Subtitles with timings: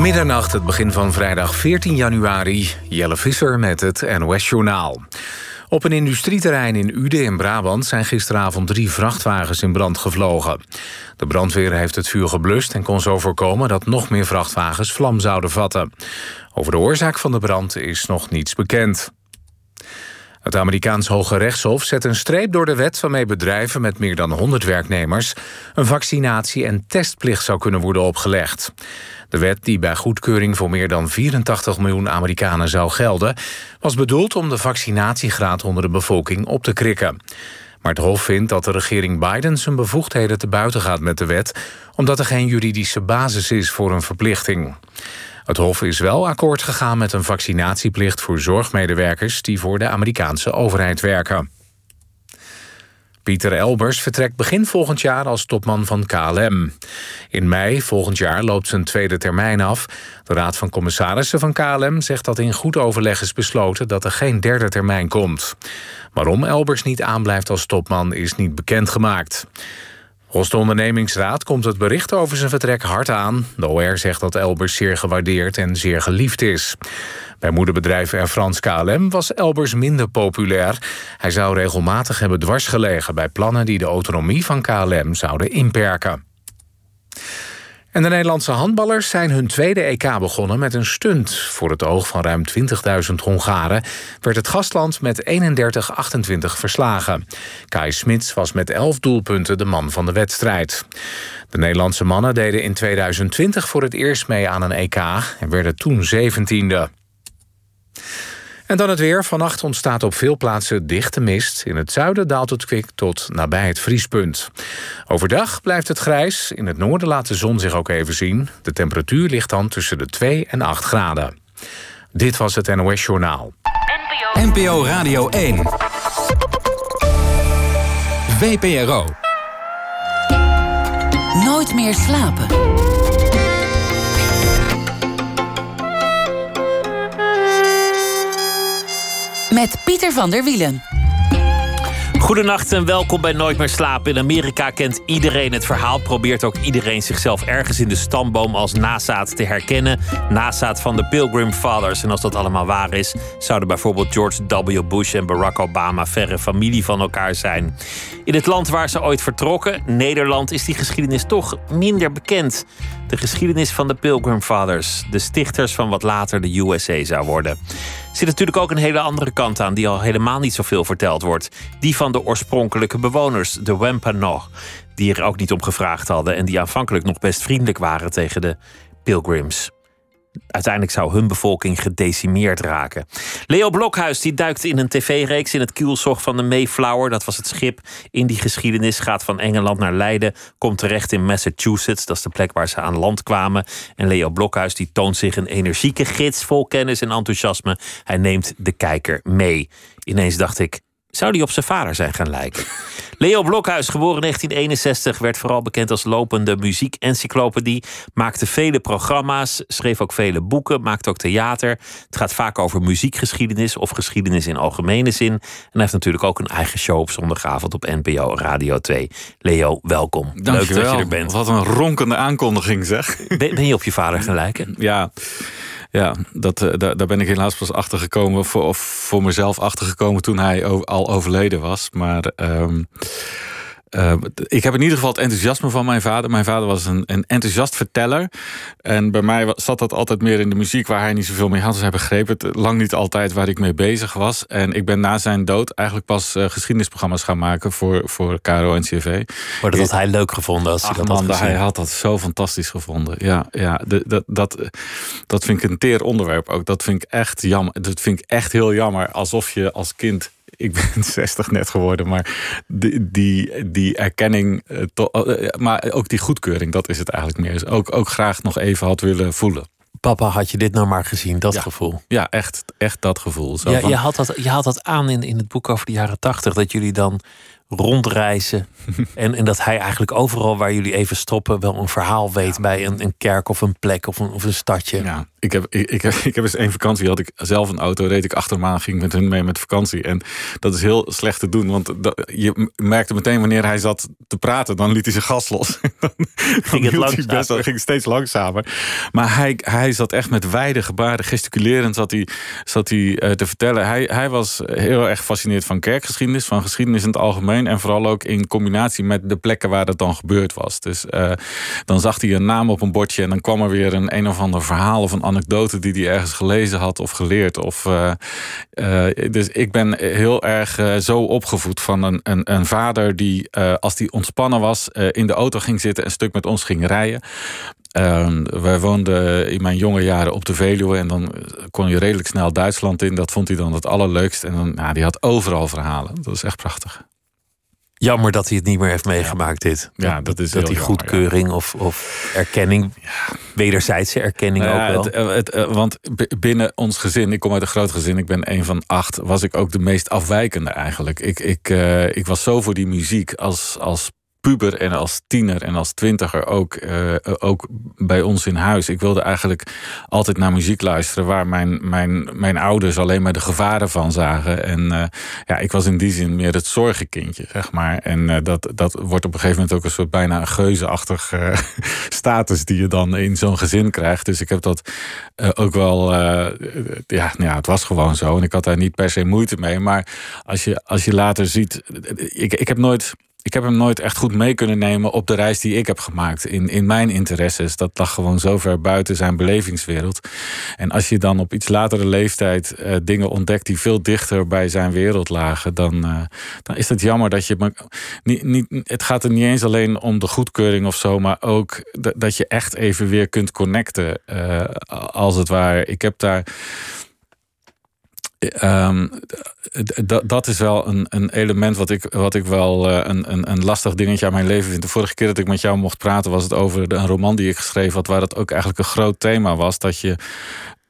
[0.00, 2.68] Middernacht, het begin van vrijdag 14 januari.
[2.88, 5.02] Jelle Visser met het NOS-journaal.
[5.68, 10.60] Op een industrieterrein in Uden in Brabant zijn gisteravond drie vrachtwagens in brand gevlogen.
[11.16, 15.20] De brandweer heeft het vuur geblust en kon zo voorkomen dat nog meer vrachtwagens vlam
[15.20, 15.92] zouden vatten.
[16.54, 19.10] Over de oorzaak van de brand is nog niets bekend.
[20.40, 24.32] Het Amerikaans Hoge Rechtshof zet een streep door de wet waarmee bedrijven met meer dan
[24.32, 25.32] 100 werknemers
[25.74, 28.72] een vaccinatie- en testplicht zou kunnen worden opgelegd.
[29.28, 33.34] De wet, die bij goedkeuring voor meer dan 84 miljoen Amerikanen zou gelden,
[33.80, 37.16] was bedoeld om de vaccinatiegraad onder de bevolking op te krikken.
[37.82, 41.26] Maar het Hof vindt dat de regering Biden zijn bevoegdheden te buiten gaat met de
[41.26, 41.58] wet,
[41.94, 44.74] omdat er geen juridische basis is voor een verplichting.
[45.50, 50.52] Het Hof is wel akkoord gegaan met een vaccinatieplicht voor zorgmedewerkers die voor de Amerikaanse
[50.52, 51.50] overheid werken.
[53.22, 56.72] Pieter Elbers vertrekt begin volgend jaar als topman van KLM.
[57.28, 59.86] In mei volgend jaar loopt zijn tweede termijn af.
[60.24, 64.12] De Raad van Commissarissen van KLM zegt dat in goed overleg is besloten dat er
[64.12, 65.56] geen derde termijn komt.
[66.12, 69.46] Waarom Elbers niet aanblijft als topman is niet bekendgemaakt.
[70.30, 73.46] Volgens de ondernemingsraad komt het bericht over zijn vertrek hard aan.
[73.56, 76.76] De OR zegt dat Elbers zeer gewaardeerd en zeer geliefd is.
[77.38, 80.78] Bij moederbedrijf Air France KLM was Elbers minder populair.
[81.16, 86.24] Hij zou regelmatig hebben dwarsgelegen bij plannen die de autonomie van KLM zouden inperken.
[87.92, 91.34] En de Nederlandse handballers zijn hun tweede EK begonnen met een stunt.
[91.34, 92.42] Voor het oog van ruim
[93.08, 93.82] 20.000 Hongaren
[94.20, 97.26] werd het gastland met 31-28 verslagen.
[97.68, 100.84] Kai Smits was met 11 doelpunten de man van de wedstrijd.
[101.48, 104.96] De Nederlandse mannen deden in 2020 voor het eerst mee aan een EK
[105.40, 106.88] en werden toen 17e.
[108.70, 109.24] En dan het weer.
[109.24, 111.62] Vannacht ontstaat op veel plaatsen dichte mist.
[111.62, 114.50] In het zuiden daalt het kwik tot nabij het vriespunt.
[115.06, 116.52] Overdag blijft het grijs.
[116.52, 118.48] In het noorden laat de zon zich ook even zien.
[118.62, 121.38] De temperatuur ligt dan tussen de 2 en 8 graden.
[122.12, 123.52] Dit was het NOS Journaal.
[124.34, 125.62] NPO Radio 1.
[128.38, 129.04] VPRO.
[131.44, 132.46] Nooit meer slapen.
[139.60, 140.82] Met Pieter van der Wielen.
[142.18, 144.10] Goedenacht en welkom bij Nooit meer slapen.
[144.12, 145.98] In Amerika kent iedereen het verhaal.
[145.98, 150.00] Probeert ook iedereen zichzelf ergens in de stamboom als nazaat te herkennen.
[150.28, 152.02] Nazaat van de Pilgrim Fathers.
[152.02, 154.88] En als dat allemaal waar is, zouden bijvoorbeeld George W.
[154.88, 157.76] Bush en Barack Obama verre familie van elkaar zijn.
[158.24, 162.64] In het land waar ze ooit vertrokken, Nederland, is die geschiedenis toch minder bekend.
[163.10, 167.52] De geschiedenis van de Pilgrim Fathers, de stichters van wat later de USA zou worden.
[167.52, 171.22] Er zit natuurlijk ook een hele andere kant aan, die al helemaal niet zoveel verteld
[171.22, 171.48] wordt.
[171.80, 174.50] Die van de oorspronkelijke bewoners, de Wampanoag,
[174.94, 178.40] die er ook niet om gevraagd hadden en die aanvankelijk nog best vriendelijk waren tegen
[178.40, 178.56] de
[179.02, 179.70] Pilgrims.
[180.46, 183.06] Uiteindelijk zou hun bevolking gedecimeerd raken.
[183.46, 187.10] Leo Blokhuis die duikt in een tv-reeks in het kielzog van de Mayflower.
[187.10, 187.80] Dat was het schip
[188.10, 188.98] in die geschiedenis.
[188.98, 190.34] Gaat van Engeland naar Leiden.
[190.58, 192.06] Komt terecht in Massachusetts.
[192.06, 193.64] Dat is de plek waar ze aan land kwamen.
[193.96, 197.78] En Leo Blokhuis die toont zich een energieke gids vol kennis en enthousiasme.
[198.04, 199.68] Hij neemt de kijker mee.
[200.04, 202.64] Ineens dacht ik, zou die op zijn vader zijn gaan lijken?
[203.18, 207.82] Leo Blokhuis, geboren in 1961, werd vooral bekend als lopende muziekencyclopedie.
[208.14, 211.68] Maakte vele programma's, schreef ook vele boeken, maakte ook theater.
[212.06, 215.32] Het gaat vaak over muziekgeschiedenis of geschiedenis in algemene zin.
[215.32, 215.40] En
[215.70, 219.10] hij heeft natuurlijk ook een eigen show op zondagavond op NPO Radio 2.
[219.38, 220.32] Leo, welkom.
[220.34, 221.32] Dank Leuk dat je er bent.
[221.32, 223.16] Wat een ronkende aankondiging, zeg.
[223.28, 224.74] Ben, ben je op je vader gaan lijken?
[224.78, 225.10] Ja.
[225.90, 229.86] Ja, dat, uh, daar, daar ben ik helaas pas achter gekomen, of voor mezelf achter
[229.86, 231.88] gekomen toen hij al overleden was.
[231.90, 232.88] Maar um,
[233.90, 234.12] uh,
[234.46, 236.30] ik heb in ieder geval het enthousiasme van mijn vader.
[236.30, 238.30] Mijn vader was een, een enthousiast verteller.
[238.80, 241.60] En bij mij zat dat altijd meer in de muziek waar hij niet zoveel mee
[241.60, 241.72] had.
[241.72, 244.46] Dus hij begreep het lang niet altijd waar ik mee bezig was.
[244.46, 248.74] En ik ben na zijn dood eigenlijk pas uh, geschiedenisprogramma's gaan maken voor, voor KRO
[248.74, 249.22] en CV.
[249.62, 251.38] Maar dat had hij leuk gevonden als hij dat had.
[251.38, 253.14] Hij had dat zo fantastisch gevonden.
[253.18, 254.56] Ja, ja de, dat, dat,
[255.26, 256.64] dat vind ik een teer onderwerp ook.
[256.64, 257.82] Dat vind ik echt jammer.
[257.82, 259.10] Dat vind ik echt heel jammer.
[259.10, 264.62] Alsof je als kind ik ben 60 net geworden, maar die, die, die erkenning,
[265.58, 267.52] maar ook die goedkeuring, dat is het eigenlijk meer.
[267.52, 269.68] Dus ook, ook graag nog even had willen voelen.
[270.00, 272.02] Papa, had je dit nou maar gezien, dat gevoel?
[272.08, 273.58] Ja, echt, echt dat gevoel.
[273.58, 273.88] Zo ja, van...
[273.88, 276.54] je, had dat, je had dat aan in, in het boek over de jaren tachtig,
[276.54, 277.20] dat jullie dan
[277.76, 278.66] rondreizen.
[279.14, 282.86] en, en dat hij eigenlijk overal waar jullie even stoppen wel een verhaal weet bij
[282.86, 285.02] een, een kerk of een plek of een, of een stadje.
[285.02, 287.78] Ja, ik heb, ik, ik, heb, ik heb eens één vakantie, had ik zelf een
[287.78, 290.02] auto, reed ik achter aan, ging met hun mee met vakantie.
[290.02, 290.20] En
[290.58, 294.36] dat is heel slecht te doen, want dat, je merkte meteen wanneer hij zat te
[294.36, 295.78] praten, dan liet hij zijn gas los.
[296.00, 296.10] dan
[296.62, 297.36] ging het langzamer.
[297.36, 298.66] Best wel, ging steeds langzamer.
[299.12, 302.28] Maar hij, hij zat echt met wijde gebaren, gesticulerend zat hij,
[302.64, 303.86] zat hij uh, te vertellen.
[303.86, 307.59] Hij, hij was heel erg gefascineerd van kerkgeschiedenis, van geschiedenis in het algemeen.
[307.66, 310.80] En vooral ook in combinatie met de plekken waar dat dan gebeurd was.
[310.80, 311.32] Dus uh,
[311.84, 314.28] dan zag hij een naam op een bordje en dan kwam er weer een een
[314.28, 317.58] of ander verhaal of een anekdote die hij ergens gelezen had of geleerd.
[317.58, 318.12] Of, uh,
[319.30, 324.10] dus ik ben heel erg zo opgevoed van een, een, een vader die, als hij
[324.10, 327.20] ontspannen was, in de auto ging zitten en een stuk met ons ging rijden.
[327.98, 331.32] Uh, wij woonden in mijn jonge jaren op de Veluwe en dan
[331.70, 333.14] kon je redelijk snel Duitsland in.
[333.14, 334.44] Dat vond hij dan het allerleukst.
[334.44, 336.14] En dan, nou, die had overal verhalen.
[336.22, 337.04] Dat is echt prachtig.
[338.02, 339.90] Jammer dat hij het niet meer heeft meegemaakt, dit.
[339.94, 341.54] Ja, dat is dat die goedkeuring ja.
[341.54, 343.36] of, of erkenning, ja.
[343.54, 345.28] wederzijdse erkenning nou ook wel.
[345.28, 345.98] Het, het, het, want
[346.38, 349.42] binnen ons gezin, ik kom uit een groot gezin, ik ben een van acht, was
[349.42, 351.20] ik ook de meest afwijkende eigenlijk.
[351.20, 355.62] Ik, ik, uh, ik was zo voor die muziek als, als puber en als tiener
[355.62, 357.66] en als twintiger ook, uh, ook
[357.96, 358.88] bij ons in huis.
[358.88, 359.62] Ik wilde eigenlijk
[360.08, 364.64] altijd naar muziek luisteren waar mijn, mijn, mijn ouders alleen maar de gevaren van zagen.
[364.64, 365.04] En uh,
[365.44, 367.98] ja, ik was in die zin meer het zorgenkindje, zeg maar.
[367.98, 371.32] En uh, dat, dat wordt op een gegeven moment ook een soort bijna een geuzeachtig
[372.08, 374.26] status die je dan in zo'n gezin krijgt.
[374.26, 374.92] Dus ik heb dat
[375.54, 376.14] ook wel,
[377.06, 378.36] ja, ja, het was gewoon zo.
[378.36, 379.78] En ik had daar niet per se moeite mee.
[379.78, 380.06] Maar
[380.42, 381.82] als je, als je later ziet,
[382.16, 385.34] ik, ik heb nooit ik heb hem nooit echt goed mee kunnen nemen op de
[385.34, 386.46] reis die ik heb gemaakt.
[386.46, 387.76] In, in mijn interesses.
[387.76, 390.28] Dat lag gewoon zo ver buiten zijn belevingswereld.
[390.76, 394.68] En als je dan op iets latere leeftijd uh, dingen ontdekt die veel dichter bij
[394.68, 396.20] zijn wereld lagen, dan, uh,
[396.62, 397.72] dan is het jammer dat je.
[398.22, 401.82] Niet, niet, het gaat er niet eens alleen om de goedkeuring of zo, maar ook
[402.16, 404.20] dat je echt even weer kunt connecten.
[404.32, 404.64] Uh,
[405.10, 405.84] als het ware.
[405.84, 406.44] Ik heb daar.
[408.62, 409.10] Um,
[410.24, 413.64] dat is wel een, een, element wat ik, wat ik wel uh, een, een, een,
[413.64, 414.82] lastig dingetje aan mijn leven vind.
[414.82, 417.48] De vorige keer dat ik met jou mocht praten, was het over een roman die
[417.48, 419.78] ik geschreven had, waar het ook eigenlijk een groot thema was.
[419.78, 420.16] Dat je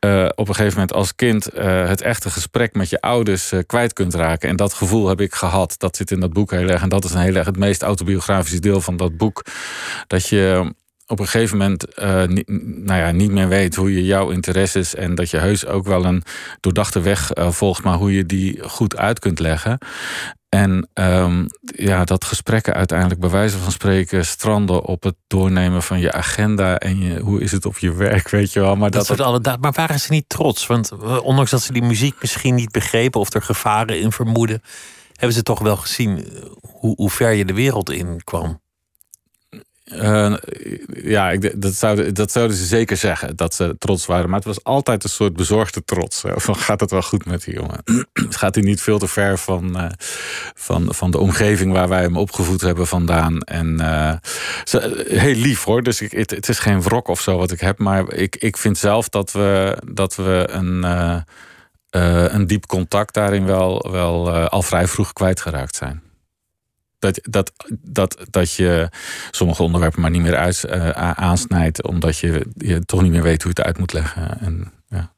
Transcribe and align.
uh, 0.05 0.29
op 0.35 0.49
een 0.49 0.55
gegeven 0.55 0.79
moment 0.79 0.93
als 0.93 1.15
kind 1.15 1.55
uh, 1.55 1.89
het 1.89 2.01
echte 2.01 2.31
gesprek 2.31 2.75
met 2.75 2.91
je 2.91 3.01
ouders 3.01 3.53
kwijt 3.67 3.93
kunt 3.93 4.15
raken. 4.15 4.49
En 4.49 4.57
dat 4.57 4.75
gevoel 4.75 5.09
heb 5.09 5.21
ik 5.21 5.35
gehad. 5.35 5.75
Dat 5.79 5.97
zit 5.97 6.11
in 6.11 6.21
dat 6.21 6.33
boek 6.33 6.51
heel 6.51 6.69
erg. 6.69 6.83
En 6.83 6.89
dat 6.89 7.05
is 7.05 7.13
een 7.13 7.21
heel 7.21 7.35
erg 7.35 7.47
het 7.47 7.59
meest 7.59 7.83
autobiografische 7.83 8.61
deel 8.61 8.81
van 8.81 8.97
dat 8.97 9.17
boek. 9.17 9.45
Dat 10.07 10.29
je 10.29 10.75
op 11.11 11.19
een 11.19 11.29
gegeven 11.29 11.59
moment 11.59 11.99
uh, 11.99 12.25
niet, 12.25 12.49
nou 12.85 13.01
ja, 13.01 13.11
niet 13.11 13.31
meer 13.31 13.49
weet 13.49 13.75
hoe 13.75 13.95
je 13.95 14.05
jouw 14.05 14.31
interesses 14.31 14.95
en 14.95 15.15
dat 15.15 15.31
je 15.31 15.37
heus 15.37 15.67
ook 15.67 15.87
wel 15.87 16.05
een 16.05 16.23
doordachte 16.61 17.01
weg 17.01 17.37
uh, 17.37 17.51
volgt, 17.51 17.83
maar 17.83 17.97
hoe 17.97 18.13
je 18.13 18.27
die 18.27 18.69
goed 18.69 18.97
uit 18.97 19.19
kunt 19.19 19.39
leggen. 19.39 19.79
En 20.49 20.89
um, 20.95 21.47
ja, 21.61 22.05
dat 22.05 22.25
gesprekken 22.25 22.75
uiteindelijk 22.75 23.21
bij 23.21 23.31
wijze 23.31 23.59
van 23.59 23.73
spreken 23.73 24.27
stranden 24.27 24.85
op 24.85 25.03
het 25.03 25.15
doornemen 25.27 25.83
van 25.83 26.01
je 26.01 26.13
agenda 26.13 26.79
en 26.79 26.99
je, 26.99 27.21
hoe 27.21 27.41
is 27.41 27.53
het 27.53 27.67
op 27.67 27.79
je 27.79 27.93
werk, 27.93 28.29
weet 28.29 28.53
je 28.53 28.61
wel. 28.61 28.77
Maar, 28.77 28.91
dat, 28.91 29.07
dat, 29.07 29.21
alle, 29.21 29.57
maar 29.61 29.73
waren 29.73 30.01
ze 30.01 30.13
niet 30.13 30.29
trots? 30.29 30.67
Want 30.67 30.93
ondanks 31.23 31.51
dat 31.51 31.63
ze 31.63 31.73
die 31.73 31.83
muziek 31.83 32.15
misschien 32.21 32.55
niet 32.55 32.73
begrepen 32.73 33.21
of 33.21 33.35
er 33.35 33.43
gevaren 33.43 34.01
in 34.01 34.13
vermoeden, 34.13 34.63
hebben 35.13 35.37
ze 35.37 35.43
toch 35.43 35.59
wel 35.59 35.77
gezien 35.77 36.29
hoe, 36.61 36.95
hoe 36.97 37.11
ver 37.11 37.33
je 37.33 37.45
de 37.45 37.55
wereld 37.55 37.91
in 37.91 38.21
kwam. 38.25 38.61
Uh, 39.93 40.35
ja, 41.03 41.31
ik, 41.31 41.63
dat, 41.63 41.75
zouden, 41.75 42.15
dat 42.15 42.33
zouden 42.33 42.57
ze 42.57 42.65
zeker 42.65 42.97
zeggen, 42.97 43.37
dat 43.37 43.55
ze 43.55 43.75
trots 43.79 44.07
waren. 44.07 44.27
Maar 44.27 44.39
het 44.39 44.49
was 44.49 44.65
altijd 44.65 45.05
een 45.05 45.11
soort 45.11 45.33
bezorgde 45.33 45.85
trots. 45.85 46.23
Van 46.25 46.57
gaat 46.57 46.81
het 46.81 46.91
wel 46.91 47.03
goed 47.03 47.25
met 47.25 47.45
die 47.45 47.55
jongen? 47.55 47.83
gaat 48.41 48.55
hij 48.55 48.65
niet 48.65 48.81
veel 48.81 48.99
te 48.99 49.07
ver 49.07 49.39
van, 49.39 49.77
uh, 49.77 49.87
van, 50.55 50.95
van 50.95 51.11
de 51.11 51.19
omgeving 51.19 51.73
waar 51.73 51.89
wij 51.89 52.03
hem 52.03 52.17
opgevoed 52.17 52.61
hebben 52.61 52.87
vandaan? 52.87 53.41
En 53.41 53.81
uh, 53.81 54.13
ze, 54.65 55.05
heel 55.09 55.35
lief 55.35 55.65
hoor, 55.65 55.83
dus 55.83 56.01
ik, 56.01 56.13
het, 56.13 56.31
het, 56.31 56.49
is 56.49 56.59
geen 56.59 56.83
wrok 56.83 57.09
of 57.09 57.21
zo 57.21 57.37
wat 57.37 57.51
ik 57.51 57.61
heb. 57.61 57.79
Maar 57.79 58.13
ik, 58.13 58.37
ik 58.37 58.57
vind 58.57 58.79
zelf 58.79 59.09
dat 59.09 59.33
we, 59.33 59.79
dat 59.93 60.17
we 60.17 60.49
een, 60.51 60.83
een 62.35 62.47
diep 62.47 62.67
contact 62.67 63.15
daarin 63.15 63.45
wel, 63.45 63.91
wel 63.91 64.31
al 64.31 64.63
vrij 64.63 64.87
vroeg 64.87 65.13
kwijtgeraakt 65.13 65.77
zijn 65.77 66.09
dat, 67.01 67.21
dat, 67.23 67.53
dat, 67.83 68.17
dat 68.31 68.55
je 68.55 68.89
sommige 69.31 69.63
onderwerpen 69.63 70.01
maar 70.01 70.11
niet 70.11 70.23
meer 70.23 70.37
uit, 70.37 70.65
uh, 70.69 70.91
aansnijdt, 71.13 71.83
omdat 71.83 72.19
je, 72.19 72.47
je 72.57 72.85
toch 72.85 73.03
niet 73.03 73.11
meer 73.11 73.23
weet 73.23 73.43
hoe 73.43 73.53
je 73.55 73.59
het 73.59 73.67
uit 73.67 73.79
moet 73.79 73.93
leggen. 73.93 74.41
En, 74.41 74.73
ja. 74.89 75.13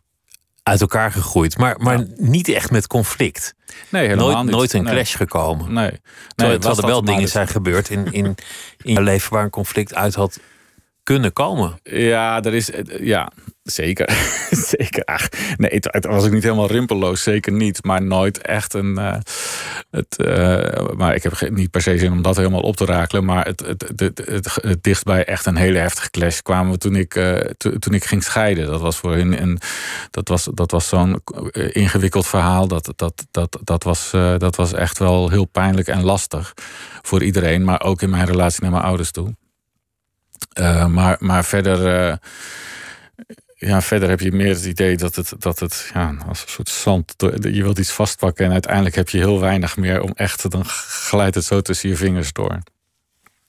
Uit 0.63 0.81
elkaar 0.81 1.13
gegroeid, 1.13 1.59
maar, 1.59 1.77
maar 1.79 1.99
ja. 1.99 2.07
niet 2.17 2.49
echt 2.49 2.71
met 2.71 2.87
conflict. 2.87 3.55
Nee, 3.89 4.07
helemaal 4.07 4.31
nooit, 4.31 4.45
niet. 4.45 4.55
nooit 4.55 4.73
een 4.73 4.83
nee. 4.83 4.93
clash 4.93 5.17
gekomen. 5.17 5.73
Nee. 5.73 5.91
nee 5.91 6.01
Terwijl, 6.35 6.59
terwijl 6.59 6.81
er 6.81 6.87
wel 6.87 7.05
dingen 7.05 7.29
zijn 7.29 7.49
gebeurd 7.49 7.91
in, 7.91 8.13
in, 8.13 8.35
in 8.83 8.95
je 8.95 9.03
leven 9.03 9.33
waar 9.33 9.45
een 9.45 9.51
conflict 9.51 9.95
uit 9.95 10.15
had 10.15 10.39
kunnen 11.03 11.33
komen. 11.33 11.79
Ja, 11.83 12.43
er 12.43 12.55
is. 12.55 12.71
Ja, 13.01 13.33
zeker. 13.63 14.11
zeker. 14.77 15.05
Ach, 15.05 15.29
nee, 15.57 15.71
het, 15.71 16.07
was 16.07 16.25
ook 16.25 16.31
niet 16.33 16.43
helemaal 16.43 16.71
rimpelloos. 16.71 17.23
Zeker 17.23 17.53
niet. 17.53 17.85
Maar 17.85 18.03
nooit 18.03 18.41
echt 18.41 18.75
een. 18.75 18.99
Uh, 18.99 19.17
het, 19.91 20.17
uh, 20.19 20.89
maar 20.97 21.15
ik 21.15 21.23
heb 21.23 21.51
niet 21.51 21.71
per 21.71 21.83
se 21.83 21.99
zin 21.99 22.13
om 22.13 22.23
dat 22.23 22.37
helemaal 22.37 22.61
op 22.61 22.77
te 22.77 22.85
rakelen. 22.85 23.25
Maar 23.25 23.47
het, 23.47 23.61
het, 23.61 23.93
het, 23.97 24.59
het, 24.63 24.83
dichtbij 24.83 25.25
echt 25.25 25.47
een 25.47 25.57
hele 25.57 25.79
heftige 25.79 26.11
clash 26.11 26.41
kwamen 26.41 26.73
we 26.73 26.79
toen 26.79 26.97
ik, 26.97 27.13
to, 27.57 27.79
toen 27.79 27.95
ik 27.95 28.05
ging 28.05 28.23
scheiden. 28.23 28.67
Dat 28.67 28.81
was 28.81 28.97
voor 28.97 29.15
hun. 29.15 29.59
Dat 30.11 30.29
was, 30.29 30.49
dat 30.55 30.71
was 30.71 30.89
zo'n 30.89 31.23
ingewikkeld 31.73 32.27
verhaal. 32.27 32.69
Dat, 32.69 32.93
dat, 32.97 33.27
dat, 33.31 33.59
dat, 33.65 33.83
was, 33.83 34.11
dat 34.39 34.57
was 34.57 34.73
echt 34.73 34.99
wel 34.99 35.31
heel 35.31 35.45
pijnlijk 35.45 35.89
en 35.89 36.03
lastig 36.03 36.55
voor 37.03 37.23
iedereen. 37.23 37.65
Maar 37.65 37.83
ook 37.83 38.03
in 38.03 38.11
mijn 38.11 38.27
relatie 38.27 38.63
naar 38.63 38.71
mijn 38.71 38.85
ouders 38.85 39.11
toe. 39.11 39.35
Uh, 40.61 40.87
maar, 40.87 41.17
maar 41.21 41.45
verder, 41.45 42.11
uh, 42.11 42.17
ja, 43.55 43.81
verder 43.81 44.09
heb 44.09 44.21
je 44.21 44.33
meer 44.33 44.55
het 44.55 44.65
idee 44.65 44.97
dat 44.97 45.15
het, 45.15 45.33
dat 45.39 45.59
het 45.59 45.91
ja, 45.95 46.15
als 46.29 46.43
een 46.43 46.49
soort 46.49 46.69
zand. 46.69 47.15
Je 47.41 47.63
wilt 47.63 47.79
iets 47.79 47.93
vastpakken 47.93 48.45
en 48.45 48.53
uiteindelijk 48.53 48.95
heb 48.95 49.09
je 49.09 49.19
heel 49.19 49.41
weinig 49.41 49.77
meer 49.77 50.03
om 50.03 50.13
echt. 50.15 50.51
Dan 50.51 50.65
glijdt 50.65 51.35
het 51.35 51.45
zo 51.45 51.61
tussen 51.61 51.89
je 51.89 51.97
vingers 51.97 52.33
door. 52.33 52.59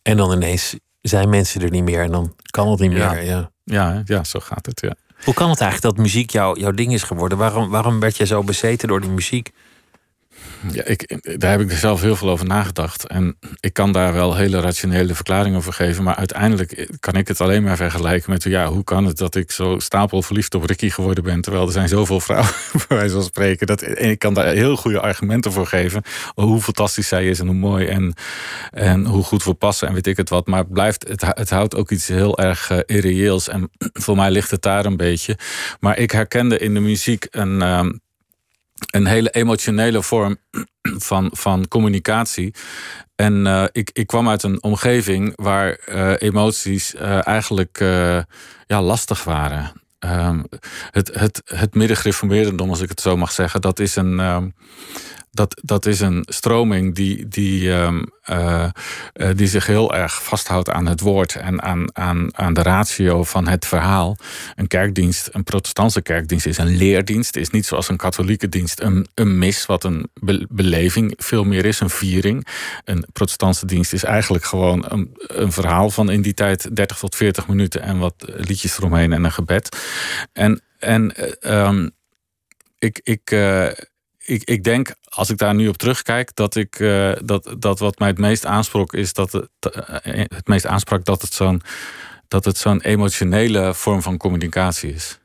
En 0.02 0.18
dan 0.18 0.32
ineens 0.32 0.76
zijn 1.02 1.30
mensen 1.30 1.62
er 1.62 1.70
niet 1.70 1.84
meer 1.84 2.02
en 2.02 2.12
dan 2.12 2.36
kan 2.50 2.70
het 2.70 2.80
niet 2.80 2.92
meer. 2.92 3.00
Ja, 3.00 3.14
ja. 3.14 3.52
ja, 3.64 4.02
ja 4.06 4.24
zo 4.24 4.40
gaat 4.40 4.66
het. 4.66 4.82
Ja. 4.82 4.96
Hoe 5.24 5.34
kan 5.34 5.50
het 5.50 5.62
eigenlijk 5.62 5.96
dat 5.96 6.06
muziek 6.06 6.30
jou, 6.30 6.60
jouw 6.60 6.72
ding 6.72 6.94
is 6.94 7.04
geworden? 7.04 7.38
Waarom, 7.38 7.70
waarom 7.70 8.00
werd 8.00 8.18
je 8.18 8.26
zo 8.26 8.44
bezeten 8.44 8.88
door 8.88 9.02
die 9.02 9.10
muziek? 9.10 9.52
Ja, 10.72 10.86
ik, 10.86 11.20
daar 11.40 11.52
heb 11.52 11.62
ik 11.62 11.72
zelf 11.72 12.02
heel 12.02 12.16
veel 12.16 12.30
over 12.30 12.46
nagedacht. 12.46 13.08
En 13.08 13.38
ik 13.60 13.74
kan 13.74 13.92
daar 13.92 14.14
wel 14.14 14.36
hele 14.36 14.60
rationele 14.60 15.16
verklaringen 15.16 15.62
voor 15.62 15.74
geven. 15.74 16.04
Maar 16.04 16.16
uiteindelijk 16.16 16.90
kan 17.00 17.16
ik 17.16 17.28
het 17.28 17.42
alleen 17.42 17.64
maar 17.64 17.78
vergelijken 17.78 18.32
met... 18.32 18.44
ja, 18.44 18.68
hoe 18.68 18.84
kan 18.84 19.06
het 19.06 19.18
dat 19.18 19.36
ik 19.36 19.52
zo 19.52 19.80
stapelverliefd 19.80 20.56
op 20.56 20.66
Ricky 20.66 20.90
geworden 20.90 21.24
ben... 21.24 21.42
terwijl 21.42 21.66
er 21.66 21.72
zijn 21.72 21.88
zoveel 21.88 22.20
vrouwen, 22.20 22.52
bij 22.88 22.98
wijze 22.98 23.14
van 23.14 23.24
spreken. 23.24 23.68
Dat, 23.68 23.82
en 23.82 24.10
ik 24.10 24.20
kan 24.20 24.34
daar 24.34 24.54
heel 24.54 24.76
goede 24.76 25.00
argumenten 25.00 25.52
voor 25.52 25.68
geven. 25.68 26.04
Hoe 26.36 26.62
fantastisch 26.62 27.08
zij 27.08 27.28
is 27.28 27.40
en 27.40 27.48
hoe 27.48 27.56
mooi 27.56 27.88
en, 27.88 28.14
en 28.72 29.06
hoe 29.06 29.24
goed 29.24 29.44
we 29.44 29.54
passen 29.54 29.88
en 29.88 29.94
weet 29.94 30.08
ik 30.08 30.18
het 30.18 30.30
wat. 30.30 30.48
Maar 30.48 30.60
het, 30.60 30.74
blijft, 30.74 31.08
het, 31.08 31.22
het 31.28 31.50
houdt 31.50 31.76
ook 31.76 31.92
iets 31.92 32.08
heel 32.08 32.38
erg 32.38 32.72
uh, 32.72 32.78
irreëels. 32.86 33.48
En 33.48 33.70
voor 34.04 34.16
mij 34.16 34.32
ligt 34.32 34.52
het 34.52 34.62
daar 34.62 34.86
een 34.86 34.98
beetje. 34.98 35.38
Maar 35.80 35.98
ik 35.98 36.12
herkende 36.12 36.58
in 36.58 36.74
de 36.74 36.80
muziek 36.80 37.28
een... 37.32 37.62
Uh, 37.62 37.86
een 38.94 39.06
hele 39.06 39.30
emotionele 39.30 40.04
vorm 40.04 40.38
van, 41.10 41.30
van 41.34 41.68
communicatie. 41.68 42.54
En 43.16 43.46
uh, 43.46 43.64
ik, 43.72 43.90
ik 43.94 44.08
kwam 44.08 44.30
uit 44.30 44.44
een 44.44 44.64
omgeving 44.64 45.34
waar 45.36 45.80
uh, 45.90 46.14
emoties 46.18 46.94
uh, 46.94 47.28
eigenlijk 47.28 47.80
ja, 48.68 48.82
lastig 48.82 49.24
waren. 49.24 49.72
Um, 50.00 50.46
het, 50.92 51.14
het, 51.14 51.42
het 51.46 51.76
als 52.70 52.82
ik 52.82 52.90
het 52.90 53.02
zo 53.02 53.18
mag 53.18 53.32
zeggen, 53.32 53.62
dat 53.62 53.80
is 53.80 53.96
een. 53.96 54.20
Um, 54.20 54.54
dat, 55.34 55.62
dat 55.64 55.86
is 55.86 56.00
een 56.00 56.26
stroming 56.28 56.96
die, 56.96 57.28
die, 57.28 57.70
um, 57.72 58.12
uh, 58.30 58.66
uh, 59.14 59.30
die 59.36 59.48
zich 59.48 59.66
heel 59.66 59.94
erg 59.94 60.24
vasthoudt 60.24 60.70
aan 60.70 60.86
het 60.86 61.00
woord 61.00 61.36
en 61.36 61.62
aan, 61.62 61.96
aan, 61.96 62.38
aan 62.38 62.54
de 62.54 62.62
ratio 62.62 63.24
van 63.24 63.48
het 63.48 63.66
verhaal. 63.66 64.18
Een 64.56 64.68
kerkdienst, 64.68 65.30
een 65.32 65.44
protestantse 65.44 66.02
kerkdienst, 66.02 66.46
is 66.46 66.58
een 66.58 66.76
leerdienst. 66.76 67.36
Is 67.36 67.50
niet 67.50 67.66
zoals 67.66 67.90
een 67.90 67.98
katholieke 67.98 68.50
dienst 68.50 68.80
een, 68.80 69.08
een 69.14 69.38
mis, 69.38 69.66
wat 69.66 69.84
een 69.84 70.10
be 70.14 70.48
beleving 70.50 71.14
veel 71.18 71.44
meer 71.44 71.66
is, 71.66 71.80
een 71.80 71.90
viering. 71.90 72.48
Een 72.86 73.06
protestantse 73.14 73.66
dienst 73.66 73.94
is 73.94 74.04
eigenlijk 74.04 74.44
gewoon 74.44 74.86
een, 74.88 75.12
een 75.18 75.52
verhaal 75.52 75.90
van 75.90 76.10
in 76.10 76.22
die 76.22 76.34
tijd 76.34 76.76
30 76.76 76.98
tot 76.98 77.16
40 77.16 77.48
minuten 77.48 77.82
en 77.82 77.98
wat 77.98 78.14
liedjes 78.18 78.78
eromheen 78.78 79.14
en 79.14 79.24
een 79.24 79.32
gebed. 79.32 79.78
En, 80.34 80.62
en 80.80 81.14
um, 81.42 81.92
ik. 82.80 83.00
ik 83.04 83.32
uh, 83.32 83.68
ik, 84.26 84.44
ik 84.44 84.64
denk, 84.64 84.96
als 85.04 85.30
ik 85.30 85.38
daar 85.38 85.56
nu 85.56 85.68
op 85.68 85.78
terugkijk, 85.78 86.36
dat 86.36 86.56
ik 86.56 86.80
uh, 86.80 87.12
dat, 87.24 87.56
dat 87.58 87.80
wat 87.80 88.00
mij 88.00 88.08
het 88.08 88.18
meest 88.18 88.46
aansprak 88.46 88.94
is 88.94 89.14
dat 89.14 89.32
het, 89.32 89.50
uh, 89.78 90.04
het 90.14 90.48
meest 90.48 90.66
aansprak 90.66 91.06
dat 91.06 91.22
het 91.22 91.34
zo'n 91.34 91.62
dat 92.28 92.46
het 92.46 92.58
zo'n 92.58 92.82
emotionele 92.82 93.74
vorm 93.74 94.02
van 94.02 94.18
communicatie 94.18 94.94
is. 94.94 95.20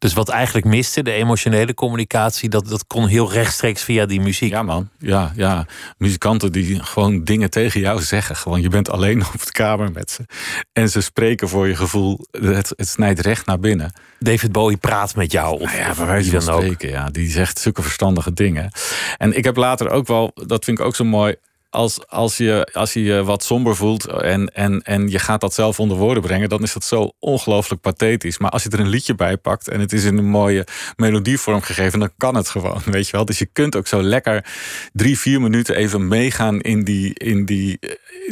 Dus 0.00 0.12
wat 0.12 0.28
eigenlijk 0.28 0.66
miste, 0.66 1.02
de 1.02 1.12
emotionele 1.12 1.74
communicatie, 1.74 2.48
dat, 2.48 2.68
dat 2.68 2.86
kon 2.86 3.06
heel 3.06 3.32
rechtstreeks 3.32 3.82
via 3.82 4.06
die 4.06 4.20
muziek. 4.20 4.50
Ja, 4.50 4.62
man. 4.62 4.88
Ja, 4.98 5.32
ja. 5.36 5.66
Muzikanten 5.98 6.52
die 6.52 6.82
gewoon 6.82 7.24
dingen 7.24 7.50
tegen 7.50 7.80
jou 7.80 8.02
zeggen. 8.02 8.36
Gewoon, 8.36 8.60
je 8.60 8.68
bent 8.68 8.90
alleen 8.90 9.22
op 9.34 9.44
de 9.44 9.52
kamer 9.52 9.92
met 9.92 10.10
ze. 10.10 10.24
En 10.72 10.88
ze 10.88 11.00
spreken 11.00 11.48
voor 11.48 11.68
je 11.68 11.76
gevoel. 11.76 12.26
Het, 12.30 12.72
het 12.76 12.88
snijdt 12.88 13.20
recht 13.20 13.46
naar 13.46 13.58
binnen. 13.58 13.92
David 14.18 14.52
Bowie 14.52 14.76
praat 14.76 15.14
met 15.14 15.32
jou. 15.32 15.60
Of, 15.60 15.72
nou 15.72 15.78
ja, 15.78 15.94
bij 15.94 16.06
wijze 16.06 16.40
van 16.40 16.42
spreken. 16.42 16.88
Ja, 16.88 17.10
die 17.10 17.30
zegt 17.30 17.58
zulke 17.58 17.82
verstandige 17.82 18.32
dingen. 18.32 18.70
En 19.16 19.36
ik 19.36 19.44
heb 19.44 19.56
later 19.56 19.90
ook 19.90 20.06
wel, 20.06 20.30
dat 20.34 20.64
vind 20.64 20.78
ik 20.78 20.84
ook 20.84 20.96
zo 20.96 21.04
mooi 21.04 21.34
als, 21.70 22.08
als, 22.08 22.36
je, 22.36 22.68
als 22.72 22.92
je 22.92 23.24
wat 23.24 23.44
somber 23.44 23.76
voelt 23.76 24.04
en, 24.06 24.54
en, 24.54 24.82
en 24.82 25.08
je 25.08 25.18
gaat 25.18 25.40
dat 25.40 25.54
zelf 25.54 25.80
onder 25.80 25.96
woorden 25.96 26.22
brengen, 26.22 26.48
dan 26.48 26.62
is 26.62 26.72
dat 26.72 26.84
zo 26.84 27.12
ongelooflijk 27.18 27.80
pathetisch. 27.80 28.38
Maar 28.38 28.50
als 28.50 28.62
je 28.62 28.70
er 28.70 28.80
een 28.80 28.88
liedje 28.88 29.14
bij 29.14 29.36
pakt 29.36 29.68
en 29.68 29.80
het 29.80 29.92
is 29.92 30.04
in 30.04 30.18
een 30.18 30.28
mooie 30.28 30.66
melodievorm 30.96 31.60
gegeven, 31.60 31.98
dan 31.98 32.10
kan 32.16 32.34
het 32.34 32.48
gewoon. 32.48 32.82
Weet 32.84 33.06
je 33.06 33.12
wel? 33.12 33.24
Dus 33.24 33.38
je 33.38 33.46
kunt 33.46 33.76
ook 33.76 33.86
zo 33.86 34.02
lekker 34.02 34.44
drie, 34.92 35.18
vier 35.18 35.40
minuten 35.40 35.76
even 35.76 36.08
meegaan 36.08 36.60
in, 36.60 36.84
die, 36.84 37.14
in, 37.14 37.44
die, 37.44 37.78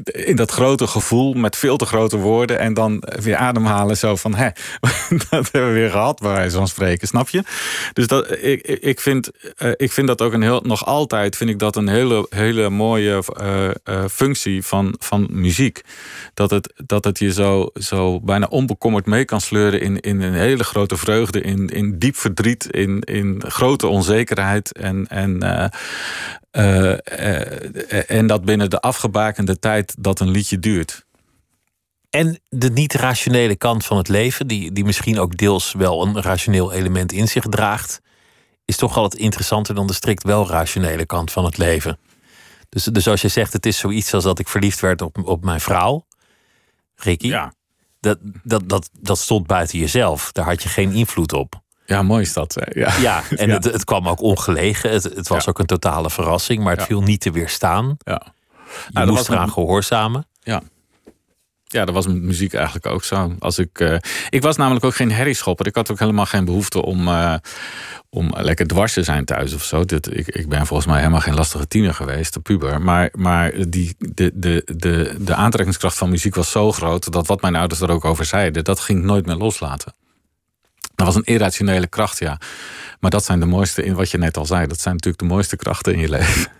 in 0.04 0.36
dat 0.36 0.50
grote 0.50 0.86
gevoel 0.86 1.34
met 1.34 1.56
veel 1.56 1.76
te 1.76 1.86
grote 1.86 2.16
woorden 2.16 2.58
en 2.58 2.74
dan 2.74 3.02
weer 3.20 3.36
ademhalen 3.36 3.96
zo 3.96 4.16
van, 4.16 4.34
hè, 4.34 4.48
dat 5.30 5.52
hebben 5.52 5.66
we 5.66 5.78
weer 5.78 5.90
gehad, 5.90 6.20
bij 6.20 6.32
wijze 6.32 6.56
van 6.56 6.68
spreken, 6.68 7.08
snap 7.08 7.28
je? 7.28 7.42
Dus 7.92 8.06
dat, 8.06 8.30
ik, 8.42 8.62
ik, 8.62 9.00
vind, 9.00 9.30
eh, 9.56 9.70
ik 9.76 9.92
vind 9.92 10.06
dat 10.06 10.22
ook 10.22 10.32
een 10.32 10.42
heel, 10.42 10.60
nog 10.60 10.86
altijd, 10.86 11.36
vind 11.36 11.50
ik 11.50 11.58
dat 11.58 11.76
een 11.76 11.88
hele, 11.88 12.26
hele 12.30 12.70
mooie 12.70 13.22
uh, 13.42 13.70
uh, 13.84 14.04
functie 14.10 14.62
van, 14.62 14.94
van 14.98 15.26
muziek. 15.30 15.82
Dat 16.34 16.50
het, 16.50 16.72
dat 16.86 17.04
het 17.04 17.18
je 17.18 17.32
zo, 17.32 17.70
zo 17.74 18.20
bijna 18.20 18.46
onbekommerd 18.46 19.06
mee 19.06 19.24
kan 19.24 19.40
sleuren 19.40 19.80
in, 19.80 20.00
in 20.00 20.20
een 20.20 20.34
hele 20.34 20.64
grote 20.64 20.96
vreugde, 20.96 21.40
in, 21.40 21.68
in 21.68 21.98
diep 21.98 22.16
verdriet, 22.16 22.66
in, 22.66 23.00
in 23.00 23.42
grote 23.46 23.86
onzekerheid. 23.86 24.72
En, 24.72 25.06
en, 25.08 25.44
uh, 26.52 26.96
en 28.10 28.26
dat 28.26 28.44
binnen 28.44 28.70
de 28.70 28.80
afgebakende 28.80 29.58
tijd 29.58 29.94
dat 29.98 30.20
een 30.20 30.30
liedje 30.30 30.58
duurt. 30.58 31.06
En 32.10 32.40
de 32.48 32.70
niet-rationele 32.70 33.56
kant 33.56 33.84
van 33.84 33.96
het 33.96 34.08
leven, 34.08 34.46
die, 34.46 34.72
die 34.72 34.84
misschien 34.84 35.18
ook 35.18 35.36
deels 35.36 35.72
wel 35.72 36.06
een 36.06 36.22
rationeel 36.22 36.72
element 36.72 37.12
in 37.12 37.28
zich 37.28 37.44
draagt, 37.44 38.00
is 38.64 38.76
toch 38.76 38.96
altijd 38.96 39.22
interessanter 39.22 39.74
dan 39.74 39.86
de 39.86 39.92
strikt 39.92 40.22
wel 40.22 40.48
rationele 40.48 41.06
kant 41.06 41.32
van 41.32 41.44
het 41.44 41.58
leven. 41.58 41.98
Dus, 42.68 42.84
dus 42.84 43.08
als 43.08 43.20
je 43.20 43.28
zegt, 43.28 43.52
het 43.52 43.66
is 43.66 43.78
zoiets 43.78 44.14
als 44.14 44.24
dat 44.24 44.38
ik 44.38 44.48
verliefd 44.48 44.80
werd 44.80 45.02
op, 45.02 45.18
op 45.24 45.44
mijn 45.44 45.60
vrouw, 45.60 46.06
Ricky. 46.96 47.26
Ja. 47.26 47.52
Dat, 48.00 48.18
dat, 48.42 48.68
dat, 48.68 48.90
dat 49.00 49.18
stond 49.18 49.46
buiten 49.46 49.78
jezelf. 49.78 50.32
Daar 50.32 50.44
had 50.44 50.62
je 50.62 50.68
geen 50.68 50.92
invloed 50.92 51.32
op. 51.32 51.60
Ja, 51.86 52.02
mooi 52.02 52.22
is 52.22 52.32
dat. 52.32 52.66
Ja, 52.70 52.98
ja 53.08 53.22
en 53.36 53.50
Het, 53.50 53.64
het 53.64 53.84
kwam 53.84 54.08
ook 54.08 54.20
ongelegen. 54.20 54.90
Het, 54.90 55.02
het 55.02 55.28
was 55.28 55.46
ook 55.48 55.58
een 55.58 55.66
totale 55.66 56.10
verrassing, 56.10 56.62
maar 56.62 56.76
het 56.76 56.86
viel 56.86 57.02
niet 57.02 57.20
te 57.20 57.30
weerstaan. 57.30 57.96
Ja. 57.98 58.22
Je 58.86 58.92
nou, 58.92 59.10
moest 59.10 59.28
eraan 59.28 59.52
gehoorzamen. 59.52 60.26
Ja. 60.40 60.62
Ja, 61.70 61.84
dat 61.84 61.94
was 61.94 62.06
met 62.06 62.22
muziek 62.22 62.54
eigenlijk 62.54 62.86
ook 62.86 63.04
zo. 63.04 63.34
Als 63.38 63.58
ik, 63.58 63.80
uh, 63.80 63.96
ik 64.28 64.42
was 64.42 64.56
namelijk 64.56 64.84
ook 64.84 64.94
geen 64.94 65.12
herrieschopper. 65.12 65.66
Ik 65.66 65.74
had 65.74 65.90
ook 65.90 65.98
helemaal 65.98 66.26
geen 66.26 66.44
behoefte 66.44 66.82
om, 66.82 67.08
uh, 67.08 67.34
om 68.10 68.34
lekker 68.36 68.66
dwars 68.66 68.92
te 68.92 69.02
zijn 69.02 69.24
thuis 69.24 69.54
of 69.54 69.64
zo. 69.64 69.80
Ik, 69.80 70.26
ik 70.26 70.48
ben 70.48 70.66
volgens 70.66 70.88
mij 70.88 70.98
helemaal 70.98 71.20
geen 71.20 71.34
lastige 71.34 71.68
tiener 71.68 71.94
geweest, 71.94 72.34
de 72.34 72.40
puber. 72.40 72.82
Maar, 72.82 73.08
maar 73.12 73.52
die, 73.68 73.96
de, 73.98 74.30
de, 74.34 74.62
de, 74.76 75.14
de 75.18 75.34
aantrekkingskracht 75.34 75.96
van 75.96 76.10
muziek 76.10 76.34
was 76.34 76.50
zo 76.50 76.72
groot... 76.72 77.12
dat 77.12 77.26
wat 77.26 77.42
mijn 77.42 77.56
ouders 77.56 77.80
er 77.80 77.90
ook 77.90 78.04
over 78.04 78.24
zeiden, 78.24 78.64
dat 78.64 78.80
ging 78.80 79.02
nooit 79.02 79.26
meer 79.26 79.36
loslaten. 79.36 79.94
Dat 80.94 81.06
was 81.06 81.14
een 81.14 81.24
irrationele 81.24 81.86
kracht, 81.86 82.18
ja. 82.18 82.40
Maar 83.00 83.10
dat 83.10 83.24
zijn 83.24 83.40
de 83.40 83.46
mooiste, 83.46 83.84
in 83.84 83.94
wat 83.94 84.10
je 84.10 84.18
net 84.18 84.36
al 84.36 84.46
zei... 84.46 84.66
dat 84.66 84.80
zijn 84.80 84.94
natuurlijk 84.94 85.22
de 85.22 85.28
mooiste 85.28 85.56
krachten 85.56 85.94
in 85.94 86.00
je 86.00 86.08
leven. 86.08 86.50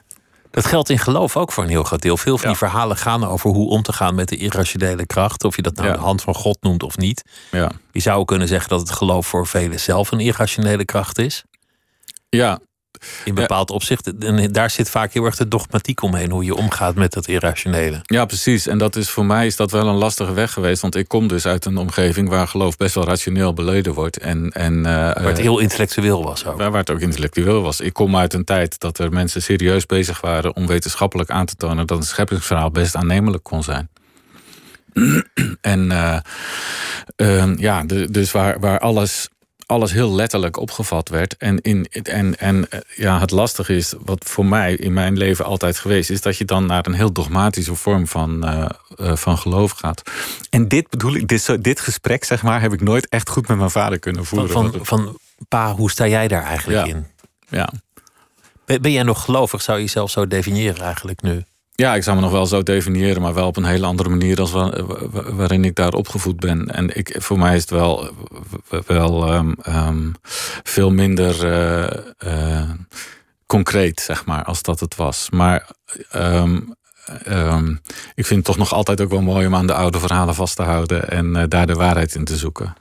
Dat 0.50 0.66
geldt 0.66 0.88
in 0.88 0.98
geloof 0.98 1.36
ook 1.36 1.52
voor 1.52 1.64
een 1.64 1.70
heel 1.70 1.82
groot 1.82 2.02
deel. 2.02 2.16
Veel 2.16 2.38
van 2.38 2.48
die 2.48 2.56
verhalen 2.56 2.96
gaan 2.96 3.24
over 3.24 3.50
hoe 3.50 3.68
om 3.68 3.82
te 3.82 3.92
gaan 3.92 4.14
met 4.14 4.28
de 4.28 4.36
irrationele 4.36 5.06
kracht. 5.06 5.44
Of 5.44 5.56
je 5.56 5.62
dat 5.62 5.74
nou 5.74 5.92
de 5.92 5.98
hand 5.98 6.22
van 6.22 6.34
God 6.34 6.58
noemt 6.60 6.82
of 6.82 6.96
niet. 6.96 7.24
Ja. 7.50 7.70
Je 7.92 8.00
zou 8.00 8.24
kunnen 8.24 8.48
zeggen 8.48 8.68
dat 8.68 8.80
het 8.80 8.90
geloof 8.90 9.26
voor 9.26 9.46
velen 9.46 9.80
zelf 9.80 10.10
een 10.10 10.20
irrationele 10.20 10.84
kracht 10.84 11.18
is. 11.18 11.44
Ja. 12.28 12.58
In 13.24 13.34
bepaald 13.34 13.70
opzicht. 13.70 14.18
En 14.18 14.52
daar 14.52 14.70
zit 14.70 14.90
vaak 14.90 15.12
heel 15.12 15.24
erg 15.24 15.36
de 15.36 15.48
dogmatiek 15.48 16.02
omheen. 16.02 16.30
Hoe 16.30 16.44
je 16.44 16.54
omgaat 16.54 16.94
met 16.94 17.12
dat 17.12 17.28
irrationele. 17.28 18.00
Ja, 18.02 18.24
precies. 18.24 18.66
En 18.66 18.78
dat 18.78 18.96
is 18.96 19.10
voor 19.10 19.26
mij 19.26 19.46
is 19.46 19.56
dat 19.56 19.70
wel 19.70 19.86
een 19.86 19.94
lastige 19.94 20.32
weg 20.32 20.52
geweest. 20.52 20.82
Want 20.82 20.96
ik 20.96 21.08
kom 21.08 21.28
dus 21.28 21.46
uit 21.46 21.64
een 21.64 21.76
omgeving 21.76 22.28
waar 22.28 22.48
geloof 22.48 22.76
best 22.76 22.94
wel 22.94 23.04
rationeel 23.04 23.52
beleden 23.52 23.94
wordt. 23.94 24.18
En, 24.18 24.50
en, 24.50 24.76
uh, 24.78 24.82
waar 24.84 25.22
het 25.22 25.40
heel 25.40 25.58
intellectueel 25.58 26.24
was 26.24 26.46
ook. 26.46 26.58
Waar, 26.58 26.70
waar 26.70 26.80
het 26.80 26.90
ook 26.90 27.00
intellectueel 27.00 27.62
was. 27.62 27.80
Ik 27.80 27.92
kom 27.92 28.16
uit 28.16 28.34
een 28.34 28.44
tijd 28.44 28.78
dat 28.78 28.98
er 28.98 29.12
mensen 29.12 29.42
serieus 29.42 29.86
bezig 29.86 30.20
waren 30.20 30.56
om 30.56 30.66
wetenschappelijk 30.66 31.30
aan 31.30 31.46
te 31.46 31.54
tonen 31.54 31.86
dat 31.86 31.98
een 31.98 32.04
scheppingsverhaal 32.04 32.70
best 32.70 32.96
aannemelijk 32.96 33.42
kon 33.42 33.62
zijn. 33.62 33.88
en 35.60 35.90
uh, 35.90 36.18
uh, 37.16 37.56
ja, 37.56 37.84
dus 38.10 38.32
waar, 38.32 38.60
waar 38.60 38.78
alles 38.78 39.28
alles 39.68 39.92
heel 39.92 40.14
letterlijk 40.14 40.56
opgevat 40.56 41.08
werd. 41.08 41.36
En, 41.36 41.60
in, 41.60 41.86
en, 42.02 42.38
en 42.38 42.68
ja, 42.96 43.20
het 43.20 43.30
lastige 43.30 43.76
is, 43.76 43.94
wat 43.98 44.24
voor 44.24 44.46
mij 44.46 44.74
in 44.74 44.92
mijn 44.92 45.16
leven 45.16 45.44
altijd 45.44 45.78
geweest 45.78 46.10
is, 46.10 46.20
dat 46.20 46.36
je 46.36 46.44
dan 46.44 46.66
naar 46.66 46.86
een 46.86 46.94
heel 46.94 47.12
dogmatische 47.12 47.74
vorm 47.74 48.06
van, 48.06 48.48
uh, 48.48 48.66
uh, 48.96 49.16
van 49.16 49.38
geloof 49.38 49.70
gaat. 49.70 50.02
En 50.50 50.68
dit 50.68 50.88
bedoel 50.88 51.14
ik, 51.14 51.28
dit, 51.28 51.64
dit 51.64 51.80
gesprek, 51.80 52.24
zeg 52.24 52.42
maar, 52.42 52.60
heb 52.60 52.72
ik 52.72 52.80
nooit 52.80 53.08
echt 53.08 53.28
goed 53.28 53.48
met 53.48 53.56
mijn 53.56 53.70
vader 53.70 53.98
kunnen 53.98 54.24
voeren. 54.24 54.50
Van, 54.50 54.72
van, 54.72 54.86
van 54.86 55.18
pa, 55.48 55.74
hoe 55.74 55.90
sta 55.90 56.06
jij 56.06 56.28
daar 56.28 56.44
eigenlijk 56.44 56.86
ja. 56.86 56.94
in? 56.94 57.06
Ja. 57.48 57.68
Ben, 58.64 58.82
ben 58.82 58.92
jij 58.92 59.02
nog 59.02 59.24
gelovig? 59.24 59.62
Zou 59.62 59.78
je 59.78 59.84
jezelf 59.84 60.10
zo 60.10 60.26
definiëren 60.26 60.84
eigenlijk 60.84 61.22
nu? 61.22 61.44
Ja, 61.82 61.94
ik 61.94 62.02
zou 62.02 62.16
me 62.16 62.22
nog 62.22 62.30
wel 62.30 62.46
zo 62.46 62.62
definiëren, 62.62 63.22
maar 63.22 63.34
wel 63.34 63.46
op 63.46 63.56
een 63.56 63.64
hele 63.64 63.86
andere 63.86 64.08
manier 64.08 64.36
dan 64.36 64.50
waarin 65.36 65.64
ik 65.64 65.74
daar 65.74 65.92
opgevoed 65.92 66.36
ben. 66.40 66.66
En 66.74 66.96
ik, 66.96 67.16
voor 67.18 67.38
mij 67.38 67.54
is 67.54 67.60
het 67.60 67.70
wel, 67.70 68.10
wel 68.86 69.34
um, 69.34 69.54
um, 69.68 70.14
veel 70.62 70.90
minder 70.90 71.44
uh, 71.44 71.90
uh, 72.32 72.70
concreet, 73.46 74.00
zeg 74.00 74.24
maar, 74.26 74.44
als 74.44 74.62
dat 74.62 74.80
het 74.80 74.96
was. 74.96 75.30
Maar 75.30 75.70
um, 76.16 76.74
ik 78.14 78.26
vind 78.26 78.28
het 78.36 78.44
toch 78.44 78.56
nog 78.56 78.72
altijd 78.72 79.00
ook 79.00 79.10
wel 79.10 79.22
mooi 79.22 79.46
om 79.46 79.54
aan 79.54 79.66
de 79.66 79.74
oude 79.74 79.98
verhalen 79.98 80.34
vast 80.34 80.56
te 80.56 80.62
houden 80.62 81.08
en 81.10 81.34
uh, 81.36 81.42
daar 81.48 81.66
de 81.66 81.74
waarheid 81.74 82.14
in 82.14 82.24
te 82.24 82.36
zoeken. 82.36 82.74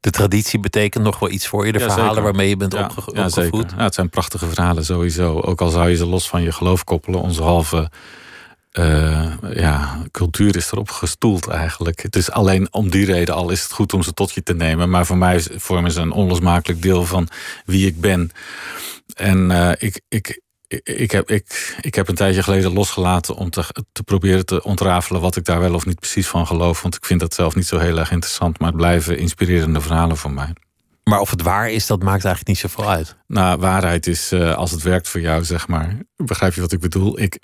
De 0.00 0.10
traditie 0.10 0.60
betekent 0.60 1.04
nog 1.04 1.18
wel 1.18 1.30
iets 1.30 1.46
voor 1.46 1.66
je, 1.66 1.72
de 1.72 1.78
Ja, 1.78 1.84
verhalen 1.84 2.08
zeker. 2.08 2.22
waarmee 2.22 2.48
je 2.48 2.56
bent 2.56 2.72
Ja, 2.72 2.84
opge- 2.84 3.10
ja, 3.14 3.28
zeker. 3.28 3.52
opgevoed. 3.52 3.78
Ja, 3.78 3.84
het 3.84 3.94
zijn 3.94 4.10
prachtige 4.10 4.46
verhalen 4.46 4.84
sowieso. 4.84 5.40
Ook 5.40 5.60
al 5.60 5.68
zou 5.70 5.88
je 5.88 5.96
ze 5.96 6.06
los 6.06 6.28
van 6.28 6.42
je 6.42 6.52
geloof 6.52 6.84
koppelen. 6.84 7.20
Onze 7.20 7.42
halve 7.42 7.90
eh, 8.70 9.32
ja, 9.54 10.02
cultuur 10.10 10.56
is 10.56 10.72
erop 10.72 10.90
gestoeld 10.90 11.48
eigenlijk. 11.48 12.02
Het 12.02 12.16
is 12.16 12.30
alleen 12.30 12.72
om 12.72 12.90
die 12.90 13.04
reden 13.04 13.34
al 13.34 13.50
is 13.50 13.62
het 13.62 13.72
goed 13.72 13.92
om 13.92 14.02
ze 14.02 14.12
tot 14.12 14.32
je 14.32 14.42
te 14.42 14.54
nemen. 14.54 14.90
Maar 14.90 15.06
voor 15.06 15.18
mij 15.18 15.40
vormen 15.40 15.92
ze 15.92 16.00
een 16.00 16.12
onlosmakelijk 16.12 16.82
deel 16.82 17.04
van 17.04 17.28
wie 17.64 17.86
ik 17.86 18.00
ben. 18.00 18.30
En 19.14 19.50
eh, 19.50 19.72
ik, 19.78 20.00
ik, 20.08 20.40
ik, 20.66 20.88
ik, 20.88 21.10
heb, 21.10 21.30
ik, 21.30 21.76
ik 21.80 21.94
heb 21.94 22.08
een 22.08 22.14
tijdje 22.14 22.42
geleden 22.42 22.72
losgelaten 22.72 23.34
om 23.34 23.50
te, 23.50 23.64
te 23.92 24.02
proberen 24.02 24.46
te 24.46 24.62
ontrafelen 24.62 25.20
wat 25.20 25.36
ik 25.36 25.44
daar 25.44 25.60
wel 25.60 25.74
of 25.74 25.86
niet 25.86 26.00
precies 26.00 26.28
van 26.28 26.46
geloof. 26.46 26.82
Want 26.82 26.94
ik 26.94 27.04
vind 27.04 27.20
dat 27.20 27.34
zelf 27.34 27.54
niet 27.54 27.66
zo 27.66 27.78
heel 27.78 27.98
erg 27.98 28.10
interessant. 28.10 28.58
Maar 28.58 28.68
het 28.68 28.76
blijven 28.76 29.18
inspirerende 29.18 29.80
verhalen 29.80 30.16
voor 30.16 30.32
mij. 30.32 30.52
Maar 31.04 31.20
of 31.20 31.30
het 31.30 31.42
waar 31.42 31.70
is, 31.70 31.86
dat 31.86 32.02
maakt 32.02 32.24
eigenlijk 32.24 32.46
niet 32.46 32.58
zoveel 32.58 32.90
uit. 32.90 33.16
Nou, 33.26 33.58
waarheid 33.58 34.06
is 34.06 34.32
eh, 34.32 34.54
als 34.54 34.70
het 34.70 34.82
werkt 34.82 35.08
voor 35.08 35.20
jou, 35.20 35.44
zeg 35.44 35.68
maar. 35.68 35.96
Begrijp 36.16 36.54
je 36.54 36.60
wat 36.60 36.72
ik 36.72 36.80
bedoel? 36.80 37.20
Ik, 37.20 37.38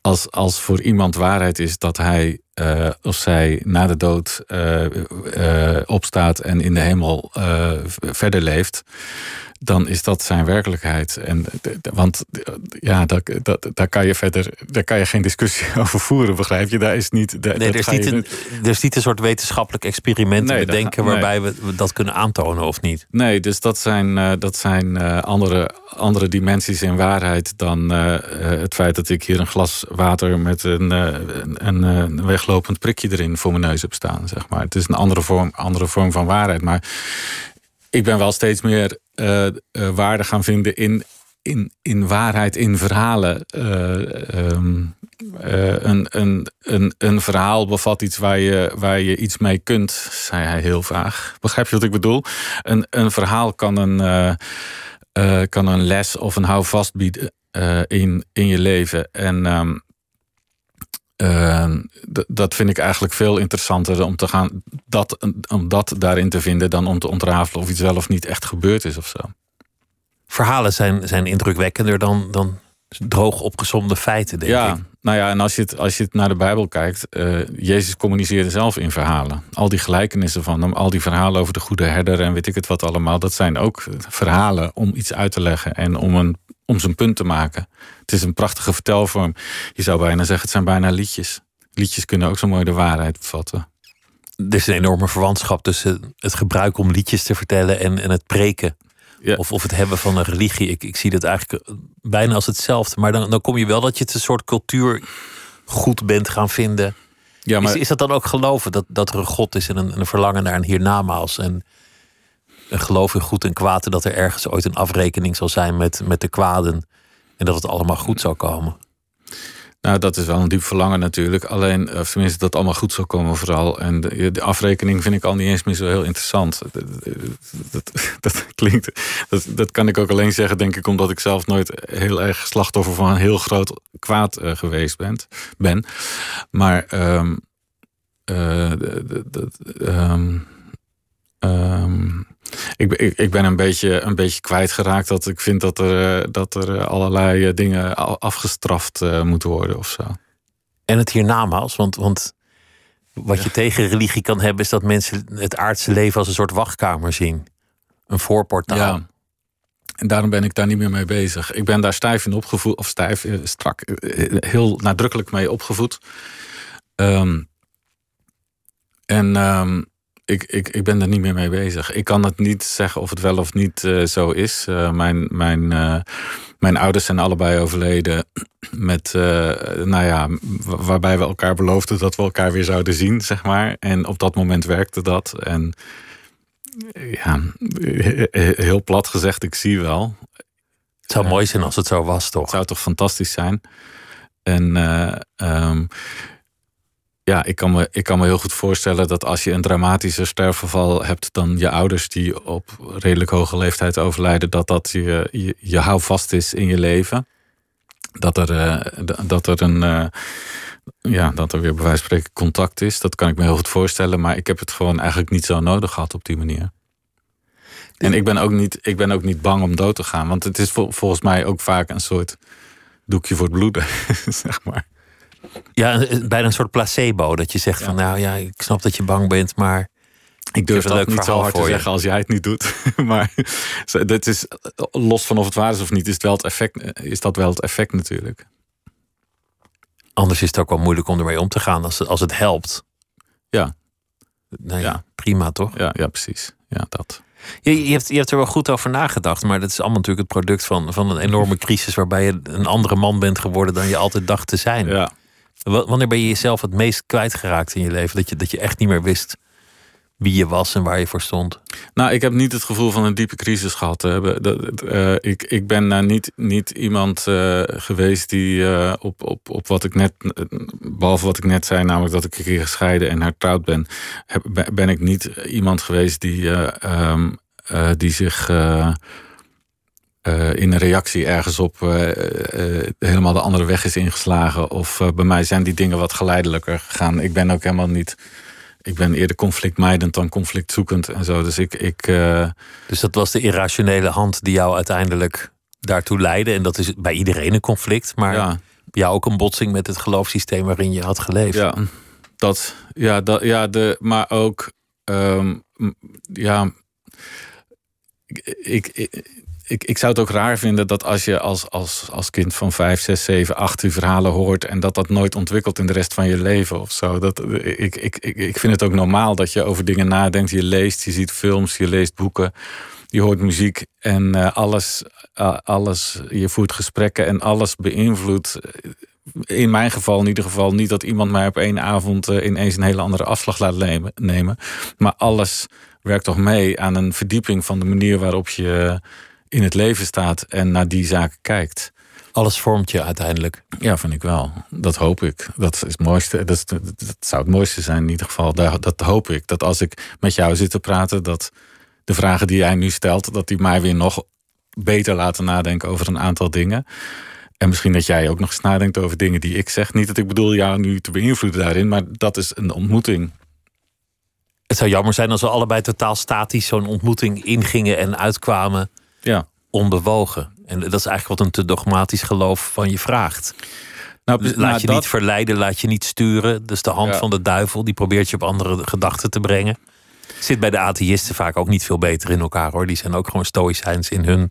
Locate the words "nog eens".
358.40-358.60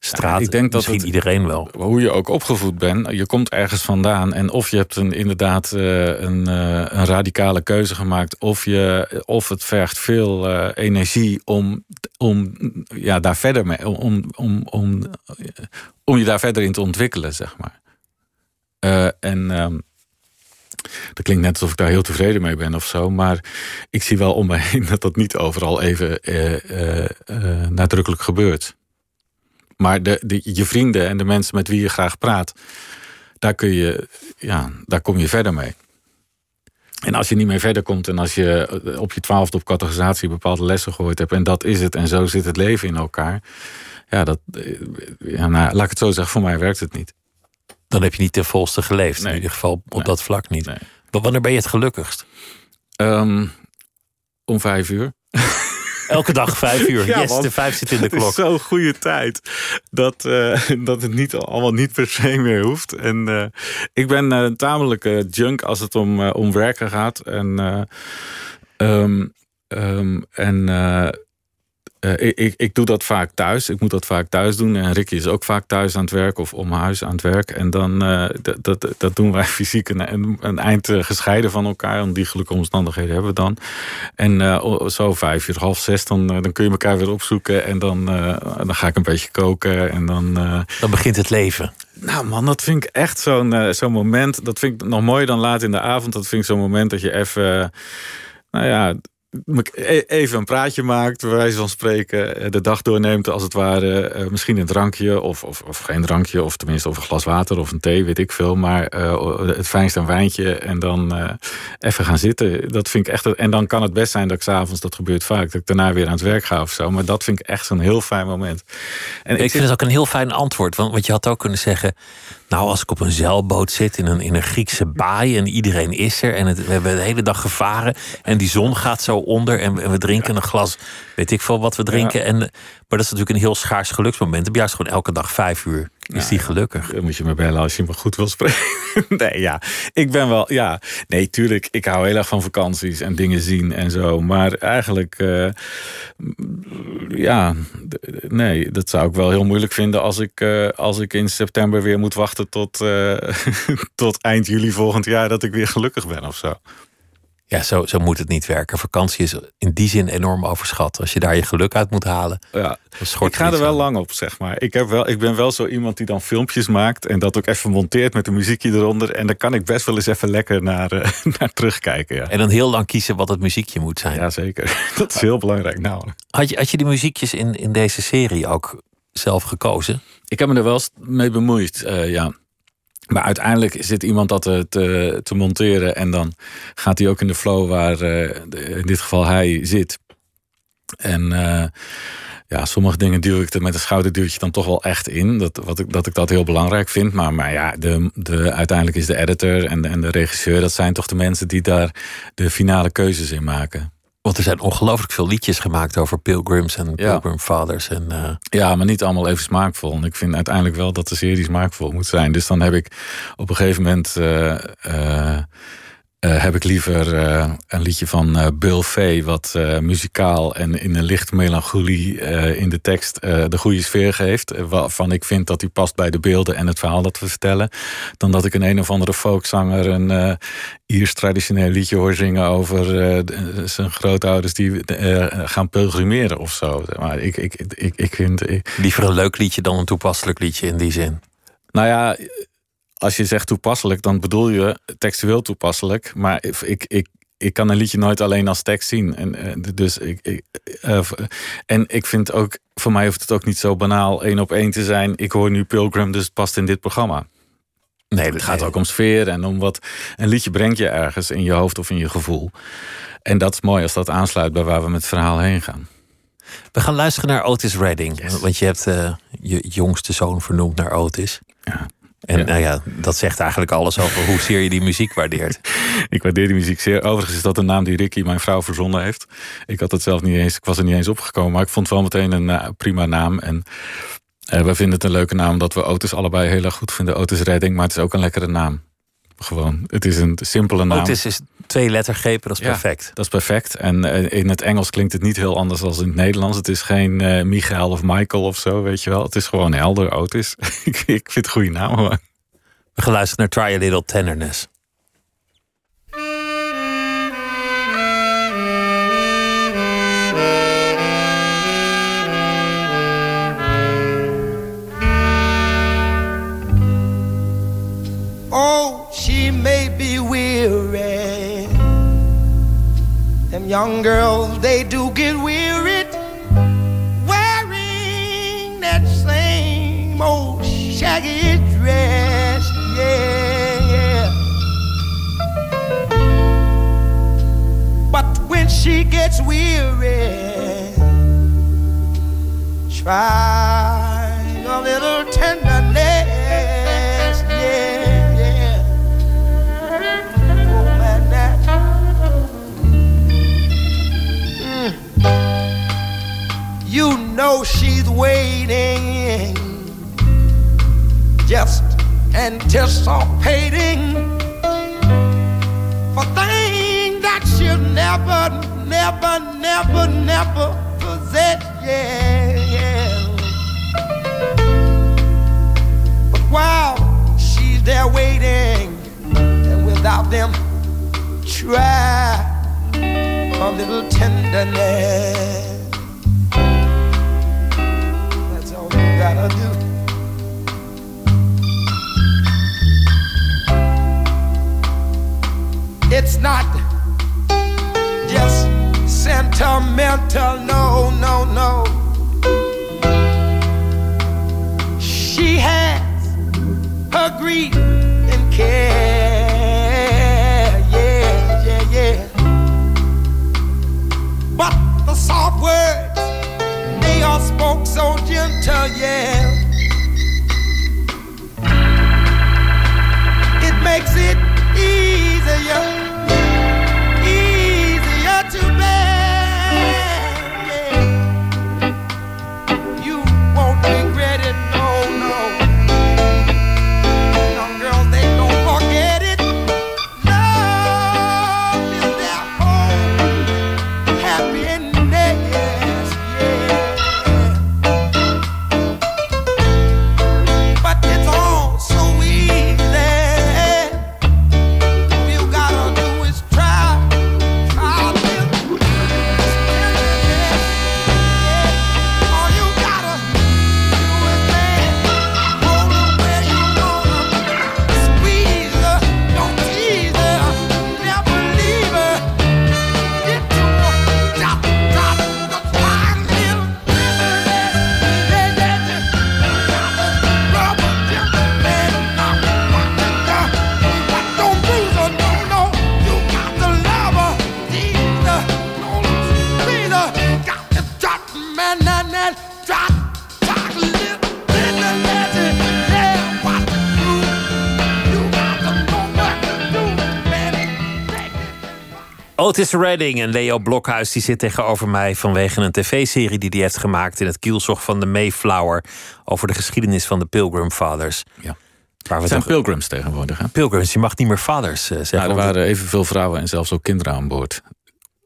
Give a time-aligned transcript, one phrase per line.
[0.00, 0.40] straat.
[0.40, 1.68] ik denk dat Misschien iedereen wel.
[1.72, 4.32] Hoe je ook opgevoed bent, je komt ergens vandaan.
[4.32, 8.38] En of je hebt een, inderdaad uh, een, uh, een, radicale keuze gemaakt.
[8.38, 11.84] Of, je, of het vergt veel uh, energie om,
[12.16, 12.52] om
[12.94, 13.88] ja, daar verder mee.
[13.88, 15.02] Om, om, om,
[16.04, 17.80] om je daar verder in te ontwikkelen, zeg maar.
[19.20, 19.82] en um,
[21.12, 23.10] dat klinkt net alsof ik daar heel tevreden mee ben of zo.
[23.10, 23.44] Maar
[23.90, 26.20] ik zie wel om me heen dat dat niet overal even
[27.74, 28.76] nadrukkelijk gebeurt.
[29.76, 32.52] Maar de, de, je vrienden en de mensen met wie je graag praat,
[33.38, 34.08] daar, kun je,
[34.38, 35.74] ja, daar kom je verder mee.
[37.04, 40.28] En als je niet meer verder komt en als je op je twaalfde op categorisatie
[40.28, 43.42] bepaalde lessen gehoord hebt en dat is het en zo zit het leven in elkaar.
[44.10, 44.38] Ja, dat,
[45.18, 47.14] ja nou, laat ik het zo zeggen, voor mij werkt het niet.
[47.88, 50.66] Dan heb je niet ten volste geleefd, in ieder geval op dat vlak niet.
[50.66, 52.26] Maar wanneer ben je het gelukkigst?
[52.96, 53.50] Um,
[54.44, 55.12] om vijf uur.
[56.08, 57.06] Elke dag vijf uur.
[57.16, 58.20] Ja, yes, de vijf zit in de klok.
[58.20, 59.40] Het is zo'n goede tijd
[59.90, 62.92] dat, uh, dat het niet, allemaal niet per se meer hoeft.
[62.92, 63.44] En uh,
[63.92, 67.20] ik ben uh, tamelijk junk als het om, om werken gaat.
[67.20, 67.86] En,
[68.76, 69.32] um,
[69.68, 70.68] um, en
[72.00, 73.68] uh, ik, ik doe dat vaak thuis.
[73.68, 74.76] Ik moet dat vaak thuis doen.
[74.76, 77.50] En Ricky is ook vaak thuis aan het werk of om huis aan het werk.
[77.50, 81.64] En dan uh, dat, dat, dat doen wij fysiek een, een, eind uh, gescheiden van
[81.66, 81.98] elkaar.
[81.98, 83.56] Want die gelukkige omstandigheden hebben we dan.
[84.14, 87.64] En zo vijf uur, half zes, dan, dan kun je elkaar weer opzoeken.
[87.64, 88.04] En dan,
[88.56, 89.90] dan ga ik een beetje koken.
[89.90, 90.34] En dan,
[90.80, 91.72] dan begint het leven.
[91.92, 94.44] Nou man, dat vind ik echt zo'n zo'n moment.
[94.44, 96.12] Dat vind ik nog mooier dan laat in de avond.
[96.12, 97.70] Dat vind ik zo'n moment dat je even...
[98.50, 98.94] Nou ja,
[100.06, 104.00] even een praatje maakt, bij wijze van spreken, eh, de dag doorneemt als het ware.
[104.00, 107.58] Eh, misschien een drankje of, of, of, geen drankje, of tenminste of een glas water
[107.58, 108.54] of een thee, weet ik veel.
[108.56, 111.30] Maar uh, het fijnste een wijntje en dan uh,
[111.78, 112.68] even gaan zitten.
[112.68, 113.34] Dat vind ik echt.
[113.34, 115.92] En dan kan het best zijn dat ik s'avonds, dat gebeurt vaak, dat ik daarna
[115.92, 116.90] weer aan het werk ga of zo.
[116.90, 118.62] Maar dat vind ik echt zo'n heel fijn moment.
[119.22, 121.38] En ik, ik vind het ook een heel fijn antwoord, want, want je had ook
[121.38, 121.94] kunnen zeggen.
[122.48, 125.90] Nou, als ik op een zeilboot zit in een, in een Griekse baai en iedereen
[125.90, 129.16] is er en het, we hebben de hele dag gevaren en die zon gaat zo
[129.16, 130.78] onder en, we drinken een glas,
[131.16, 132.24] weet ik veel wat we drinken.
[132.24, 132.48] En, maar
[132.88, 134.46] dat is natuurlijk een heel schaars geluksmoment.
[134.46, 136.92] Heb juist gewoon elke dag vijf uur is die gelukkig?
[136.92, 138.56] Dan moet je me bellen als je me goed wil spreken.
[139.08, 139.62] nee, ja.
[139.92, 140.52] Ik ben wel...
[140.52, 141.68] Ja, nee, tuurlijk.
[141.70, 144.20] Ik hou heel erg van vakanties en dingen zien en zo.
[144.20, 145.14] Maar eigenlijk...
[145.18, 145.48] Uh,
[147.08, 147.54] ja,
[148.28, 148.70] nee.
[148.70, 151.98] Dat zou ik wel heel moeilijk vinden als ik, uh, als ik in september weer
[151.98, 153.16] moet wachten tot, uh,
[153.94, 155.28] tot eind juli volgend jaar...
[155.28, 156.54] dat ik weer gelukkig ben of zo.
[157.48, 158.78] Ja, zo, zo moet het niet werken.
[158.78, 161.00] Vakantie is in die zin enorm overschat.
[161.00, 162.38] Als je daar je geluk uit moet halen.
[162.52, 162.78] Ja,
[163.20, 164.62] ik ga er wel lang op, zeg maar.
[164.62, 167.46] Ik, heb wel, ik ben wel zo iemand die dan filmpjes maakt en dat ook
[167.46, 169.10] even monteert met een muziekje eronder.
[169.14, 171.06] En dan kan ik best wel eens even lekker naar, uh,
[171.38, 172.16] naar terugkijken.
[172.16, 172.28] Ja.
[172.28, 174.14] En dan heel lang kiezen wat het muziekje moet zijn.
[174.14, 174.78] Ja, zeker.
[174.98, 175.78] Dat is heel belangrijk.
[175.78, 176.08] Nou.
[176.30, 178.82] Had, je, had je die muziekjes in, in deze serie ook
[179.12, 180.02] zelf gekozen?
[180.28, 182.32] Ik heb me er wel mee bemoeid, uh, ja.
[183.06, 186.32] Maar uiteindelijk zit iemand dat te, te, te, monteren en dan
[186.74, 188.34] gaat hij ook in de flow waar uh,
[188.76, 189.98] in dit geval hij zit.
[190.96, 191.64] En uh,
[192.48, 195.38] ja, sommige dingen duw ik er met een schouderduwtje dan toch wel echt in.
[195.38, 197.12] Dat, wat ik, dat ik dat heel belangrijk vind.
[197.12, 200.72] Maar, maar ja, de, de, uiteindelijk is de editor en de, en de regisseur, dat
[200.72, 201.94] zijn toch de mensen die daar
[202.34, 203.92] de finale keuzes in maken.
[204.26, 207.38] Want er zijn ongelooflijk veel liedjes gemaakt over pilgrims en pilgrim ja.
[207.38, 207.88] fathers.
[207.88, 208.30] En, uh...
[208.40, 209.92] Ja, maar niet allemaal even smaakvol.
[209.92, 212.32] En ik vind uiteindelijk wel dat de serie smaakvol moet zijn.
[212.32, 212.86] Dus dan heb ik
[213.36, 214.14] op een gegeven moment...
[214.18, 215.38] Uh, uh,
[216.26, 220.96] uh, heb ik liever uh, een liedje van uh, Bill Fay, wat muzikaal en in
[220.96, 222.20] een licht melancholie
[222.56, 224.52] in de tekst de goede sfeer geeft.
[224.68, 227.68] Waarvan ik vind dat die past bij de beelden en het verhaal dat we vertellen.
[228.16, 230.38] Dan dat ik een een of andere folkzanger een
[230.86, 232.84] Iers traditioneel liedje hoor zingen over
[233.64, 234.82] zijn grootouders die
[235.44, 236.84] gaan pilgrimeren of zo.
[236.98, 238.50] Maar ik, ik, ik, ik vind.
[238.50, 238.74] Ik...
[238.76, 241.20] Liever een leuk liedje dan een toepasselijk liedje in die zin.
[241.70, 242.16] Nou ja
[242.98, 246.12] als je zegt toepasselijk, dan bedoel je textueel toepasselijk.
[246.14, 249.16] Maar ik, ik, ik kan een liedje nooit alleen als tekst zien.
[249.16, 250.44] En, dus ik, ik
[250.82, 251.00] uh,
[251.66, 254.70] en ik vind ook, voor mij hoeft het ook niet zo banaal één op één
[254.70, 255.12] te zijn.
[255.16, 257.26] Ik hoor nu Pilgrim, dus het past in dit programma.
[258.08, 259.78] Nee, het gaat ook om sfeer en om wat
[260.16, 262.50] een liedje brengt je ergens in je hoofd of in je gevoel.
[263.22, 265.88] En dat is mooi als dat aansluit bij waar we met het verhaal heen gaan.
[266.72, 268.22] We gaan luisteren naar Otis Redding.
[268.22, 268.40] Yes.
[268.40, 271.40] Want je hebt uh, je jongste zoon vernoemd naar Otis.
[271.62, 271.86] Ja.
[272.26, 272.44] En ja.
[272.44, 275.60] nou ja, dat zegt eigenlijk alles over hoezeer je die muziek waardeert.
[276.08, 277.02] ik waardeer die muziek zeer.
[277.02, 279.26] Overigens is dat een naam die Ricky, mijn vrouw, verzonnen heeft.
[279.66, 281.52] Ik had het zelf niet eens, ik was er niet eens opgekomen.
[281.52, 283.38] Maar ik vond wel meteen een uh, prima naam.
[283.38, 283.62] En
[284.54, 287.16] uh, we vinden het een leuke naam, omdat we Otis allebei heel erg goed vinden.
[287.16, 288.82] Otis Redding, maar het is ook een lekkere naam.
[289.38, 291.00] Gewoon, het is een simpele naam.
[291.00, 293.10] Otis is twee lettergrepen, dat is ja, perfect.
[293.14, 293.74] Dat is perfect.
[293.74, 296.56] En uh, in het Engels klinkt het niet heel anders dan in het Nederlands.
[296.56, 299.22] Het is geen uh, Michael of Michael of zo, weet je wel.
[299.22, 300.54] Het is gewoon helder, Otis.
[300.84, 301.94] ik, ik vind het goede naam.
[301.94, 302.18] Maar.
[302.94, 304.66] We gaan luisteren naar Try a Little Tenderness.
[323.66, 326.06] Young girls, they do get wearied
[327.26, 332.64] wearing that same old shaggy dress.
[332.96, 334.30] Yeah, yeah.
[338.12, 340.94] But when she gets weary,
[343.02, 345.75] try a little tenderness.
[356.96, 359.54] You know she's waiting,
[361.46, 361.84] just
[362.34, 364.00] anticipating
[366.14, 368.48] for things that she'll never,
[368.86, 371.62] never, never, never possess.
[371.84, 373.12] Yeah, yeah.
[376.32, 376.96] But while
[377.36, 378.96] she's there waiting,
[379.36, 380.50] and without them,
[381.44, 382.40] try
[382.94, 385.75] a little tenderness.
[389.34, 389.68] Gotta do.
[396.14, 396.64] It's not
[398.28, 398.68] just
[399.08, 401.84] sentimental, no, no, no.
[405.00, 406.26] She has
[407.12, 409.45] her grief and care,
[502.56, 506.76] Otis Redding en Leo Blokhuis die zit tegenover mij vanwege een tv-serie die hij heeft
[506.78, 508.84] gemaakt in het kielzog van de Mayflower
[509.24, 511.22] over de geschiedenis van de Pilgrim Fathers.
[511.40, 511.56] Ja.
[512.08, 513.38] Waar we zijn toch- pilgrims tegenwoordig.
[513.38, 513.48] Hè?
[513.48, 515.18] Pilgrims, je mag niet meer vaders eh, zeggen.
[515.18, 517.62] Ja, er want- waren evenveel vrouwen en zelfs ook kinderen aan boord.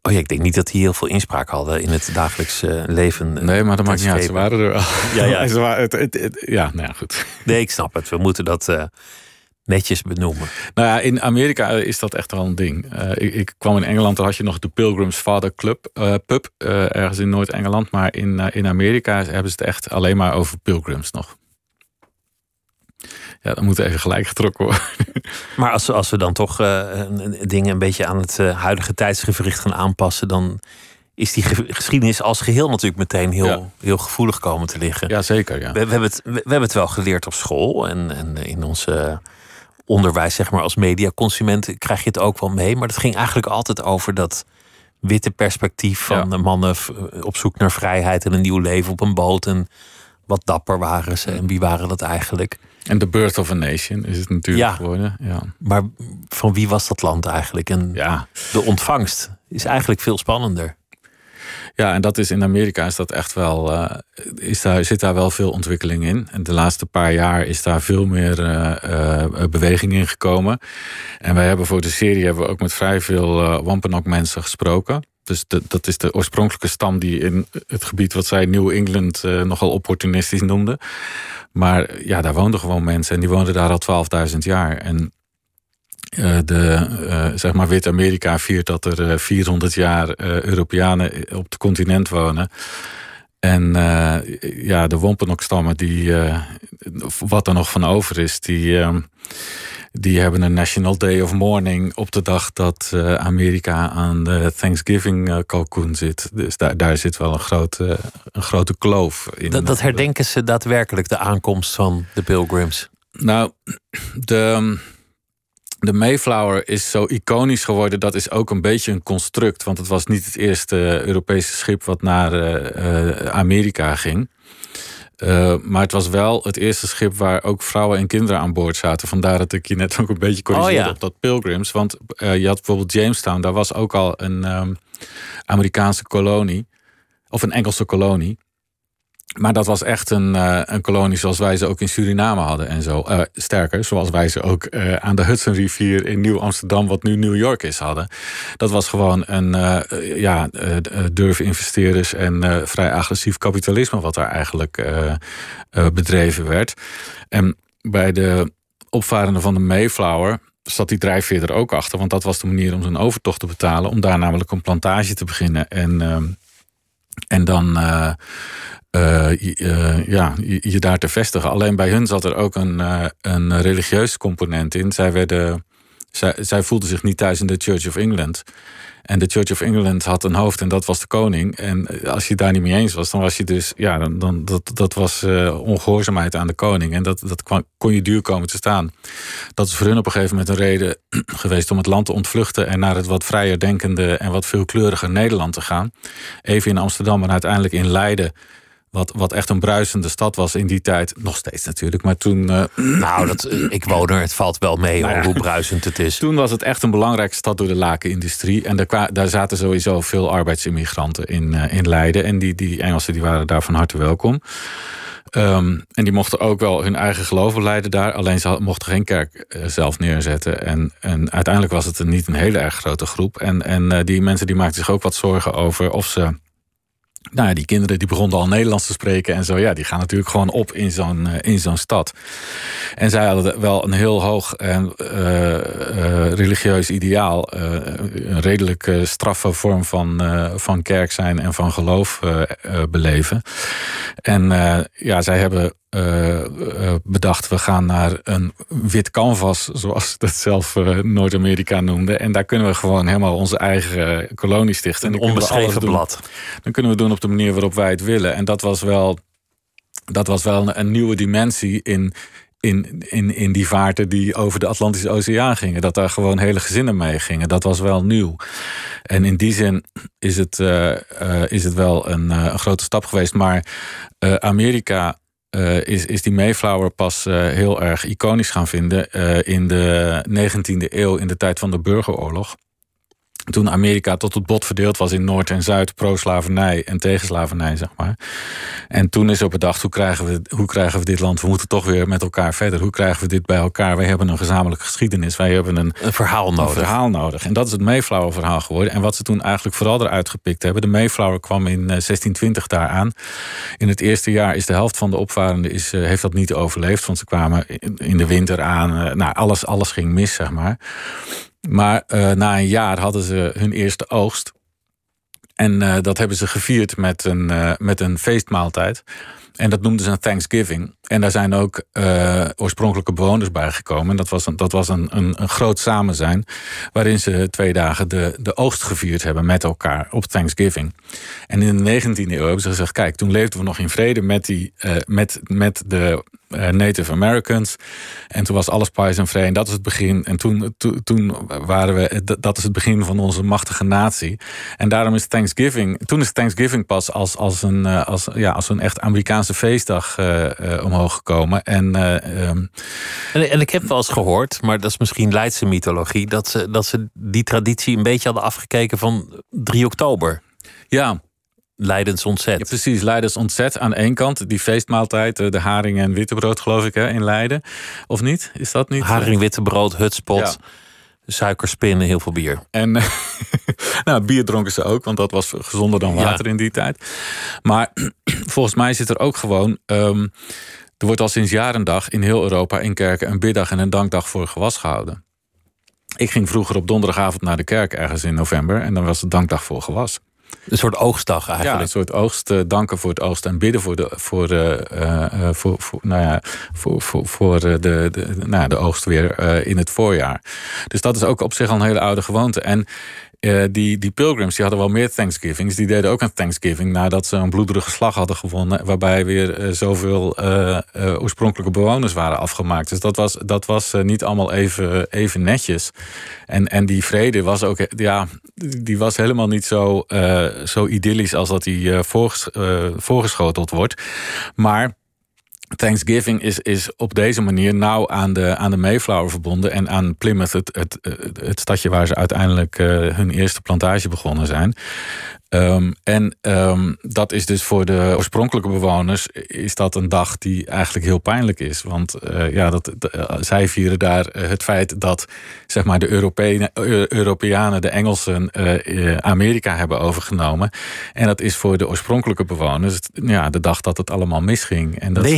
[0.02, 2.82] Oh ja, ik denk niet dat die heel veel inspraak hadden in het dagelijks eh,
[2.86, 3.38] leven.
[3.38, 4.24] eh, Nee, maar dat maakt niet uit.
[4.24, 4.82] Ze waren er wel.
[5.14, 5.46] Ja, ja.
[5.54, 7.26] Ze waren, het, het- het- ja, nou ja, goed.
[7.44, 8.08] Nee, ik snap het.
[8.08, 8.68] We moeten dat
[9.64, 10.48] netjes benoemen.
[10.74, 12.92] Nou ja, in Amerika is dat echt wel een ding.
[12.94, 16.14] Eh, ik, ik kwam in Engeland, daar had je nog de Pilgrims Father Club, eh,
[16.26, 17.90] pub, eh, ergens in Noord-Engeland.
[17.90, 21.36] Maar in, in Amerika hebben ze het echt alleen maar over pilgrims nog.
[23.42, 24.82] Ja, dat moet even gelijk getrokken worden.
[25.56, 26.56] Maar als, we- als we dan toch
[27.42, 30.60] dingen een beetje aan het huidige tijdsgevricht gaan aanpassen, dan
[31.14, 33.70] is die ge- geschiedenis als geheel natuurlijk meteen heel, Ja.
[33.80, 35.08] heel gevoelig komen te liggen.
[35.08, 35.60] Ja, zeker.
[35.60, 35.72] Ja.
[35.72, 38.62] We, we, hebben het, we, we hebben het wel geleerd op school en, en in
[38.62, 39.16] ons eh,
[39.90, 42.76] onderwijs, zeg maar, als mediaconsument krijg je het ook wel mee.
[42.76, 44.44] Maar dat ging eigenlijk altijd over dat
[45.00, 46.24] witte perspectief van Ja.
[46.24, 46.74] de mannen
[47.20, 49.46] op zoek naar vrijheid en een nieuw leven op een boot.
[49.46, 49.68] En
[50.26, 52.58] wat dapper waren ze en wie waren dat eigenlijk?
[52.86, 54.74] En The Birth of a Nation is het natuurlijk Ja.
[54.74, 55.16] geworden.
[55.20, 55.42] Ja.
[55.58, 55.82] Maar
[56.28, 57.70] van wie was dat land eigenlijk?
[57.70, 58.26] En Ja.
[58.52, 60.76] de ontvangst is eigenlijk veel spannender.
[61.74, 63.98] Ja, en dat is in Amerika is dat echt wel, eh,
[64.34, 66.28] is daar, zit daar wel veel ontwikkeling in.
[66.30, 70.58] En de laatste paar jaar is daar veel meer eh, eh, beweging in gekomen.
[71.18, 75.08] En wij hebben voor de serie hebben we ook met vrij veel Wampanoag mensen gesproken.
[75.24, 79.70] Dus dat is de oorspronkelijke stam die in het gebied wat zij New England nogal
[79.70, 80.78] opportunistisch noemden.
[81.52, 84.76] Maar ja, daar woonden gewoon mensen en die woonden daar al 12.000 jaar.
[84.76, 85.12] En
[86.10, 91.44] eh, de, eh, zeg maar, Wit-Amerika viert dat er eh, 400 jaar eh, Europeanen op
[91.44, 92.48] het continent wonen.
[93.38, 93.72] En
[94.56, 96.14] ja, de Wampanoag-stammen, die,
[97.18, 98.96] wat er nog van over is, die, eh,
[99.92, 105.94] die hebben een National Day of Mourning op de dag dat Amerika aan de Thanksgiving-kalkoen
[105.94, 106.30] zit.
[106.32, 107.98] Dus daar, daar zit wel een grote,
[108.32, 109.50] een grote kloof in.
[109.50, 112.88] Dat, dat herdenken ze daadwerkelijk, de aankomst van de pilgrims.
[113.12, 113.50] Nou,
[114.14, 114.78] de,
[115.80, 118.00] de Mayflower is zo iconisch geworden.
[118.00, 119.62] Dat is ook een beetje een construct.
[119.62, 124.28] Want het was niet het eerste Europese schip wat naar eh, eh, Amerika ging.
[125.20, 128.76] Eh, maar het was wel het eerste schip waar ook vrouwen en kinderen aan boord
[128.76, 129.08] zaten.
[129.08, 130.90] Vandaar dat ik je net ook een beetje corrigeerde Oh ja.
[130.90, 131.72] op dat Pilgrims.
[131.72, 133.40] Want eh, je had bijvoorbeeld Jamestown.
[133.40, 134.74] Daar was ook al een ehm,
[135.44, 136.66] Amerikaanse kolonie.
[137.28, 138.38] Of een Engelse kolonie.
[139.38, 142.68] Maar dat was echt een, eh, een kolonie zoals wij ze ook in Suriname hadden
[142.68, 143.00] en zo.
[143.00, 147.36] Eh, sterker, zoals wij ze ook eh, aan de Hudsonrivier in Nieuw-Amsterdam, wat nu New
[147.36, 148.08] York is, hadden.
[148.56, 149.56] Dat was gewoon een
[150.16, 150.48] ja,
[151.12, 154.88] durven investeerders en vrij agressief kapitalisme, wat daar eigenlijk
[155.70, 156.74] bedreven werd.
[157.28, 158.52] En bij de
[158.90, 162.74] opvarenden van de Mayflower zat die drijfveer er ook achter, want dat was de manier
[162.74, 165.68] om zijn overtocht te betalen, om daar namelijk een plantage te beginnen.
[165.68, 166.24] En, ehm,
[167.28, 167.76] en dan.
[167.76, 168.12] eh,
[168.90, 171.50] eh, eh, ja, je, je daar te vestigen.
[171.50, 172.78] Alleen bij hun zat er ook een,
[173.20, 174.92] een religieus component in.
[174.92, 175.64] Zij, werden,
[176.10, 178.42] zij, zij voelden zich niet thuis in de Church of England.
[179.10, 181.56] En de Church of England had een hoofd en dat was de koning.
[181.56, 184.44] En als je daar niet mee eens was, dan was je dus, ja, dan, dan,
[184.44, 186.94] dat, dat was eh, ongehoorzaamheid aan de koning.
[186.94, 187.42] En dat, dat
[187.76, 188.90] kon je duur komen te staan.
[189.54, 190.96] Dat is voor hun op een gegeven moment een reden
[191.42, 195.10] geweest om het land te ontvluchten en naar het wat vrijer denkende en wat veelkleuriger
[195.10, 195.90] Nederland te gaan.
[196.42, 198.32] Even in Amsterdam en uiteindelijk in Leiden.
[198.90, 201.14] Wat, wat echt een bruisende stad was in die tijd.
[201.18, 202.02] Nog steeds natuurlijk.
[202.02, 202.64] Maar toen, eh,
[202.98, 205.22] Nou, dat, eh, ik woon er, het valt wel mee Nou ja.
[205.22, 206.18] hoe bruisend het is.
[206.18, 208.64] toen was het echt een belangrijke stad door de lakenindustrie.
[208.64, 212.24] En daar, daar zaten sowieso veel arbeidsimmigranten in, eh, in Leiden.
[212.24, 214.40] En die, die Engelsen die waren daar van harte welkom.
[215.30, 218.12] Ehm, en die mochten ook wel hun eigen geloof leiden daar.
[218.12, 220.66] Alleen ze mochten geen kerk zelf neerzetten.
[220.66, 223.38] En, en uiteindelijk was het een, niet een hele erg grote groep.
[223.38, 226.34] En, en die mensen die maakten zich ook wat zorgen over of ze
[227.30, 229.58] nou ja, die kinderen die begonnen al Nederlands te spreken en zo.
[229.58, 232.12] Ja, die gaan natuurlijk gewoon op in zo'n eh, in zo'n stad.
[232.94, 237.48] En zij hadden wel een heel hoog en eh, eh, religieus ideaal.
[237.48, 237.72] eh,
[238.14, 240.20] een redelijk straffe vorm van,
[240.56, 242.20] van kerk zijn en van geloof
[242.90, 243.42] beleven.
[244.14, 244.42] En
[244.92, 250.34] ja, zij hebben eh, eh, bedacht, we gaan naar een wit canvas, zoals ze dat
[250.34, 252.20] zelf eh, Noord-Amerika noemden.
[252.20, 255.08] En daar kunnen we gewoon helemaal onze eigen kolonie stichten.
[255.08, 256.20] En Een alles onbeschreven blad.
[256.62, 258.34] dan kunnen we doen op de manier waarop wij het willen.
[258.34, 259.18] En dat was wel,
[260.04, 262.12] dat was wel een, een nieuwe dimensie in,
[262.60, 265.80] in, in, in die vaarten die over de Atlantische Oceaan gingen.
[265.80, 267.48] Dat daar gewoon hele gezinnen mee gingen.
[267.48, 268.36] Dat was wel nieuw.
[269.02, 269.84] En in die zin
[270.18, 270.58] is het,
[271.48, 273.34] is het wel een, een grote stap geweest.
[273.34, 273.64] Maar
[274.38, 275.18] Amerika.
[275.50, 280.24] Eh, is, is die Mayflower pas eh, heel erg iconisch gaan vinden eh, in de
[280.28, 282.56] 19e eeuw, in de tijd van de burgeroorlog.
[283.44, 287.76] Toen Amerika tot het bot verdeeld was in Noord en Zuid, pro-slavernij en tegen slavernij,
[287.76, 288.18] zeg maar.
[288.88, 291.40] En toen is er bedacht, hoe krijgen, we, hoe krijgen we dit land?
[291.40, 292.80] We moeten toch weer met elkaar verder.
[292.80, 293.96] Hoe krijgen we dit bij elkaar?
[293.96, 295.36] Wij hebben een gezamenlijke geschiedenis.
[295.36, 296.68] Wij hebben een, een verhaal nodig.
[296.68, 297.44] Een verhaal nodig.
[297.44, 298.92] En dat is het Mayflower verhaal geworden.
[298.92, 300.82] En wat ze toen eigenlijk vooral eruit gepikt hebben.
[300.82, 303.12] De Mayflower kwam in 1620 daar aan.
[303.76, 306.52] In het eerste jaar is de helft van de opvarenden is, eh, heeft dat niet
[306.52, 307.06] overleefd.
[307.06, 307.66] Want ze kwamen
[307.96, 309.06] in de winter aan.
[309.06, 310.78] Eh, nou, alles, alles ging mis, zeg maar.
[311.68, 314.52] Maar uh, na een jaar hadden ze hun eerste oogst.
[315.54, 319.04] En uh, dat hebben ze gevierd met een, uh, met een feestmaaltijd.
[319.56, 320.94] En dat noemden ze een Thanksgiving.
[321.10, 321.82] En daar zijn ook
[322.56, 324.16] oorspronkelijke bewoners bij gekomen.
[324.16, 326.44] Dat was, een, dat was een, een, een groot samenzijn.
[326.92, 330.94] Waarin ze twee dagen de, de oogst gevierd hebben met elkaar op Thanksgiving.
[331.46, 334.22] En in de 19e eeuw hebben ze gezegd: kijk, toen leefden we nog in vrede
[334.22, 334.72] met, die,
[335.06, 337.76] met, met de uh, Native Americans.
[338.28, 339.46] En toen was alles pais en vrij.
[339.46, 340.24] En dat is het begin.
[340.24, 342.22] En toen, to, toen waren we.
[342.40, 344.38] Dat is het begin van onze machtige natie.
[344.76, 346.06] En daarom is Thanksgiving.
[346.06, 350.50] Toen is Thanksgiving pas als, als, een, als, ja, als een echt Amerikaanse feestdag uh,
[351.00, 351.62] omhoog gekomen.
[351.62, 351.84] En,
[352.48, 352.70] um...
[353.32, 356.26] en, en, ik heb wel eens gehoord, maar dat is misschien Leidse mythologie.
[356.26, 360.42] Dat ze, dat ze die traditie een beetje hadden afgekeken van 3 oktober.
[360.88, 361.20] Ja,
[361.76, 362.58] Leidens ontzet.
[362.58, 364.48] Ja, precies, Leidens ontzet aan één kant.
[364.48, 367.62] Die feestmaaltijd, de haring en wittebrood geloof ik hè, in Leiden.
[368.06, 368.50] Of niet?
[368.54, 369.02] Is dat niet?
[369.02, 370.54] Haring, wittebrood, hutspot, ja.
[371.26, 372.62] suikerspinnen, heel veel bier.
[372.70, 372.90] En
[374.04, 376.50] nou, bier dronken ze ook, want dat was gezonder dan water ja.
[376.50, 377.04] in die tijd.
[377.62, 377.92] Maar
[378.54, 379.78] volgens mij zit er ook gewoon...
[379.86, 380.32] Um,
[381.00, 383.90] er wordt al sinds jaren dag in heel Europa in kerken een biddag en een
[383.90, 385.24] dankdag voor gewas gehouden.
[386.16, 389.30] Ik ging vroeger op donderdagavond naar de kerk ergens in november en dan was het
[389.30, 390.18] dankdag voor gewas.
[390.68, 391.76] Een soort oogstdag eigenlijk.
[391.76, 392.50] Ja, een soort oogst.
[392.50, 396.22] Uh, danken voor het oogst en bidden voor de, voor, uh, uh, voor, voor, nou
[396.22, 396.42] ja,
[396.72, 400.42] voor, voor, voor de, de, nou, de oogst weer in het voorjaar.
[400.86, 402.60] Dus dat is ook op zich al een hele oude gewoonte.
[402.60, 402.86] En
[403.40, 405.74] uh, die, die pilgrims die hadden wel meer Thanksgivings.
[405.74, 408.84] Die deden ook een Thanksgiving nadat ze een bloederige slag hadden gewonnen.
[408.84, 410.78] Waarbij weer uh, zoveel uh,
[411.18, 412.88] oorspronkelijke bewoners waren afgemaakt.
[412.88, 415.90] Dus dat was, dat was niet allemaal even, even netjes.
[416.46, 418.26] En, en die vrede was ook, ja,
[418.78, 420.04] die was helemaal niet zo,
[420.64, 422.48] zo idyllisch als dat die voorges,
[422.96, 424.02] voorgeschoteld wordt.
[424.54, 424.98] Maar
[425.76, 430.16] Thanksgiving is, is op deze manier nauw aan de, aan de Mayflower verbonden en aan
[430.16, 430.98] Plymouth, het, het,
[431.40, 434.74] het stadje waar ze uiteindelijk uh, hun eerste plantage begonnen zijn.
[435.54, 440.66] Um, en um, dat is dus voor de oorspronkelijke bewoners is dat een dag die
[440.66, 441.82] eigenlijk heel pijnlijk is.
[441.82, 445.26] Want uh, ja, dat, de, zij vieren daar het feit dat
[445.66, 446.08] zeg maar, de
[447.08, 448.50] Europeanen, de Engelsen
[449.24, 450.70] Amerika hebben overgenomen.
[451.12, 454.98] En dat is voor de oorspronkelijke bewoners ja, de dag dat het allemaal misging.
[454.98, 455.30] En dat 90%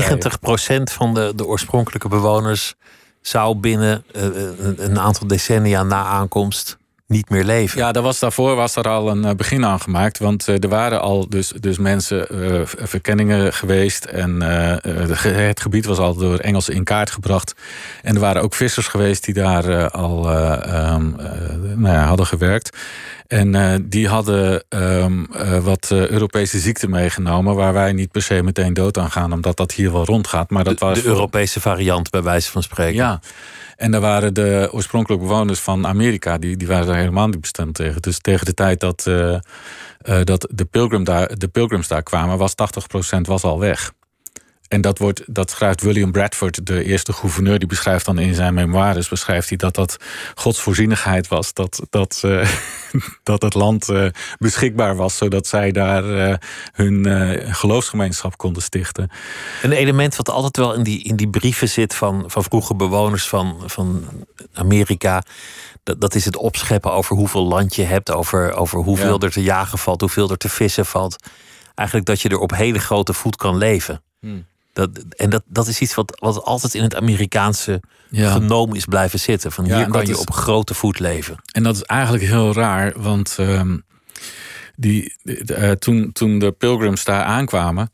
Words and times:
zij... 0.54 0.82
van 0.84 1.14
de, 1.14 1.32
de 1.36 1.46
oorspronkelijke 1.46 2.08
bewoners 2.08 2.74
zou 3.20 3.56
binnen 3.56 4.04
een 4.76 4.98
aantal 4.98 5.26
decennia 5.26 5.82
na 5.82 6.04
aankomst 6.04 6.80
niet 7.12 7.30
meer 7.30 7.44
leven. 7.44 7.78
Ja, 7.78 7.92
daar 7.92 8.02
was, 8.02 8.18
daarvoor 8.18 8.54
was 8.54 8.76
er 8.76 8.88
al 8.88 9.10
een 9.10 9.36
begin 9.36 9.64
aan 9.64 9.80
gemaakt. 9.80 10.18
Want 10.18 10.46
er 10.46 10.68
waren 10.68 11.00
al 11.00 11.28
dus, 11.28 11.52
dus 11.60 11.78
mensen, 11.78 12.26
uh, 12.30 12.60
verkenningen 12.64 13.52
geweest. 13.52 14.04
En 14.04 14.42
uh, 14.42 14.76
het 15.48 15.60
gebied 15.60 15.86
was 15.86 15.98
al 15.98 16.14
door 16.14 16.38
Engelsen 16.38 16.74
in 16.74 16.84
kaart 16.84 17.10
gebracht. 17.10 17.54
En 18.02 18.14
er 18.14 18.20
waren 18.20 18.42
ook 18.42 18.54
vissers 18.54 18.86
geweest 18.86 19.24
die 19.24 19.34
daar 19.34 19.90
al 19.90 20.30
um, 20.30 21.16
nou 21.76 21.94
ja, 21.94 22.04
hadden 22.04 22.26
gewerkt. 22.26 22.76
En 23.26 23.86
die 23.88 24.08
hadden 24.08 24.64
um, 24.68 25.26
uh, 25.36 25.58
wat 25.58 25.88
Europese 25.90 26.58
ziekte 26.58 26.88
meegenomen... 26.88 27.54
waar 27.54 27.72
wij 27.72 27.92
niet 27.92 28.10
per 28.10 28.22
se 28.22 28.42
meteen 28.42 28.74
dood 28.74 28.98
aan 28.98 29.10
gaan... 29.10 29.32
omdat 29.32 29.56
dat 29.56 29.72
hier 29.72 29.92
wel 29.92 30.04
rondgaat. 30.04 30.50
Maar 30.50 30.64
dat 30.64 30.78
de, 30.78 30.84
was 30.86 31.02
de 31.02 31.08
Europese 31.08 31.60
variant, 31.60 32.10
bij 32.10 32.22
wijze 32.22 32.50
van 32.50 32.62
spreken. 32.62 32.94
Ja, 32.94 33.20
en 33.82 33.90
daar 33.90 34.00
waren 34.00 34.34
de 34.34 34.68
oorspronkelijke 34.72 35.24
bewoners 35.24 35.60
van 35.60 35.86
Amerika... 35.86 36.38
die, 36.38 36.56
die 36.56 36.68
waren 36.68 36.86
daar 36.86 36.96
helemaal 36.96 37.28
niet 37.28 37.40
bestand 37.40 37.74
tegen. 37.74 38.02
Dus 38.02 38.18
tegen 38.18 38.46
de 38.46 38.54
tijd 38.54 38.80
dat, 38.80 39.02
dat 40.24 40.48
de, 40.50 40.64
pilgrim 40.64 41.04
daar, 41.04 41.38
de 41.38 41.48
pilgrims 41.48 41.88
daar 41.88 42.02
kwamen... 42.02 42.38
was 42.38 42.54
80% 43.16 43.20
was 43.20 43.42
al 43.42 43.58
weg. 43.58 43.92
En 44.72 44.80
dat, 44.80 44.98
wordt, 44.98 45.22
dat 45.26 45.50
schrijft 45.50 45.80
William 45.80 46.12
Bradford, 46.12 46.66
de 46.66 46.84
eerste 46.84 47.12
gouverneur, 47.12 47.58
die 47.58 47.68
beschrijft 47.68 48.04
dan 48.04 48.18
in 48.18 48.34
zijn 48.34 48.54
memoires, 48.54 49.08
beschrijft 49.08 49.48
hij 49.48 49.58
dat 49.58 49.74
dat 49.74 49.96
godsvoorzienigheid 50.34 51.28
was. 51.28 51.52
Dat, 51.52 51.82
dat, 51.90 52.22
uh, 52.24 52.48
dat 53.22 53.42
het 53.42 53.54
land 53.54 53.88
uh, 53.88 54.06
beschikbaar 54.38 54.96
was, 54.96 55.16
zodat 55.16 55.46
zij 55.46 55.72
daar 55.72 56.04
uh, 56.04 56.34
hun 56.72 57.06
geloofsgemeenschap 57.54 58.36
konden 58.36 58.62
stichten. 58.62 59.10
Een 59.62 59.72
element 59.72 60.16
wat 60.16 60.30
altijd 60.30 60.56
wel 60.56 60.74
in 60.74 60.82
die, 60.82 61.02
in 61.02 61.16
die 61.16 61.30
brieven 61.30 61.68
zit 61.68 61.94
van, 61.94 62.24
van 62.26 62.42
vroege 62.42 62.74
bewoners 62.74 63.28
van, 63.28 63.62
van 63.66 64.04
Amerika. 64.52 65.22
Dat, 65.82 66.00
dat 66.00 66.14
is 66.14 66.24
het 66.24 66.36
opscheppen 66.36 66.92
over 66.92 67.16
hoeveel 67.16 67.44
land 67.44 67.74
je 67.74 67.84
hebt, 67.84 68.10
over, 68.10 68.52
over 68.52 68.78
hoeveel 68.78 69.18
ja. 69.20 69.26
er 69.26 69.32
te 69.32 69.42
jagen 69.42 69.78
valt, 69.78 70.00
hoeveel 70.00 70.30
er 70.30 70.38
te 70.38 70.48
vissen 70.48 70.86
valt. 70.86 71.16
Eigenlijk 71.74 72.06
dat 72.08 72.20
je 72.20 72.28
er 72.28 72.38
op 72.38 72.54
hele 72.54 72.78
grote 72.78 73.12
voet 73.12 73.36
kan 73.36 73.56
leven. 73.56 74.02
Hmm. 74.20 74.50
Dat, 74.72 74.90
en 75.16 75.30
dat, 75.30 75.42
dat 75.46 75.66
is 75.66 75.80
iets 75.80 75.94
wat, 75.94 76.18
wat 76.20 76.42
altijd 76.44 76.74
in 76.74 76.82
het 76.82 76.94
Amerikaanse 76.94 77.80
ja. 78.10 78.32
genoom 78.32 78.74
is 78.74 78.84
blijven 78.84 79.18
zitten. 79.18 79.52
Van 79.52 79.64
hier 79.64 79.88
kan 79.88 80.06
je 80.06 80.12
is, 80.12 80.18
op 80.18 80.32
grote 80.32 80.74
voet 80.74 80.98
leven. 80.98 81.42
En 81.52 81.62
dat 81.62 81.76
is 81.76 81.82
eigenlijk 81.82 82.24
heel 82.24 82.52
raar, 82.52 82.92
want 82.96 83.36
uh, 83.40 83.62
die, 84.76 85.14
uh, 85.24 85.70
toen, 85.70 86.12
toen 86.12 86.38
de 86.38 86.52
pilgrims 86.52 87.04
daar 87.04 87.24
aankwamen. 87.24 87.92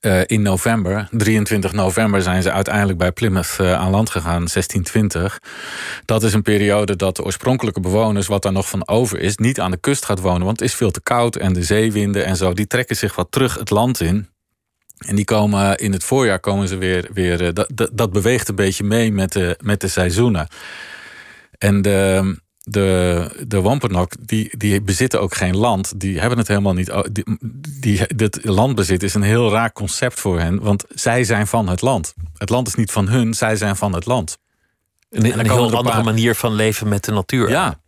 Uh, 0.00 0.20
in 0.26 0.42
november, 0.42 1.08
23 1.10 1.72
november, 1.72 2.22
zijn 2.22 2.42
ze 2.42 2.52
uiteindelijk 2.52 2.98
bij 2.98 3.12
Plymouth 3.12 3.56
uh, 3.60 3.72
aan 3.72 3.90
land 3.90 4.10
gegaan, 4.10 4.46
1620. 4.52 5.40
Dat 6.04 6.22
is 6.22 6.32
een 6.32 6.42
periode 6.42 6.96
dat 6.96 7.16
de 7.16 7.24
oorspronkelijke 7.24 7.80
bewoners, 7.80 8.26
wat 8.26 8.42
daar 8.42 8.52
nog 8.52 8.68
van 8.68 8.88
over 8.88 9.20
is, 9.20 9.36
niet 9.36 9.60
aan 9.60 9.70
de 9.70 9.76
kust 9.76 10.04
gaat 10.04 10.20
wonen. 10.20 10.44
Want 10.44 10.60
het 10.60 10.68
is 10.68 10.74
veel 10.74 10.90
te 10.90 11.00
koud 11.00 11.36
en 11.36 11.52
de 11.52 11.62
zeewinden 11.62 12.24
en 12.24 12.36
zo, 12.36 12.52
die 12.52 12.66
trekken 12.66 12.96
zich 12.96 13.14
wat 13.14 13.30
terug 13.30 13.58
het 13.58 13.70
land 13.70 14.00
in. 14.00 14.28
En 14.96 15.16
die 15.16 15.24
komen 15.24 15.76
in 15.76 15.92
het 15.92 16.04
voorjaar 16.04 16.40
komen 16.40 16.68
ze 16.68 16.76
weer. 16.76 17.08
weer 17.12 17.54
dat, 17.54 17.70
dat, 17.74 17.90
dat 17.92 18.12
beweegt 18.12 18.48
een 18.48 18.54
beetje 18.54 18.84
mee 18.84 19.12
met 19.12 19.32
de, 19.32 19.58
met 19.62 19.80
de 19.80 19.88
seizoenen. 19.88 20.48
En 21.58 21.82
de, 21.82 22.36
de, 22.62 23.44
de 23.46 24.08
die, 24.20 24.56
die 24.56 24.82
bezitten 24.82 25.20
ook 25.20 25.34
geen 25.34 25.56
land. 25.56 26.00
Die 26.00 26.20
hebben 26.20 26.38
het 26.38 26.48
helemaal 26.48 26.74
niet. 26.74 26.92
Die, 27.12 27.24
die, 27.80 28.14
dit 28.16 28.44
landbezit 28.44 29.02
is 29.02 29.14
een 29.14 29.22
heel 29.22 29.50
raar 29.50 29.72
concept 29.72 30.20
voor 30.20 30.40
hen. 30.40 30.60
Want 30.60 30.84
zij 30.88 31.24
zijn 31.24 31.46
van 31.46 31.68
het 31.68 31.80
land. 31.80 32.14
Het 32.36 32.50
land 32.50 32.68
is 32.68 32.74
niet 32.74 32.92
van 32.92 33.08
hun, 33.08 33.34
zij 33.34 33.56
zijn 33.56 33.76
van 33.76 33.94
het 33.94 34.06
land. 34.06 34.38
Een, 35.10 35.38
een 35.38 35.50
heel 35.50 35.76
andere 35.76 36.02
manier 36.02 36.34
van 36.34 36.52
leven 36.52 36.88
met 36.88 37.04
de 37.04 37.12
natuur. 37.12 37.48
Ja, 37.48 37.80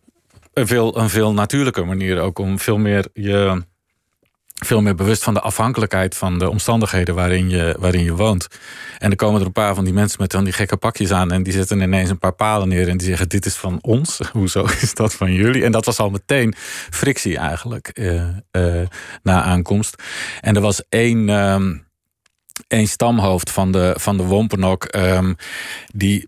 een 0.52 0.66
veel, 0.66 0.98
een 0.98 1.10
veel 1.10 1.32
natuurlijke 1.32 1.84
manier 1.84 2.20
ook 2.20 2.38
om 2.38 2.58
veel 2.58 2.78
meer 2.78 3.08
je 3.12 3.62
veel 4.66 4.82
meer 4.82 4.94
bewust 4.94 5.24
van 5.24 5.34
de 5.34 5.40
afhankelijkheid 5.40 6.16
van 6.16 6.38
de 6.38 6.50
omstandigheden 6.50 7.14
waarin 7.14 7.48
je, 7.48 7.76
waarin 7.78 8.04
je 8.04 8.14
woont. 8.14 8.46
En 8.98 9.08
dan 9.08 9.16
komen 9.16 9.40
er 9.40 9.46
een 9.46 9.52
paar 9.52 9.74
van 9.74 9.84
die 9.84 9.92
mensen 9.92 10.20
met 10.20 10.30
dan 10.30 10.44
die 10.44 10.52
gekke 10.52 10.76
pakjes 10.76 11.12
aan 11.12 11.32
en 11.32 11.42
die 11.42 11.52
zetten 11.52 11.80
ineens 11.80 12.10
een 12.10 12.18
paar 12.18 12.34
palen 12.34 12.68
neer 12.68 12.88
en 12.88 12.96
die 12.96 13.06
zeggen: 13.06 13.28
Dit 13.28 13.46
is 13.46 13.54
van 13.54 13.78
ons. 13.80 14.20
Hoezo 14.32 14.64
is 14.64 14.94
dat 14.94 15.14
van 15.14 15.32
jullie? 15.32 15.64
En 15.64 15.72
dat 15.72 15.84
was 15.84 15.98
al 15.98 16.10
meteen 16.10 16.54
frictie 16.90 17.38
eigenlijk 17.38 17.90
uh, 17.94 18.28
uh, 18.52 18.86
na 19.22 19.42
aankomst. 19.42 20.02
En 20.40 20.54
er 20.54 20.62
was 20.62 20.82
één. 20.88 21.28
Um, 21.28 21.86
één 22.68 22.88
stamhoofd 22.88 23.50
van 23.50 23.72
de, 23.72 23.94
van 23.98 24.16
de 24.16 24.22
Wompenok. 24.22 24.94
Um, 24.96 25.36
die 25.94 26.26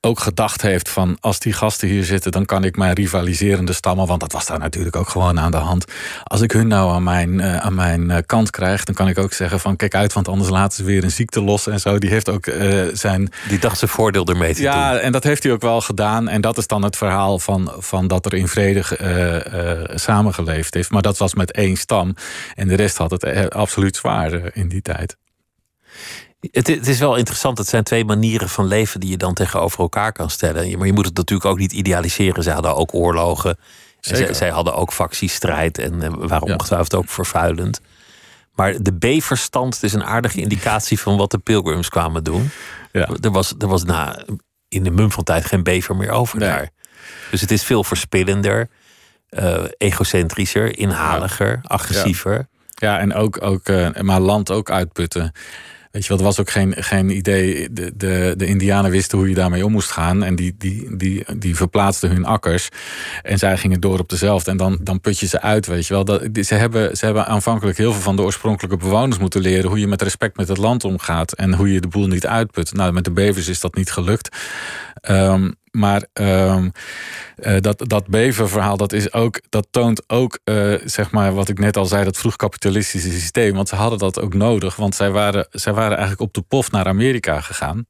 ook 0.00 0.20
gedacht 0.20 0.62
heeft 0.62 0.88
van 0.88 1.16
als 1.20 1.38
die 1.38 1.52
gasten 1.52 1.88
hier 1.88 2.04
zitten, 2.04 2.32
dan 2.32 2.44
kan 2.44 2.64
ik 2.64 2.76
mijn 2.76 2.92
rivaliserende 2.92 3.72
stammen, 3.72 4.06
want 4.06 4.20
dat 4.20 4.32
was 4.32 4.46
daar 4.46 4.58
natuurlijk 4.58 4.96
ook 4.96 5.08
gewoon 5.08 5.40
aan 5.40 5.50
de 5.50 5.56
hand. 5.56 5.84
Als 6.24 6.40
ik 6.40 6.52
hun 6.52 6.68
nou 6.68 6.92
aan 6.92 7.02
mijn, 7.02 7.38
uh, 7.38 7.56
aan 7.56 7.74
mijn 7.74 8.10
uh, 8.10 8.16
kant 8.26 8.50
krijg, 8.50 8.84
dan 8.84 8.94
kan 8.94 9.08
ik 9.08 9.18
ook 9.18 9.32
zeggen 9.32 9.60
van 9.60 9.76
kijk 9.76 9.94
uit, 9.94 10.12
want 10.12 10.28
anders 10.28 10.50
laten 10.50 10.76
ze 10.76 10.84
weer 10.84 11.04
een 11.04 11.10
ziekte 11.10 11.42
los 11.42 11.66
en 11.66 11.80
zo. 11.80 11.98
Die 11.98 12.10
heeft 12.10 12.28
ook 12.28 12.46
uh, 12.46 12.84
zijn. 12.92 13.32
Die 13.48 13.58
dacht 13.58 13.78
zijn 13.78 13.90
voordeel 13.90 14.26
ermee 14.26 14.54
te 14.54 14.62
ja, 14.62 14.72
doen. 14.72 14.96
Ja, 14.96 14.98
en 14.98 15.12
dat 15.12 15.24
heeft 15.24 15.42
hij 15.42 15.52
ook 15.52 15.62
wel 15.62 15.80
gedaan. 15.80 16.28
En 16.28 16.40
dat 16.40 16.58
is 16.58 16.66
dan 16.66 16.82
het 16.82 16.96
verhaal 16.96 17.38
van, 17.38 17.72
van 17.78 18.08
dat 18.08 18.26
er 18.26 18.34
in 18.34 18.48
vrede 18.48 18.82
samengeleefd 19.94 20.74
heeft. 20.74 20.90
Maar 20.90 21.02
dat 21.02 21.18
was 21.18 21.34
met 21.34 21.52
één 21.52 21.76
stam. 21.76 22.14
En 22.54 22.68
de 22.68 22.76
rest 22.76 22.96
had 22.96 23.10
het 23.10 23.50
absoluut 23.50 23.96
zwaar 23.96 24.56
in 24.56 24.68
die 24.68 24.82
tijd. 24.82 25.16
Het, 26.40 26.66
het, 26.66 26.86
is 26.86 26.98
wel 26.98 27.16
interessant. 27.16 27.58
Het 27.58 27.68
zijn 27.68 27.84
twee 27.84 28.04
manieren 28.04 28.48
van 28.48 28.66
leven 28.66 29.00
die 29.00 29.10
je 29.10 29.16
dan 29.16 29.34
tegenover 29.34 29.80
elkaar 29.80 30.12
kan 30.12 30.30
stellen. 30.30 30.78
Maar 30.78 30.86
je 30.86 30.92
moet 30.92 31.06
het 31.06 31.16
natuurlijk 31.16 31.50
ook 31.50 31.58
niet 31.58 31.72
idealiseren. 31.72 32.42
Ze 32.42 32.50
hadden 32.50 32.76
ook 32.76 32.94
oorlogen. 32.94 33.58
Zij, 34.00 34.34
zij, 34.34 34.50
hadden 34.50 34.74
ook 34.74 34.92
factiestrijd 34.92 35.78
en 35.78 36.28
waren 36.28 36.48
ja. 36.48 36.52
ongetwijfeld 36.52 36.94
ook 36.94 37.08
vervuilend. 37.08 37.80
Maar 38.54 38.82
de 38.82 38.92
B-verstand 38.92 39.82
is 39.82 39.92
een 39.92 40.04
aardige 40.04 40.40
indicatie 40.40 41.00
van 41.00 41.16
wat 41.16 41.30
de 41.30 41.38
pilgrims 41.38 41.88
kwamen 41.88 42.24
doen. 42.24 42.50
Ja. 42.92 43.08
Er 43.20 43.30
was, 43.30 43.54
er 43.58 43.68
was 43.68 43.84
na, 43.84 44.24
in 44.68 44.84
de 44.84 44.90
mum 44.90 45.10
van 45.10 45.24
tijd 45.24 45.44
geen 45.44 45.62
bever 45.62 45.96
meer 45.96 46.10
over 46.10 46.38
nee. 46.38 46.48
daar. 46.48 46.70
Dus 47.30 47.40
het 47.40 47.50
is 47.50 47.62
veel 47.62 47.84
verspillender, 47.84 48.68
uh, 49.30 49.64
egocentrischer, 49.78 50.78
inhaliger, 50.78 51.50
ja. 51.50 51.60
agressiever. 51.62 52.48
Ja, 52.74 52.98
en 52.98 53.14
ook, 53.14 53.42
ook 53.42 53.68
uh, 53.68 53.88
maar 54.00 54.20
land 54.20 54.50
ook 54.50 54.70
uitputten. 54.70 55.32
Weet 55.90 56.02
je 56.02 56.08
wel, 56.08 56.18
er 56.18 56.24
was 56.24 56.40
ook 56.40 56.50
geen, 56.50 56.74
geen 56.78 57.10
idee. 57.10 57.72
De, 57.72 57.92
de, 57.96 58.34
de 58.36 58.46
Indianen 58.46 58.90
wisten 58.90 59.18
hoe 59.18 59.28
je 59.28 59.34
daarmee 59.34 59.64
om 59.64 59.72
moest 59.72 59.90
gaan. 59.90 60.22
En 60.22 60.34
die, 60.34 60.54
die, 60.58 60.96
die, 60.96 61.24
die 61.38 61.56
verplaatsten 61.56 62.10
hun 62.10 62.24
akkers. 62.24 62.68
En 63.22 63.38
zij 63.38 63.56
gingen 63.56 63.80
door 63.80 63.98
op 63.98 64.08
dezelfde. 64.08 64.50
En 64.50 64.56
dan, 64.56 64.78
dan 64.82 65.00
put 65.00 65.18
je 65.18 65.26
ze 65.26 65.40
uit, 65.40 65.66
weet 65.66 65.86
je 65.86 65.94
wel. 65.94 66.04
Dat, 66.04 66.22
ze, 66.40 66.54
hebben, 66.54 66.96
ze 66.96 67.04
hebben 67.04 67.26
aanvankelijk 67.26 67.78
heel 67.78 67.92
veel 67.92 68.02
van 68.02 68.16
de 68.16 68.22
oorspronkelijke 68.22 68.76
bewoners 68.76 69.18
moeten 69.18 69.40
leren. 69.40 69.68
Hoe 69.70 69.80
je 69.80 69.86
met 69.86 70.02
respect 70.02 70.36
met 70.36 70.48
het 70.48 70.58
land 70.58 70.84
omgaat. 70.84 71.32
En 71.32 71.54
hoe 71.54 71.72
je 71.72 71.80
de 71.80 71.88
boel 71.88 72.06
niet 72.06 72.26
uitput. 72.26 72.72
Nou, 72.72 72.92
met 72.92 73.04
de 73.04 73.12
bevers 73.12 73.48
is 73.48 73.60
dat 73.60 73.74
niet 73.74 73.90
gelukt. 73.90 74.36
Um, 75.10 75.54
maar 75.70 76.06
um, 76.12 76.72
uh, 77.36 77.56
dat, 77.60 77.82
dat 77.86 78.06
beververhaal, 78.06 78.76
dat, 78.76 78.92
is 78.92 79.12
ook, 79.12 79.40
dat 79.48 79.66
toont 79.70 80.02
ook, 80.06 80.38
uh, 80.44 80.74
zeg 80.84 81.10
maar, 81.10 81.34
wat 81.34 81.48
ik 81.48 81.58
net 81.58 81.76
al 81.76 81.86
zei, 81.86 82.04
dat 82.04 82.16
vroeg 82.16 82.36
kapitalistische 82.36 83.10
systeem. 83.10 83.54
Want 83.54 83.68
ze 83.68 83.74
hadden 83.74 83.98
dat 83.98 84.20
ook 84.20 84.34
nodig, 84.34 84.76
want 84.76 84.94
zij 84.94 85.10
waren, 85.10 85.46
zij 85.50 85.72
waren 85.72 85.96
eigenlijk 85.96 86.20
op 86.20 86.34
de 86.34 86.42
pof 86.42 86.70
naar 86.70 86.86
Amerika 86.86 87.40
gegaan. 87.40 87.86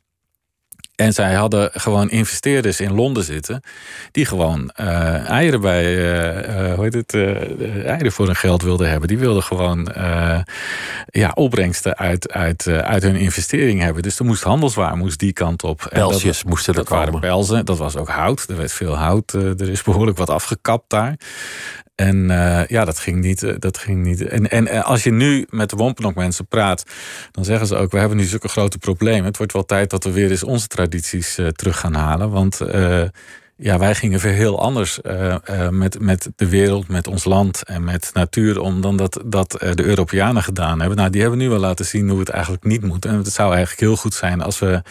En 1.00 1.12
zij 1.12 1.34
hadden 1.34 1.70
gewoon 1.72 2.10
investeerders 2.10 2.80
in 2.80 2.92
Londen 2.92 3.24
zitten. 3.24 3.62
die 4.10 4.24
gewoon 4.24 4.70
uh, 4.80 5.28
eieren 5.28 5.60
bij. 5.60 5.84
Uh, 5.96 6.74
hoe 6.74 6.84
heet 6.84 6.94
het? 6.94 7.14
eieren 7.84 8.12
voor 8.12 8.26
hun 8.26 8.36
geld 8.36 8.62
wilden 8.62 8.90
hebben. 8.90 9.08
Die 9.08 9.18
wilden 9.18 9.42
gewoon 9.42 9.88
ja, 11.06 11.30
opbrengsten 11.34 11.96
uit, 11.96 12.32
uit, 12.32 12.66
uit 12.66 13.02
hun 13.02 13.16
investering 13.16 13.80
hebben. 13.80 14.02
Dus 14.02 14.18
er 14.18 14.24
moest 14.24 14.42
handelswaar 14.42 14.96
moest 14.96 15.18
die 15.18 15.32
kant 15.32 15.62
op. 15.62 15.86
Pelsjes 15.92 16.44
moesten 16.44 16.72
er 16.72 16.78
dat 16.78 16.88
komen. 16.88 17.04
waren 17.04 17.20
pelzen. 17.20 17.64
Dat 17.64 17.78
was 17.78 17.96
ook 17.96 18.08
hout. 18.08 18.46
Er 18.48 18.56
werd 18.56 18.72
veel 18.72 18.96
hout. 18.96 19.32
er 19.32 19.68
is 19.68 19.82
behoorlijk 19.82 20.18
wat 20.18 20.30
afgekapt 20.30 20.84
daar. 20.90 21.16
En 22.00 22.30
uh, 22.30 22.66
ja, 22.66 22.84
dat 22.84 22.98
ging 22.98 23.20
niet. 23.20 23.60
Dat 23.62 23.78
ging 23.78 24.02
niet. 24.02 24.26
En, 24.26 24.50
en 24.50 24.84
als 24.84 25.02
je 25.02 25.10
nu 25.10 25.46
met 25.50 25.70
de 25.70 25.76
Wompenok 25.76 26.14
mensen 26.14 26.46
praat, 26.46 26.84
dan 27.30 27.44
zeggen 27.44 27.66
ze 27.66 27.76
ook: 27.76 27.90
we 27.90 27.98
hebben 27.98 28.16
nu 28.16 28.24
zulke 28.24 28.48
grote 28.48 28.78
problemen. 28.78 29.24
Het 29.24 29.36
wordt 29.36 29.52
wel 29.52 29.64
tijd 29.64 29.90
dat 29.90 30.04
we 30.04 30.12
weer 30.12 30.30
eens 30.30 30.44
onze 30.44 30.66
tradities 30.66 31.38
terug 31.52 31.80
gaan 31.80 31.94
halen. 31.94 32.30
Want 32.30 32.60
ja, 33.56 33.78
wij 33.78 33.94
gingen 33.94 34.20
veel 34.20 34.32
heel 34.32 34.60
anders 34.60 34.98
met, 35.70 36.00
met 36.00 36.28
de 36.36 36.48
wereld, 36.48 36.88
met 36.88 37.06
ons 37.06 37.24
land 37.24 37.64
en 37.64 37.84
met 37.84 38.10
natuur 38.14 38.60
om 38.60 38.80
dan 38.80 38.96
dat, 38.96 39.22
dat 39.24 39.50
de 39.50 39.84
Europeanen 39.84 40.42
gedaan 40.42 40.80
hebben. 40.80 40.98
Nou, 40.98 41.10
die 41.10 41.20
hebben 41.20 41.38
nu 41.38 41.48
wel 41.48 41.58
laten 41.58 41.84
zien 41.84 42.08
hoe 42.08 42.18
het 42.18 42.28
eigenlijk 42.28 42.64
niet 42.64 42.82
moet. 42.82 43.04
En 43.04 43.14
het 43.14 43.32
zou 43.32 43.50
eigenlijk 43.50 43.80
heel 43.80 43.96
goed 43.96 44.14
zijn 44.14 44.42
als 44.42 44.58
we 44.58 44.82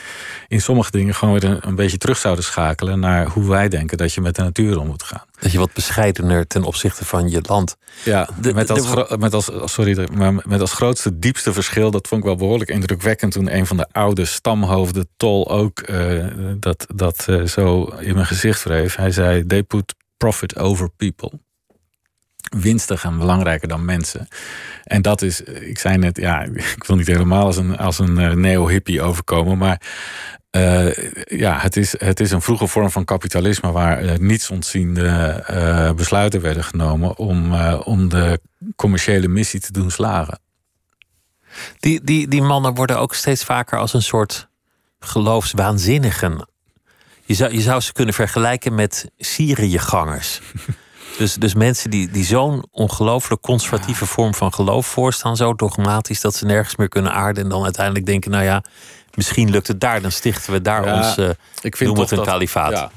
in 0.48 0.62
sommige 0.62 0.92
dingen 0.92 1.16
gewoon 1.16 1.40
weer 1.40 1.58
een 1.62 1.76
beetje 1.76 1.98
terug 1.98 2.18
zouden 2.18 2.44
schakelen 2.44 3.00
naar 3.00 3.28
hoe 3.28 3.50
wij 3.50 3.70
denken 3.70 3.98
dat 3.98 4.14
je 4.14 4.22
met 4.22 4.36
de 4.36 4.42
natuur 4.42 4.80
om 4.80 4.88
moet 4.88 5.04
gaan. 5.04 5.29
Dat 5.40 5.52
je 5.52 5.58
wat 5.58 5.74
bescheidener 5.74 6.48
ten 6.48 6.64
opzichte 6.64 7.06
van 7.06 7.30
je 7.30 7.40
land. 7.42 7.78
Ja, 8.04 8.30
de, 8.42 8.54
met, 8.54 8.70
als, 8.70 8.92
de, 8.92 9.16
met, 9.20 9.34
als, 9.34 9.52
sorry, 9.64 10.08
maar 10.14 10.34
met 10.34 10.62
als 10.62 10.74
grootste, 10.74 11.20
diepste 11.20 11.54
verschil, 11.54 11.92
dat 11.92 12.08
vond 12.08 12.22
ik 12.22 12.28
wel 12.28 12.36
behoorlijk 12.36 12.70
indrukwekkend 12.70 13.32
toen 13.32 13.56
een 13.56 13.66
van 13.66 13.78
de 13.78 13.88
oude 13.92 14.26
stamhoofden, 14.26 15.10
Tol, 15.18 15.52
ook 15.52 15.90
uh, 15.90 16.28
dat, 16.60 16.86
dat 16.96 17.26
uh, 17.30 17.46
zo 17.46 17.84
in 17.84 18.14
mijn 18.14 18.26
gezicht 18.26 18.64
wreef. 18.64 18.96
Hij 18.96 19.12
zei: 19.12 19.46
They 19.46 19.64
put 19.64 19.96
profit 20.18 20.58
over 20.58 20.90
people. 20.90 21.32
Winsten 22.58 22.98
gaan 22.98 23.18
belangrijker 23.18 23.68
dan 23.68 23.86
mensen. 23.86 24.28
En 24.84 25.02
dat 25.02 25.22
is, 25.22 25.42
ik 25.42 25.80
zei 25.80 25.98
net, 25.98 26.18
ja, 26.18 26.42
ik 26.78 26.84
wil 26.88 26.96
niet 26.96 27.08
helemaal 27.08 27.46
als 27.46 27.58
een, 27.58 27.78
als 27.78 28.00
een 28.00 28.42
neo-hippie 28.42 29.02
overkomen, 29.02 29.58
maar 29.58 29.82
uh, 30.52 30.96
ja, 31.24 31.60
het 31.60 31.78
is, 31.78 32.00
het 32.00 32.20
is 32.20 32.32
een 32.32 32.42
vroege 32.42 32.68
vorm 32.68 32.92
van 32.92 33.06
kapitalisme 33.06 33.72
waar 33.72 34.04
uh, 34.04 34.16
niets 34.18 34.50
ontziende 34.50 35.44
uh, 35.52 35.92
besluiten 35.92 36.42
werden 36.42 36.64
genomen 36.64 37.18
om, 37.18 37.54
om 37.74 38.10
de 38.10 38.42
commerciële 38.76 39.28
missie 39.28 39.60
te 39.60 39.72
doen 39.72 39.92
slagen. 39.92 40.40
Die, 41.80 42.04
die, 42.04 42.28
die 42.28 42.42
mannen 42.42 42.74
worden 42.74 43.00
ook 43.00 43.14
steeds 43.14 43.44
vaker 43.44 43.80
als 43.80 43.94
een 43.94 44.02
soort 44.02 44.48
geloofswaanzinnigen. 45.00 46.48
Je 47.26 47.34
zou, 47.34 47.54
je 47.54 47.62
zou 47.62 47.82
ze 47.82 47.94
kunnen 47.94 48.14
vergelijken 48.14 48.76
met 48.76 49.12
Syriëgangers. 49.18 50.42
Dus, 51.20 51.36
dus 51.36 51.54
mensen 51.54 51.90
die, 51.90 52.12
die 52.12 52.26
zo'n 52.26 52.66
ongelooflijk 52.72 53.42
conservatieve 53.42 54.06
vorm 54.06 54.34
van 54.34 54.54
geloof 54.54 54.88
voorstaan, 54.88 55.36
zo 55.36 55.54
dogmatisch 55.54 56.22
dat 56.22 56.36
ze 56.36 56.46
nergens 56.46 56.76
meer 56.76 56.90
kunnen 56.90 57.14
aarden 57.14 57.44
en 57.44 57.50
dan 57.50 57.64
uiteindelijk 57.64 58.06
denken: 58.06 58.32
nou 58.32 58.44
ja, 58.44 58.64
misschien 59.14 59.50
lukt 59.50 59.68
het 59.68 59.80
daar, 59.80 60.02
dan 60.02 60.12
stichten 60.12 60.54
we 60.54 60.62
daar 60.62 60.86
ja, 60.86 60.98
ons, 60.98 61.18
uh, 61.18 61.30
ik 61.62 61.78
vind 61.78 61.90
noem 61.90 62.00
het 62.00 62.12
een 62.12 62.18
dat, 62.18 62.26
kalifaat. 62.26 62.72
Ja. 62.72 62.92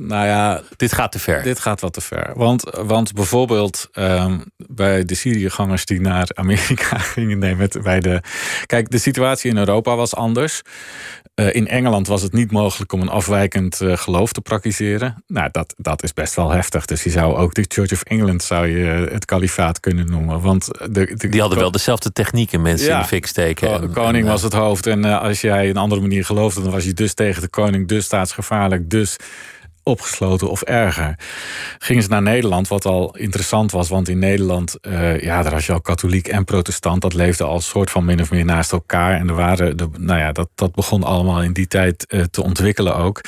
Nou 0.00 0.26
ja, 0.26 0.60
dit 0.76 0.92
gaat 0.92 1.12
te 1.12 1.18
ver. 1.18 1.42
Dit 1.42 1.60
gaat 1.60 1.80
wat 1.80 1.92
te 1.92 2.00
ver. 2.00 2.32
Want, 2.34 2.62
want 2.82 3.12
bijvoorbeeld 3.12 3.88
um, 3.94 4.44
bij 4.56 5.04
de 5.04 5.14
Syriëgangers 5.14 5.84
die 5.84 6.00
naar 6.00 6.28
Amerika 6.34 6.98
gingen, 7.14 7.38
nee, 7.38 7.54
met, 7.54 7.82
bij 7.82 8.00
de. 8.00 8.20
Kijk, 8.66 8.90
de 8.90 8.98
situatie 8.98 9.50
in 9.50 9.56
Europa 9.56 9.96
was 9.96 10.14
anders. 10.14 10.62
Uh, 11.34 11.54
in 11.54 11.68
Engeland 11.68 12.06
was 12.06 12.22
het 12.22 12.32
niet 12.32 12.50
mogelijk 12.50 12.92
om 12.92 13.00
een 13.00 13.08
afwijkend 13.08 13.80
uh, 13.80 13.96
geloof 13.96 14.32
te 14.32 14.40
praktiseren. 14.40 15.24
Nou, 15.26 15.48
dat, 15.52 15.74
dat 15.76 16.02
is 16.02 16.12
best 16.12 16.34
wel 16.34 16.50
heftig. 16.50 16.84
Dus 16.84 17.02
je 17.02 17.10
zou 17.10 17.36
ook 17.36 17.54
de 17.54 17.64
Church 17.68 17.92
of 17.92 18.02
England 18.02 18.42
zou 18.42 18.66
je 18.66 19.08
het 19.10 19.24
kalifaat 19.24 19.80
kunnen 19.80 20.10
noemen. 20.10 20.40
Want 20.40 20.66
de, 20.66 21.14
de, 21.14 21.28
die 21.28 21.40
hadden 21.40 21.58
wel 21.58 21.70
dezelfde 21.70 22.12
technieken, 22.12 22.62
mensen 22.62 22.88
ja, 22.88 22.94
in 22.94 23.02
de 23.02 23.08
fik 23.08 23.26
steken. 23.26 23.80
De 23.80 23.88
koning 23.88 24.24
en, 24.24 24.30
was 24.30 24.42
het 24.42 24.52
hoofd. 24.52 24.86
En 24.86 25.06
uh, 25.06 25.20
als 25.22 25.40
jij 25.40 25.70
een 25.70 25.76
andere 25.76 26.00
manier 26.00 26.24
geloofde, 26.24 26.62
dan 26.62 26.70
was 26.70 26.84
je 26.84 26.94
dus 26.94 27.14
tegen 27.14 27.42
de 27.42 27.48
koning, 27.48 27.88
dus 27.88 28.04
staatsgevaarlijk, 28.04 28.90
dus 28.90 29.16
opgesloten 29.88 30.50
of 30.50 30.62
erger. 30.62 31.18
Gingen 31.78 32.02
ze 32.02 32.08
naar 32.08 32.22
Nederland, 32.22 32.68
wat 32.68 32.84
al 32.84 33.16
interessant 33.16 33.70
was, 33.70 33.88
want 33.88 34.08
in 34.08 34.18
Nederland, 34.18 34.76
uh, 34.82 35.20
ja, 35.20 35.42
daar 35.42 35.52
was 35.52 35.66
je 35.66 35.72
al 35.72 35.80
katholiek 35.80 36.28
en 36.28 36.44
protestant, 36.44 37.02
dat 37.02 37.14
leefde 37.14 37.44
al 37.44 37.60
soort 37.60 37.90
van 37.90 38.04
min 38.04 38.20
of 38.20 38.30
meer 38.30 38.44
naast 38.44 38.72
elkaar. 38.72 39.18
En 39.18 39.28
er 39.28 39.34
waren, 39.34 39.76
nou 39.98 40.18
ja, 40.18 40.32
dat, 40.32 40.48
dat 40.54 40.74
begon 40.74 41.04
allemaal 41.04 41.42
in 41.42 41.52
die 41.52 41.66
tijd 41.66 42.04
uh, 42.08 42.22
te 42.22 42.42
ontwikkelen 42.42 42.96
ook. 42.96 43.20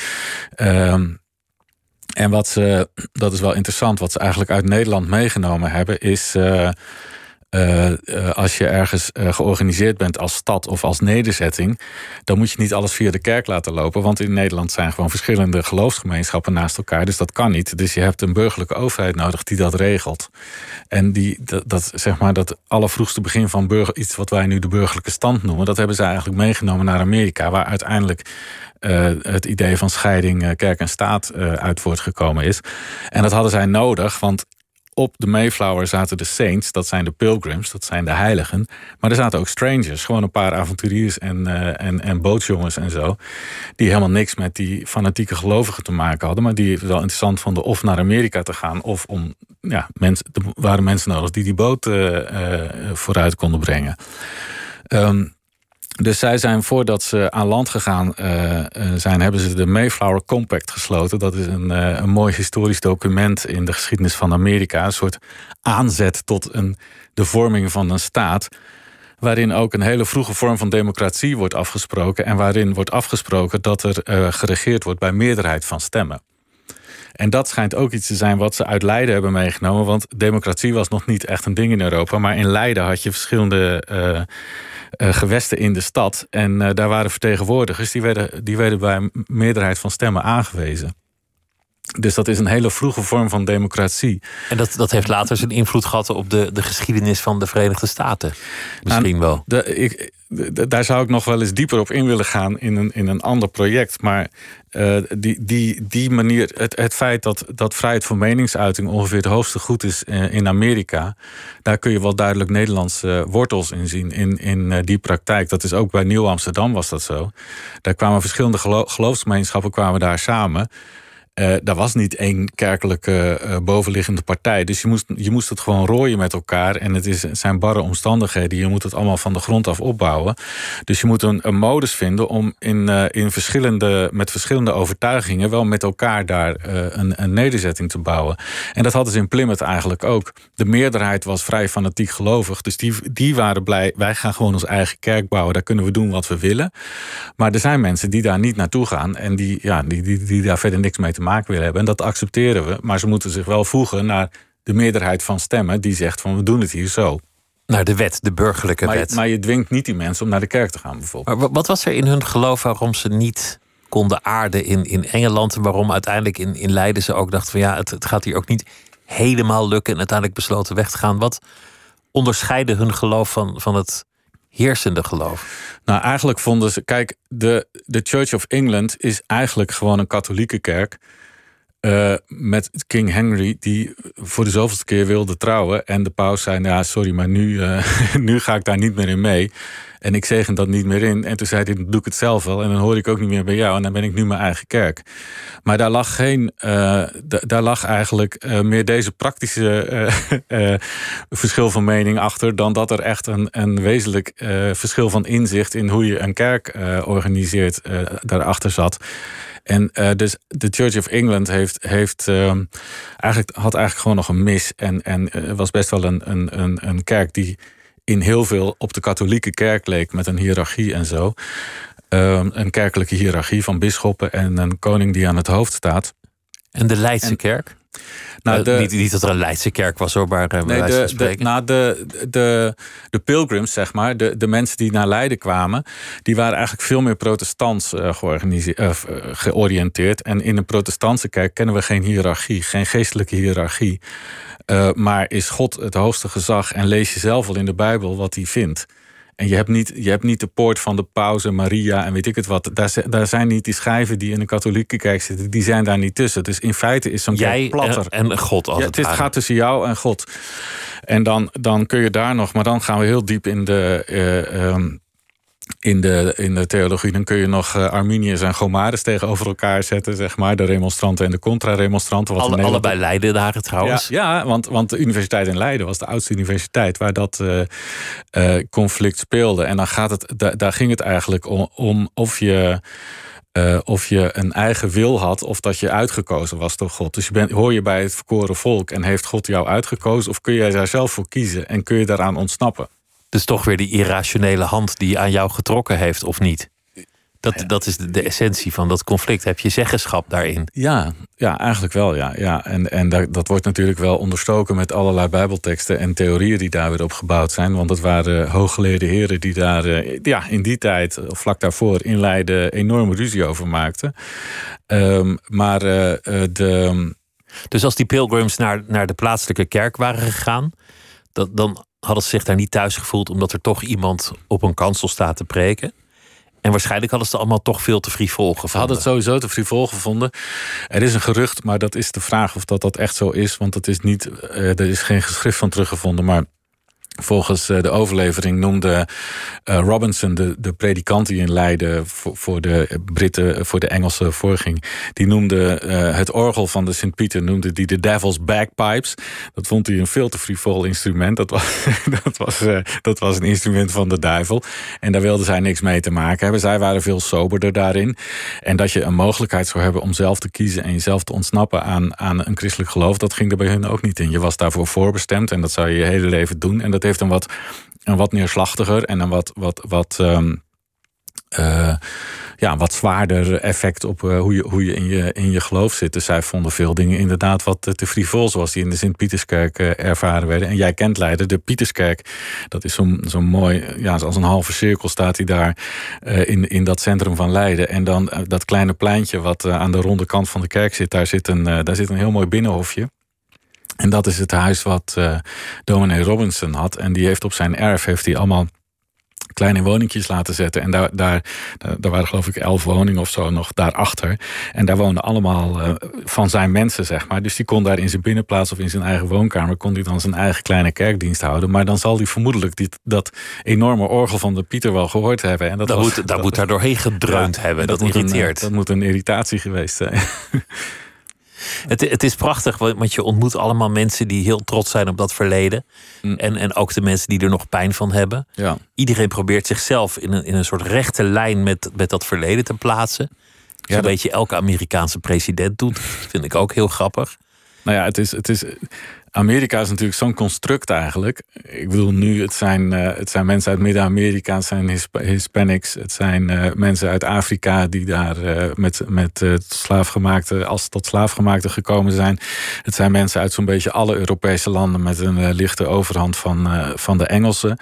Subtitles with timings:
[0.56, 0.92] Uh,
[2.10, 6.34] en wat ze, dat is wel interessant, wat ze eigenlijk uit Nederland meegenomen hebben, is.
[6.36, 6.70] Uh,
[7.50, 11.80] uh, als je ergens uh, georganiseerd bent als stad of als nederzetting,
[12.24, 14.02] dan moet je niet alles via de kerk laten lopen.
[14.02, 17.04] Want in Nederland zijn gewoon verschillende geloofsgemeenschappen naast elkaar.
[17.04, 17.78] Dus dat kan niet.
[17.78, 20.30] Dus je hebt een burgerlijke overheid nodig die dat regelt.
[20.88, 24.68] En die, dat, zeg maar, dat allervroegste begin van burger, iets wat wij nu de
[24.68, 28.22] burgerlijke stand noemen, dat hebben ze eigenlijk meegenomen naar Amerika, waar uiteindelijk
[29.22, 32.60] het idee van scheiding kerk en staat uit voortgekomen is.
[33.08, 34.44] En dat hadden zij nodig, want
[35.00, 38.66] op de Mayflower zaten de Saints, dat zijn de pilgrims, dat zijn de heiligen.
[38.98, 42.90] Maar er zaten ook strangers, gewoon een paar avonturiers en, uh, en, en bootjongens en
[42.90, 43.16] zo.
[43.76, 46.44] Die helemaal niks met die fanatieke gelovigen te maken hadden.
[46.44, 48.82] Maar die wel interessant vonden of naar Amerika te gaan.
[48.82, 53.60] Of om, ja, mensen, er waren mensen nodig die die boot uh, uh, vooruit konden
[53.60, 53.96] brengen.
[54.88, 55.34] Um,
[56.02, 58.60] dus zij zijn voordat ze aan land gegaan uh,
[58.96, 61.18] zijn, hebben ze de Mayflower Compact gesloten.
[61.18, 64.84] Dat is een, uh, een mooi historisch document in de geschiedenis van Amerika.
[64.84, 65.18] Een soort
[65.62, 66.76] aanzet tot een,
[67.14, 68.48] de vorming van een staat.
[69.18, 72.24] Waarin ook een hele vroege vorm van democratie wordt afgesproken.
[72.24, 76.22] En waarin wordt afgesproken dat er geregeerd wordt bij meerderheid van stemmen.
[77.20, 79.84] En dat schijnt ook iets te zijn wat ze uit Leiden hebben meegenomen.
[79.84, 82.18] Want democratie was nog niet echt een ding in Europa.
[82.18, 86.26] Maar in Leiden had je verschillende uh, uh, gewesten in de stad.
[86.30, 87.90] En uh, daar waren vertegenwoordigers.
[87.90, 90.94] Die werden, die werden bij meerderheid van stemmen aangewezen.
[91.98, 94.22] Dus dat is een hele vroege vorm van democratie.
[94.48, 97.86] En dat, dat heeft later zijn invloed gehad op de, de geschiedenis van de Verenigde
[97.86, 98.32] Staten.
[98.82, 99.42] Misschien nou, wel.
[99.46, 102.76] De, ik, de, daar zou ik nog wel eens dieper op in willen gaan in
[102.76, 104.02] een, in een ander project.
[104.02, 104.28] Maar
[104.70, 109.26] uh, die, die, die manier, het, het feit dat, dat vrijheid van meningsuiting ongeveer het
[109.26, 111.16] hoogste goed is uh, in Amerika,
[111.62, 115.48] daar kun je wel duidelijk Nederlandse wortels in zien in, in uh, die praktijk.
[115.48, 117.30] Dat is ook bij Nieuw Amsterdam was dat zo.
[117.80, 120.68] Daar kwamen verschillende gelo geloofsgemeenschappen kwamen daar samen.
[121.40, 124.64] Uh, daar was niet één kerkelijke uh, bovenliggende partij.
[124.64, 126.76] Dus je moest, je moest het gewoon rooien met elkaar.
[126.76, 128.58] En het, is, zijn barre omstandigheden.
[128.58, 130.34] Je moet het allemaal van de grond af opbouwen.
[130.84, 135.50] Dus je moet een, een modus vinden om in, uh, in verschillende, met verschillende overtuigingen...
[135.50, 138.36] wel met elkaar daar een, een nederzetting te bouwen.
[138.72, 140.32] En dat hadden ze in Plymouth eigenlijk ook.
[140.54, 142.60] De meerderheid was vrij fanatiek gelovig.
[142.60, 145.52] Dus die, die waren blij, wij gaan gewoon ons eigen kerk bouwen.
[145.52, 146.70] Daar kunnen we doen wat we willen.
[147.36, 149.16] Maar er zijn mensen die daar niet naartoe gaan...
[149.16, 151.80] en die, ja, die, die, die daar verder niks mee te maken willen hebben.
[151.80, 152.78] En dat accepteren we.
[152.80, 154.30] Maar ze moeten zich wel voegen naar
[154.62, 157.18] de meerderheid van stemmen die zegt van we doen het hier zo.
[157.66, 159.14] Naar de wet, de burgerlijke maar, wet.
[159.14, 161.38] Maar je dwingt niet die mensen om naar de kerk te gaan bijvoorbeeld.
[161.38, 163.58] Maar wat was er in hun geloof waarom ze niet
[163.88, 165.54] konden aarden in, in Engeland?
[165.54, 168.36] En waarom uiteindelijk in, in Leiden ze ook dachten van ja, het, het gaat hier
[168.36, 168.70] ook niet
[169.04, 169.92] helemaal lukken.
[169.92, 171.18] En uiteindelijk besloten weg te gaan.
[171.18, 171.38] Wat
[172.10, 174.04] onderscheidde hun geloof van, van het
[174.50, 175.78] heersende geloof?
[175.84, 176.84] Nou, eigenlijk vonden ze.
[176.84, 180.98] Kijk, de, de Church of England is eigenlijk gewoon een katholieke kerk.
[181.80, 185.86] Uh, met King Henry, die voor de zoveelste keer wilde trouwen.
[185.86, 189.08] En de paus zei: Nou, sorry, maar nu, uh, nu ga ik daar niet meer
[189.08, 189.50] in mee.
[189.98, 191.24] En ik zegen dat niet meer in.
[191.24, 192.62] En toen zei hij, doe ik het zelf wel.
[192.62, 193.76] En dan hoor ik ook niet meer bij jou.
[193.76, 195.02] En dan ben ik nu mijn eigen kerk.
[195.62, 200.08] Maar daar lag geen, uh, daar lag eigenlijk meer deze praktische
[201.30, 202.56] verschil van mening achter.
[202.56, 204.32] Dan dat er echt een, een wezenlijk
[204.72, 206.74] verschil van inzicht in hoe je een kerk
[207.04, 207.80] organiseert
[208.22, 208.98] daarachter zat.
[209.70, 212.44] En uh, dus de Church of England heeft, heeft uh,
[213.16, 214.72] eigenlijk, had eigenlijk gewoon nog een mis.
[214.76, 217.58] En, en uh, was best wel een, een, een, een kerk die
[218.04, 221.32] in heel veel op de katholieke kerk leek met een hiërarchie en zo.
[222.08, 226.14] Um, een kerkelijke hiërarchie van bisschoppen en een koning die aan het hoofd staat.
[226.70, 227.76] En de Leidse en, kerk?
[228.42, 230.82] Nou, de, uh, niet, niet, dat er een Leidse kerk was hoor, maar uh, nee,
[230.82, 232.74] de, de, nou, de, de,
[233.10, 235.82] de pilgrims, zeg maar, de, de mensen die naar Leiden kwamen,
[236.22, 238.14] die waren eigenlijk veel meer protestants uh,
[239.32, 240.22] georiënteerd.
[240.22, 244.00] En in een protestantse kerk kennen we geen hiërarchie, geen geestelijke hiërarchie.
[244.94, 248.34] Maar is God het hoogste gezag en lees je zelf al in de Bijbel wat
[248.34, 248.86] hij vindt.
[249.40, 252.26] En je hebt, niet, je hebt niet de poort van de pauze, Maria en weet
[252.26, 252.70] ik het wat.
[252.72, 255.50] Daar, daar zijn niet die schijven die in een katholieke kerk zitten.
[255.50, 256.44] Die zijn daar niet tussen.
[256.44, 258.06] Dus in feite is zo'n kerk platter.
[258.08, 260.24] En, en God als ja, het, gaat tussen jou en God.
[261.04, 262.52] En dan, dan kun je daar nog...
[262.52, 264.06] Maar dan gaan we heel diep in de...
[264.54, 265.00] Uh, um,
[265.80, 269.82] in de, in de theologie, dan kun je nog uh, Arminiërs en Gomares tegenover elkaar
[269.82, 270.56] zetten, zeg maar.
[270.56, 272.34] De remonstranten en de contra-remonstranten.
[272.34, 272.72] Alle, Nederland...
[272.72, 274.08] Allebei Leiden daar trouwens.
[274.08, 277.60] Ja, ja, want, want de universiteit in Leiden was de oudste universiteit waar dat uh,
[278.36, 279.64] uh, conflict speelde.
[279.64, 282.80] En dan gaat het, da, daar ging het eigenlijk om, om of je.
[283.58, 287.14] Uh, of je een eigen wil had of dat je uitgekozen was door God.
[287.14, 290.40] Dus je bent, hoor je bij het verkoren volk en heeft God jou uitgekozen of
[290.40, 292.88] kun jij daar zelf voor kiezen en kun je daaraan ontsnappen?
[293.30, 296.70] Dus toch weer die irrationele hand die aan jou getrokken heeft, of niet?
[297.40, 299.44] Dat, dat is de, de essentie van dat conflict.
[299.44, 300.68] Heb je zeggenschap daarin?
[300.72, 302.14] Ja, ja eigenlijk wel.
[302.14, 302.32] Ja.
[302.36, 302.64] Ja.
[302.64, 306.90] En, en dat, dat wordt natuurlijk wel onderstoken met allerlei bijbelteksten en theorieën die daar
[306.90, 307.74] weer op gebouwd zijn.
[307.74, 312.20] Want het waren hooggeleerde heren die daar eh, ja, in die tijd, vlak daarvoor, in
[312.20, 314.14] Leiden enorme ruzie over maakten.
[314.86, 316.14] Ehm, maar uh,
[316.52, 317.14] de.
[317.68, 320.70] Dus als die pilgrims naar, naar de plaatselijke kerk waren gegaan,
[321.32, 324.74] dat, dan hadden ze zich daar niet thuis gevoeld omdat er toch iemand op een
[324.74, 325.92] kansel staat te preken.
[326.60, 328.70] En waarschijnlijk hadden ze het allemaal toch veel te frivol gevonden.
[328.70, 330.30] Ze hadden het sowieso te frivol gevonden.
[330.88, 333.56] Er is een gerucht, maar dat is de vraag of dat, dat echt zo is.
[333.56, 336.24] Want het is niet, er is geen geschrift van teruggevonden.
[336.24, 336.44] Maar
[337.18, 339.08] Volgens eh, de overlevering noemde
[339.64, 344.32] eh, Robinson, de, de predikant die in Leiden voor, de Britten, eh, voor de Engelsen
[344.32, 345.58] voorging, die noemde
[346.14, 349.14] het orgel van de Sint-Pieter, noemde die de Devil's Bagpipes.
[349.54, 351.36] Dat vond hij een veel te frivol instrument.
[351.36, 351.84] Dat was,
[352.24, 352.64] dat, was,
[353.00, 354.62] dat was een instrument van de duivel.
[355.00, 356.60] En daar wilden zij niks mee te maken hebben.
[356.60, 358.16] Zij waren veel soberder daarin.
[358.60, 361.82] En dat je een mogelijkheid zou hebben om zelf te kiezen en jezelf te ontsnappen
[361.82, 364.30] aan, aan een christelijk geloof, dat ging er bij hun ook niet in.
[364.30, 366.80] Je was daarvoor voorbestemd en dat zou je je hele leven doen.
[366.80, 367.52] En dat heeft een wat,
[368.04, 370.62] een wat neerslachtiger en een wat, wat, wat, um,
[371.58, 371.94] uh,
[372.56, 375.92] ja, wat zwaarder effect op uh, hoe, je, hoe je, in je in je geloof
[375.92, 376.12] zit.
[376.12, 379.98] Dus zij vonden veel dingen inderdaad wat te frivol, zoals die in de Sint-Pieterskerk uh,
[379.98, 380.68] ervaren werden.
[380.68, 382.30] En jij kent Leiden, de Pieterskerk.
[382.68, 385.76] Dat is zo'n zo mooi, ja, als een halve cirkel staat hij daar
[386.44, 387.88] in, in dat centrum van Leiden.
[387.88, 391.26] En dan dat kleine pleintje wat aan de ronde kant van de kerk zit, daar
[391.26, 393.08] zit een, daar zit een heel mooi binnenhofje.
[394.00, 395.38] En dat is het huis wat uh,
[395.84, 396.96] dominee Robinson had.
[396.96, 398.66] En die heeft op zijn erf heeft hij allemaal
[399.52, 400.82] kleine woningjes laten zetten.
[400.82, 401.44] En daar, daar,
[401.98, 404.40] daar waren geloof ik elf woningen of zo nog daarachter.
[404.72, 405.94] En daar woonden allemaal uh,
[406.24, 407.42] van zijn mensen, zeg maar.
[407.42, 409.76] Dus die kon daar in zijn binnenplaats of in zijn eigen woonkamer...
[409.76, 411.70] kon hij dan zijn eigen kleine kerkdienst houden.
[411.70, 413.30] Maar dan zal hij vermoedelijk die, dat
[413.62, 415.70] enorme orgel van de Pieter wel gehoord hebben.
[415.70, 417.86] En dat, dat was, moet, dat, dat moet daar doorheen gedreund ja, hebben.
[417.86, 418.62] Dat, dat irriteert.
[418.62, 420.20] Een, dat moet een irritatie geweest zijn.
[421.88, 425.32] Het, het is prachtig, want je ontmoet allemaal mensen die heel trots zijn op dat
[425.32, 425.84] verleden.
[426.22, 426.36] Mm.
[426.36, 428.46] En, en ook de mensen die er nog pijn van hebben.
[428.52, 428.76] Ja.
[428.94, 432.74] Iedereen probeert zichzelf in een, in een soort rechte lijn met, met dat verleden te
[432.74, 433.30] plaatsen.
[433.80, 435.94] Zo'n ja, beetje elke Amerikaanse president doet.
[435.94, 437.36] Dat vind ik ook heel grappig.
[437.82, 438.64] Nou ja, het is, het is,
[439.32, 441.42] Amerika is natuurlijk zo'n construct eigenlijk.
[441.62, 446.12] Ik bedoel, nu, het zijn, uh, het zijn mensen uit Midden-Amerika, het zijn Hispanics, het
[446.12, 452.12] zijn uh, mensen uit Afrika die daar uh, met, met slaafgemaakte, als tot slaafgemaakte gekomen
[452.12, 452.38] zijn.
[452.82, 457.18] Het zijn mensen uit zo'n beetje alle Europese landen met een lichte overhand van, van
[457.18, 457.78] de Engelsen.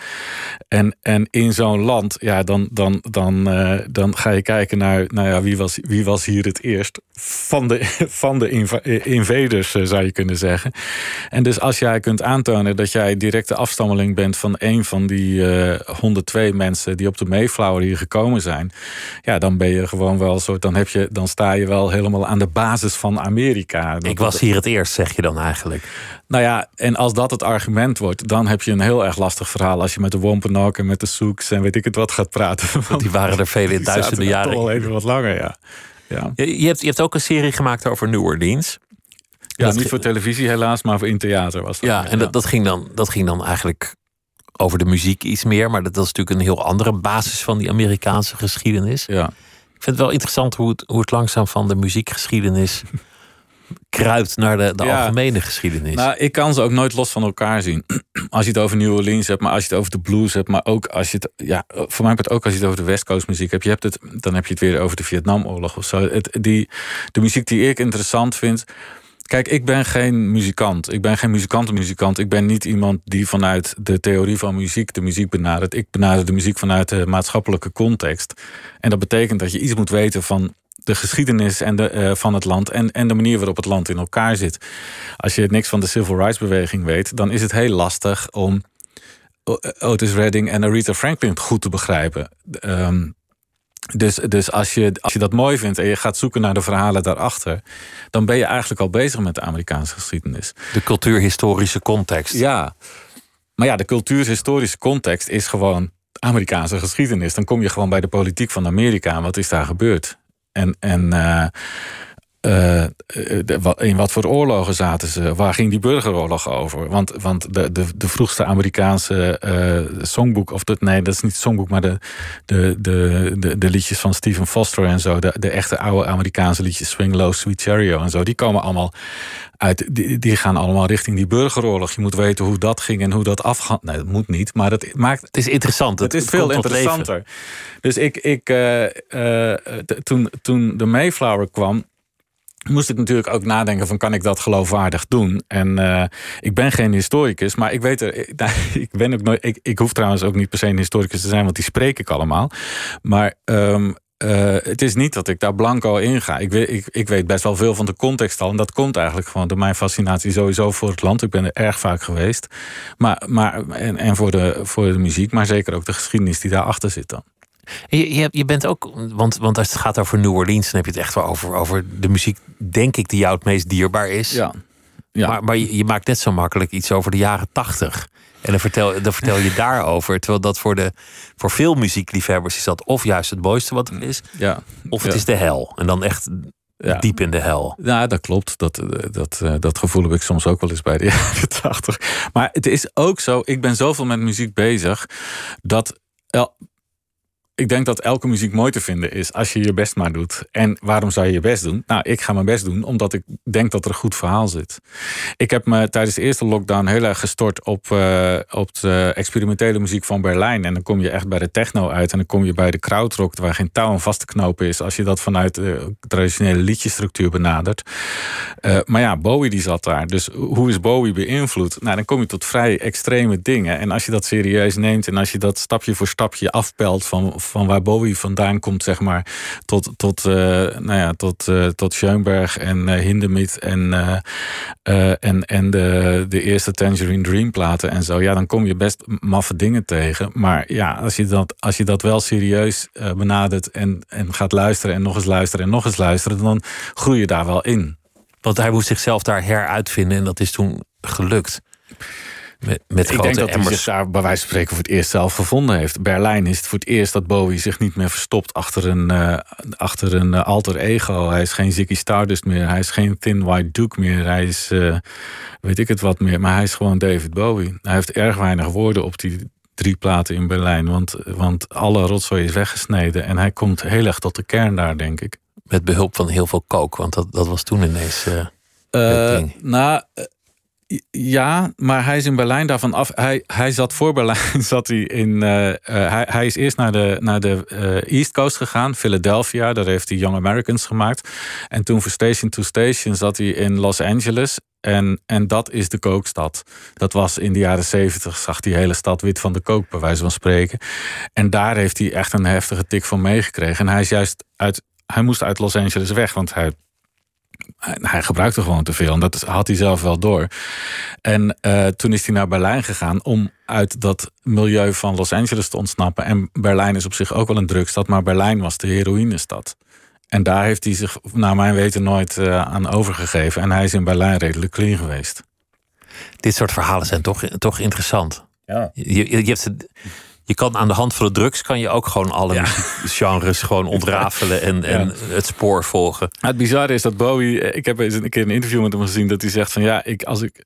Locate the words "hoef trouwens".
149.78-150.22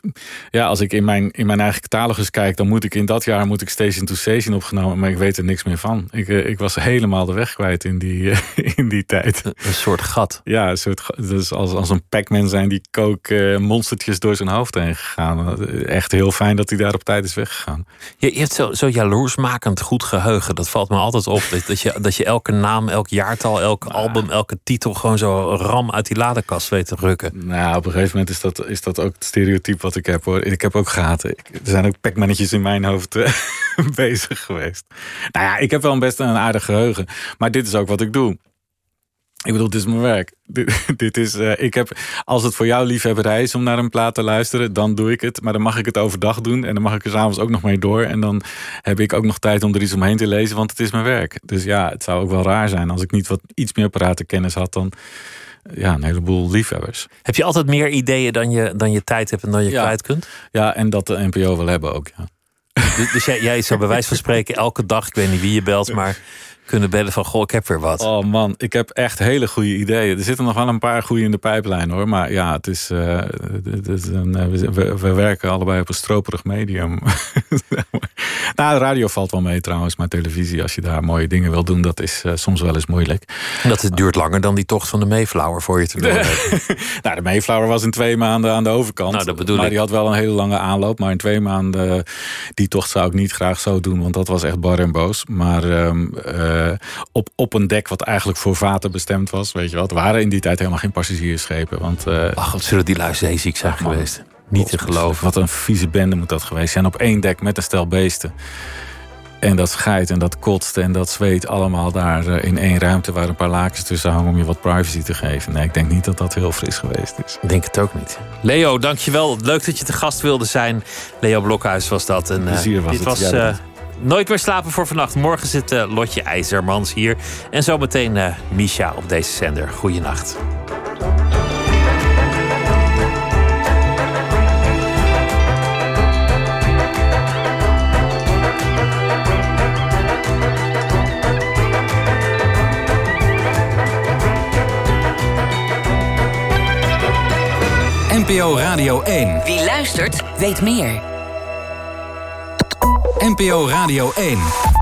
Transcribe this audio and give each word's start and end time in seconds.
ja, 0.51 0.66
als 0.66 0.80
ik 0.80 0.93
in 0.93 1.05
mijn, 1.05 1.30
in 1.30 1.47
mijn 1.47 1.61
eigen 1.61 1.80
catalogus 1.80 2.30
kijk, 2.30 2.57
dan 2.57 2.68
moet 2.68 2.85
ik 2.85 2.95
in 2.95 3.07
dat 3.07 3.24
jaar 3.24 3.47
moet 3.47 3.62
ik 3.62 3.68
Station 3.68 4.07
to 4.07 4.14
Station 4.14 4.55
opgenomen, 4.55 4.99
maar 4.99 5.11
ik 5.11 5.16
weet 5.16 5.37
er 5.37 5.45
niks 5.45 5.64
meer 5.64 5.78
van. 5.78 6.09
Ik, 6.11 6.28
eh, 6.28 6.49
ik 6.49 6.59
was 6.59 6.74
helemaal 6.74 7.26
de 7.26 7.33
weg 7.33 7.55
kwijt 7.55 7.85
in 7.85 7.99
die, 7.99 8.33
in 8.76 8.89
die 8.89 9.05
tijd. 9.05 9.43
Een 9.45 9.74
soort 9.74 10.03
gat. 10.03 10.41
Ja, 10.45 10.70
een 10.70 10.78
soort 10.78 11.07
dus 11.16 11.53
als, 11.53 11.72
als 11.72 11.91
een 11.91 12.03
Pac-Man 12.09 12.49
zijn 12.49 12.68
die 12.68 12.80
kook 12.91 13.30
monstertjes 13.59 14.18
door 14.18 14.37
zijn 14.37 14.49
hoofd 14.49 14.74
heen 14.74 14.97
gegaan. 14.97 15.66
Echt 15.85 16.12
heel 16.12 16.33
fijn 16.33 16.57
dat 16.57 16.68
hij 16.68 16.78
daar 16.78 16.95
op 16.95 17.05
tijd 17.05 17.24
is 17.24 17.35
weggegaan. 17.35 17.87
Je, 18.16 18.33
je 18.33 18.39
hebt 18.39 18.53
zo, 18.53 18.72
zo 18.72 18.89
jaloers 18.89 19.37
maken 19.37 19.72
goed 19.81 20.03
geheugen. 20.03 20.55
Dat 20.55 20.68
valt 20.68 20.89
me 20.89 20.97
altijd 20.97 21.27
op. 21.27 21.43
Dat, 21.51 21.66
dat, 21.66 21.81
je, 21.81 21.95
dat 22.01 22.14
je 22.14 22.25
elke 22.25 22.53
naam, 22.53 22.89
elk 22.89 23.09
jaartal, 23.09 23.61
elk 23.61 23.85
album, 23.85 24.31
elke 24.31 24.59
titel 24.62 24.95
gewoon 24.95 25.18
zo 25.18 25.55
ram 25.55 25.91
uit 25.91 26.07
die 26.07 26.16
ladekast 26.16 26.68
weet 26.68 26.87
te 26.87 26.97
rukken. 26.99 27.47
Nou, 27.47 27.77
op 27.77 27.87
een 27.87 27.93
gegeven 27.93 28.11
moment 28.18 28.31
is 28.31 28.41
dat, 28.41 28.66
is 28.66 28.81
dat 28.81 29.01
ook 29.01 29.14
het 29.14 29.25
stereotype 29.25 29.83
wat 29.83 29.97
ik 29.97 30.07
heb 30.07 30.25
hoor. 30.25 30.43
Ik 30.43 30.61
heb 30.61 30.77
ook 30.77 30.89
gaten. 30.89 31.31
Er 31.53 31.61
zijn 31.62 31.87
ook 31.87 32.01
pekmannetjes 32.01 32.53
in 32.53 32.62
mijn 32.62 32.85
hoofd 32.85 33.16
eh, 33.16 33.33
bezig 33.95 34.45
geweest. 34.45 34.85
Nou 35.31 35.47
ja, 35.47 35.57
ik 35.57 35.70
heb 35.70 35.83
wel 35.83 35.93
een 35.93 35.99
best 35.99 36.20
een 36.20 36.27
aardig 36.27 36.64
geheugen. 36.64 37.07
Maar 37.39 37.51
dit 37.51 37.66
is 37.66 37.75
ook 37.75 37.89
wat 37.89 38.01
ik 38.01 38.12
doe. 38.12 38.37
Ik 39.43 39.53
bedoel, 39.53 39.70
dit 39.70 39.80
is 39.80 39.86
mijn 39.86 40.01
werk. 40.01 40.32
Dit, 40.97 41.16
is, 41.24 41.34
uh, 41.34 41.53
ik 41.57 41.74
heb, 41.74 41.99
als 42.24 42.43
het 42.43 42.55
voor 42.55 42.66
jou 42.66 42.86
liefhebberij 42.86 43.43
is 43.43 43.55
om 43.55 43.62
naar 43.62 43.78
een 43.78 43.88
plaat 43.88 44.14
te 44.14 44.22
luisteren, 44.22 44.72
dan 44.72 44.95
doe 44.95 45.12
ik 45.12 45.20
het. 45.20 45.43
Maar 45.43 45.53
dan 45.53 45.62
mag 45.62 45.78
ik 45.78 45.84
het 45.84 45.99
overdag 45.99 46.40
doen 46.40 46.64
en 46.64 46.74
dan 46.74 46.82
mag 46.82 46.95
ik 46.95 47.05
er 47.05 47.11
s'avonds 47.11 47.38
ook 47.38 47.51
nog 47.51 47.62
mee 47.62 47.78
door. 47.78 48.03
En 48.03 48.20
dan 48.20 48.43
heb 48.80 49.01
ik 49.01 49.12
ook 49.12 49.24
nog 49.24 49.38
tijd 49.38 49.62
om 49.62 49.74
er 49.74 49.82
iets 49.82 49.93
omheen 49.93 50.16
te 50.16 50.26
lezen, 50.26 50.57
want 50.57 50.70
het 50.70 50.80
is 50.80 50.90
mijn 50.90 51.05
werk. 51.05 51.40
Dus 51.45 51.64
ja, 51.64 51.88
het 51.88 52.03
zou 52.03 52.22
ook 52.22 52.30
wel 52.30 52.43
raar 52.43 52.68
zijn 52.68 52.90
als 52.90 53.03
ik 53.03 53.11
niet 53.11 53.26
wat 53.26 53.40
iets 53.55 53.74
meer 53.74 53.88
pratenkennis 53.88 54.55
had 54.55 54.72
dan 54.72 54.93
ja, 55.74 55.95
een 55.95 56.05
heleboel 56.05 56.51
liefhebbers. 56.51 57.07
Heb 57.22 57.34
je 57.34 57.45
altijd 57.45 57.66
meer 57.66 57.88
ideeën 57.88 58.32
dan 58.32 58.51
je, 58.51 58.72
dan 58.76 58.93
je 58.93 59.05
tijd 59.05 59.30
hebt 59.30 59.43
en 59.43 59.51
dan 59.51 59.64
je 59.64 59.70
ja. 59.70 59.82
kwijt 59.82 60.03
kunt? 60.03 60.28
Ja, 60.51 60.74
en 60.74 60.90
dat 60.90 61.07
de 61.07 61.18
NPO 61.18 61.57
wil 61.57 61.66
hebben 61.66 61.95
ook, 61.95 62.11
ja. 62.16 62.28
Dus, 62.97 63.12
dus 63.12 63.24
jij, 63.24 63.43
jij 63.43 63.62
zou 63.62 63.78
bij 63.78 63.88
wijze 63.88 64.09
van 64.09 64.16
spreken 64.16 64.55
elke 64.55 64.86
dag, 64.86 65.07
ik 65.07 65.14
weet 65.14 65.30
niet 65.30 65.40
wie 65.40 65.53
je 65.53 65.62
belt, 65.62 65.93
maar 66.03 66.18
kunnen 66.66 66.90
bellen 66.90 67.12
van... 67.12 67.24
goh, 67.24 67.42
ik 67.42 67.50
heb 67.50 67.66
weer 67.66 67.80
wat. 67.80 68.00
Oh 68.00 68.24
man, 68.24 68.54
ik 68.56 68.72
heb 68.72 68.90
echt 68.90 69.18
hele 69.18 69.48
goede 69.48 69.76
ideeën. 69.76 70.18
Er 70.18 70.24
zitten 70.24 70.44
nog 70.44 70.54
wel 70.54 70.68
een 70.68 70.78
paar 70.78 71.02
goede 71.02 71.22
in 71.22 71.30
de 71.30 71.38
pijplijn 71.38 71.90
hoor. 71.90 72.08
Maar 72.08 72.32
ja, 72.32 72.52
het 72.52 72.66
is, 72.66 72.90
uh, 72.90 73.16
het 73.70 73.88
is 73.88 74.06
een, 74.06 74.36
uh, 74.36 74.70
we, 74.70 74.98
we, 74.98 75.12
werken 75.12 75.50
allebei 75.50 75.80
op 75.80 75.88
een 75.88 75.94
stroperig 75.94 76.44
medium. 76.44 76.98
nou, 78.54 78.78
de 78.78 78.84
radio 78.84 79.06
valt 79.06 79.30
wel 79.30 79.40
mee 79.40 79.60
trouwens. 79.60 79.96
Maar 79.96 80.08
televisie, 80.08 80.62
als 80.62 80.74
je 80.74 80.80
daar 80.80 81.04
mooie 81.04 81.26
dingen 81.26 81.50
wil 81.50 81.64
doen... 81.64 81.82
dat 81.82 82.00
is 82.00 82.22
uh, 82.26 82.32
soms 82.34 82.60
wel 82.60 82.74
eens 82.74 82.86
moeilijk. 82.86 83.24
Dat 83.68 83.82
het 83.82 83.96
duurt 83.96 84.14
langer 84.14 84.40
dan 84.40 84.54
die 84.54 84.64
tocht 84.64 84.88
van 84.88 85.00
de 85.00 85.06
Mayflower 85.06 85.62
voor 85.62 85.80
je 85.80 85.86
te 85.86 86.00
doen 86.00 86.12
nou, 87.02 87.16
de 87.16 87.22
Mayflower 87.22 87.68
was 87.68 87.82
in 87.82 87.90
twee 87.90 88.16
maanden 88.16 88.52
aan 88.52 88.64
de 88.64 88.70
overkant. 88.70 89.12
Nou, 89.12 89.24
dat 89.24 89.36
bedoel 89.36 89.56
maar 89.56 89.64
ik. 89.64 89.70
die 89.70 89.80
had 89.80 89.90
wel 89.90 90.06
een 90.06 90.18
hele 90.18 90.32
lange 90.32 90.58
aanloop. 90.58 90.98
Maar 90.98 91.10
in 91.10 91.16
twee 91.16 91.40
maanden, 91.40 92.04
die 92.54 92.68
tocht 92.68 92.90
zou 92.90 93.06
ik 93.06 93.12
niet 93.12 93.32
graag 93.32 93.60
zo 93.60 93.80
doen. 93.80 94.00
Want 94.02 94.14
dat 94.14 94.28
was 94.28 94.42
echt 94.42 94.60
bar 94.60 94.78
en 94.78 94.92
boos. 94.92 95.24
Maar 95.26 95.64
um, 95.64 96.14
op, 97.12 97.28
op 97.34 97.55
een 97.55 97.66
dek 97.66 97.88
wat 97.88 98.00
eigenlijk 98.03 98.38
voor 98.38 98.57
vaten 98.57 98.90
bestemd 98.90 99.30
was. 99.30 99.53
Weet 99.53 99.68
je 99.68 99.74
wel. 99.74 99.84
Het 99.84 99.92
waren 99.92 100.20
in 100.20 100.28
die 100.28 100.40
tijd 100.40 100.59
helemaal 100.59 100.80
geen 100.80 100.92
passagiersschepen. 100.92 101.80
Want, 101.80 102.07
uh, 102.07 102.30
Ach, 102.34 102.53
wat 102.53 102.62
zullen 102.62 102.84
die 102.84 102.96
lui 102.96 103.14
zeeziek 103.14 103.57
zijn 103.57 103.74
man, 103.80 103.92
geweest. 103.92 104.22
Niet 104.48 104.68
te 104.68 104.78
geloven. 104.78 105.24
Wat 105.24 105.36
een 105.36 105.48
vieze 105.48 105.88
bende 105.88 106.16
moet 106.16 106.28
dat 106.28 106.42
geweest 106.42 106.72
zijn. 106.72 106.86
Op 106.86 106.96
één 106.96 107.20
dek 107.20 107.42
met 107.42 107.57
een 107.57 107.62
stel 107.62 107.86
beesten. 107.86 108.32
En 109.40 109.57
dat 109.57 109.70
scheidt 109.70 110.11
en 110.11 110.18
dat 110.18 110.38
kotst 110.38 110.76
en 110.76 110.92
dat 110.92 111.11
zweet 111.11 111.46
allemaal 111.48 111.92
daar 111.92 112.44
in 112.44 112.59
één 112.59 112.78
ruimte... 112.78 113.12
waar 113.12 113.28
een 113.28 113.34
paar 113.34 113.48
lakens 113.48 113.82
tussen 113.82 114.11
hangen 114.11 114.30
om 114.30 114.38
je 114.38 114.44
wat 114.44 114.61
privacy 114.61 115.03
te 115.03 115.14
geven. 115.14 115.53
Nee, 115.53 115.64
ik 115.64 115.74
denk 115.74 115.90
niet 115.90 116.05
dat 116.05 116.18
dat 116.18 116.34
heel 116.34 116.53
fris 116.53 116.78
geweest 116.78 117.14
is. 117.24 117.38
Ik 117.42 117.48
denk 117.48 117.64
het 117.64 117.78
ook 117.78 117.94
niet. 117.94 118.18
Leo, 118.40 118.78
dankjewel. 118.78 119.38
Leuk 119.42 119.64
dat 119.64 119.78
je 119.78 119.84
te 119.84 119.92
gast 119.92 120.20
wilde 120.20 120.44
zijn. 120.44 120.84
Leo 121.20 121.40
Blokhuis 121.40 121.88
was 121.88 122.07
dat. 122.07 122.30
En, 122.30 122.42
Plezier 122.42 122.82
was 122.82 122.90
dit 122.96 123.05
het. 123.05 123.20
was 123.20 123.32
uh, 123.32 123.55
Nooit 124.03 124.28
meer 124.28 124.38
slapen 124.38 124.70
voor 124.70 124.86
vannacht. 124.86 125.14
Morgen 125.14 125.48
zit 125.48 125.72
uh, 125.72 125.94
Lotje 125.94 126.22
IJzermans 126.22 126.94
hier. 126.94 127.16
En 127.50 127.62
zometeen 127.62 128.16
uh, 128.16 128.36
Misha 128.48 128.92
op 128.96 129.09
deze 129.09 129.32
zender. 129.32 129.68
Goeienacht. 129.68 130.36
NPO 148.11 148.57
Radio 148.57 149.03
1. 149.03 149.40
Wie 149.44 149.64
luistert, 149.64 150.22
weet 150.38 150.61
meer. 150.61 151.22
NPO 153.20 153.66
Radio 153.68 154.12
1. 154.16 154.82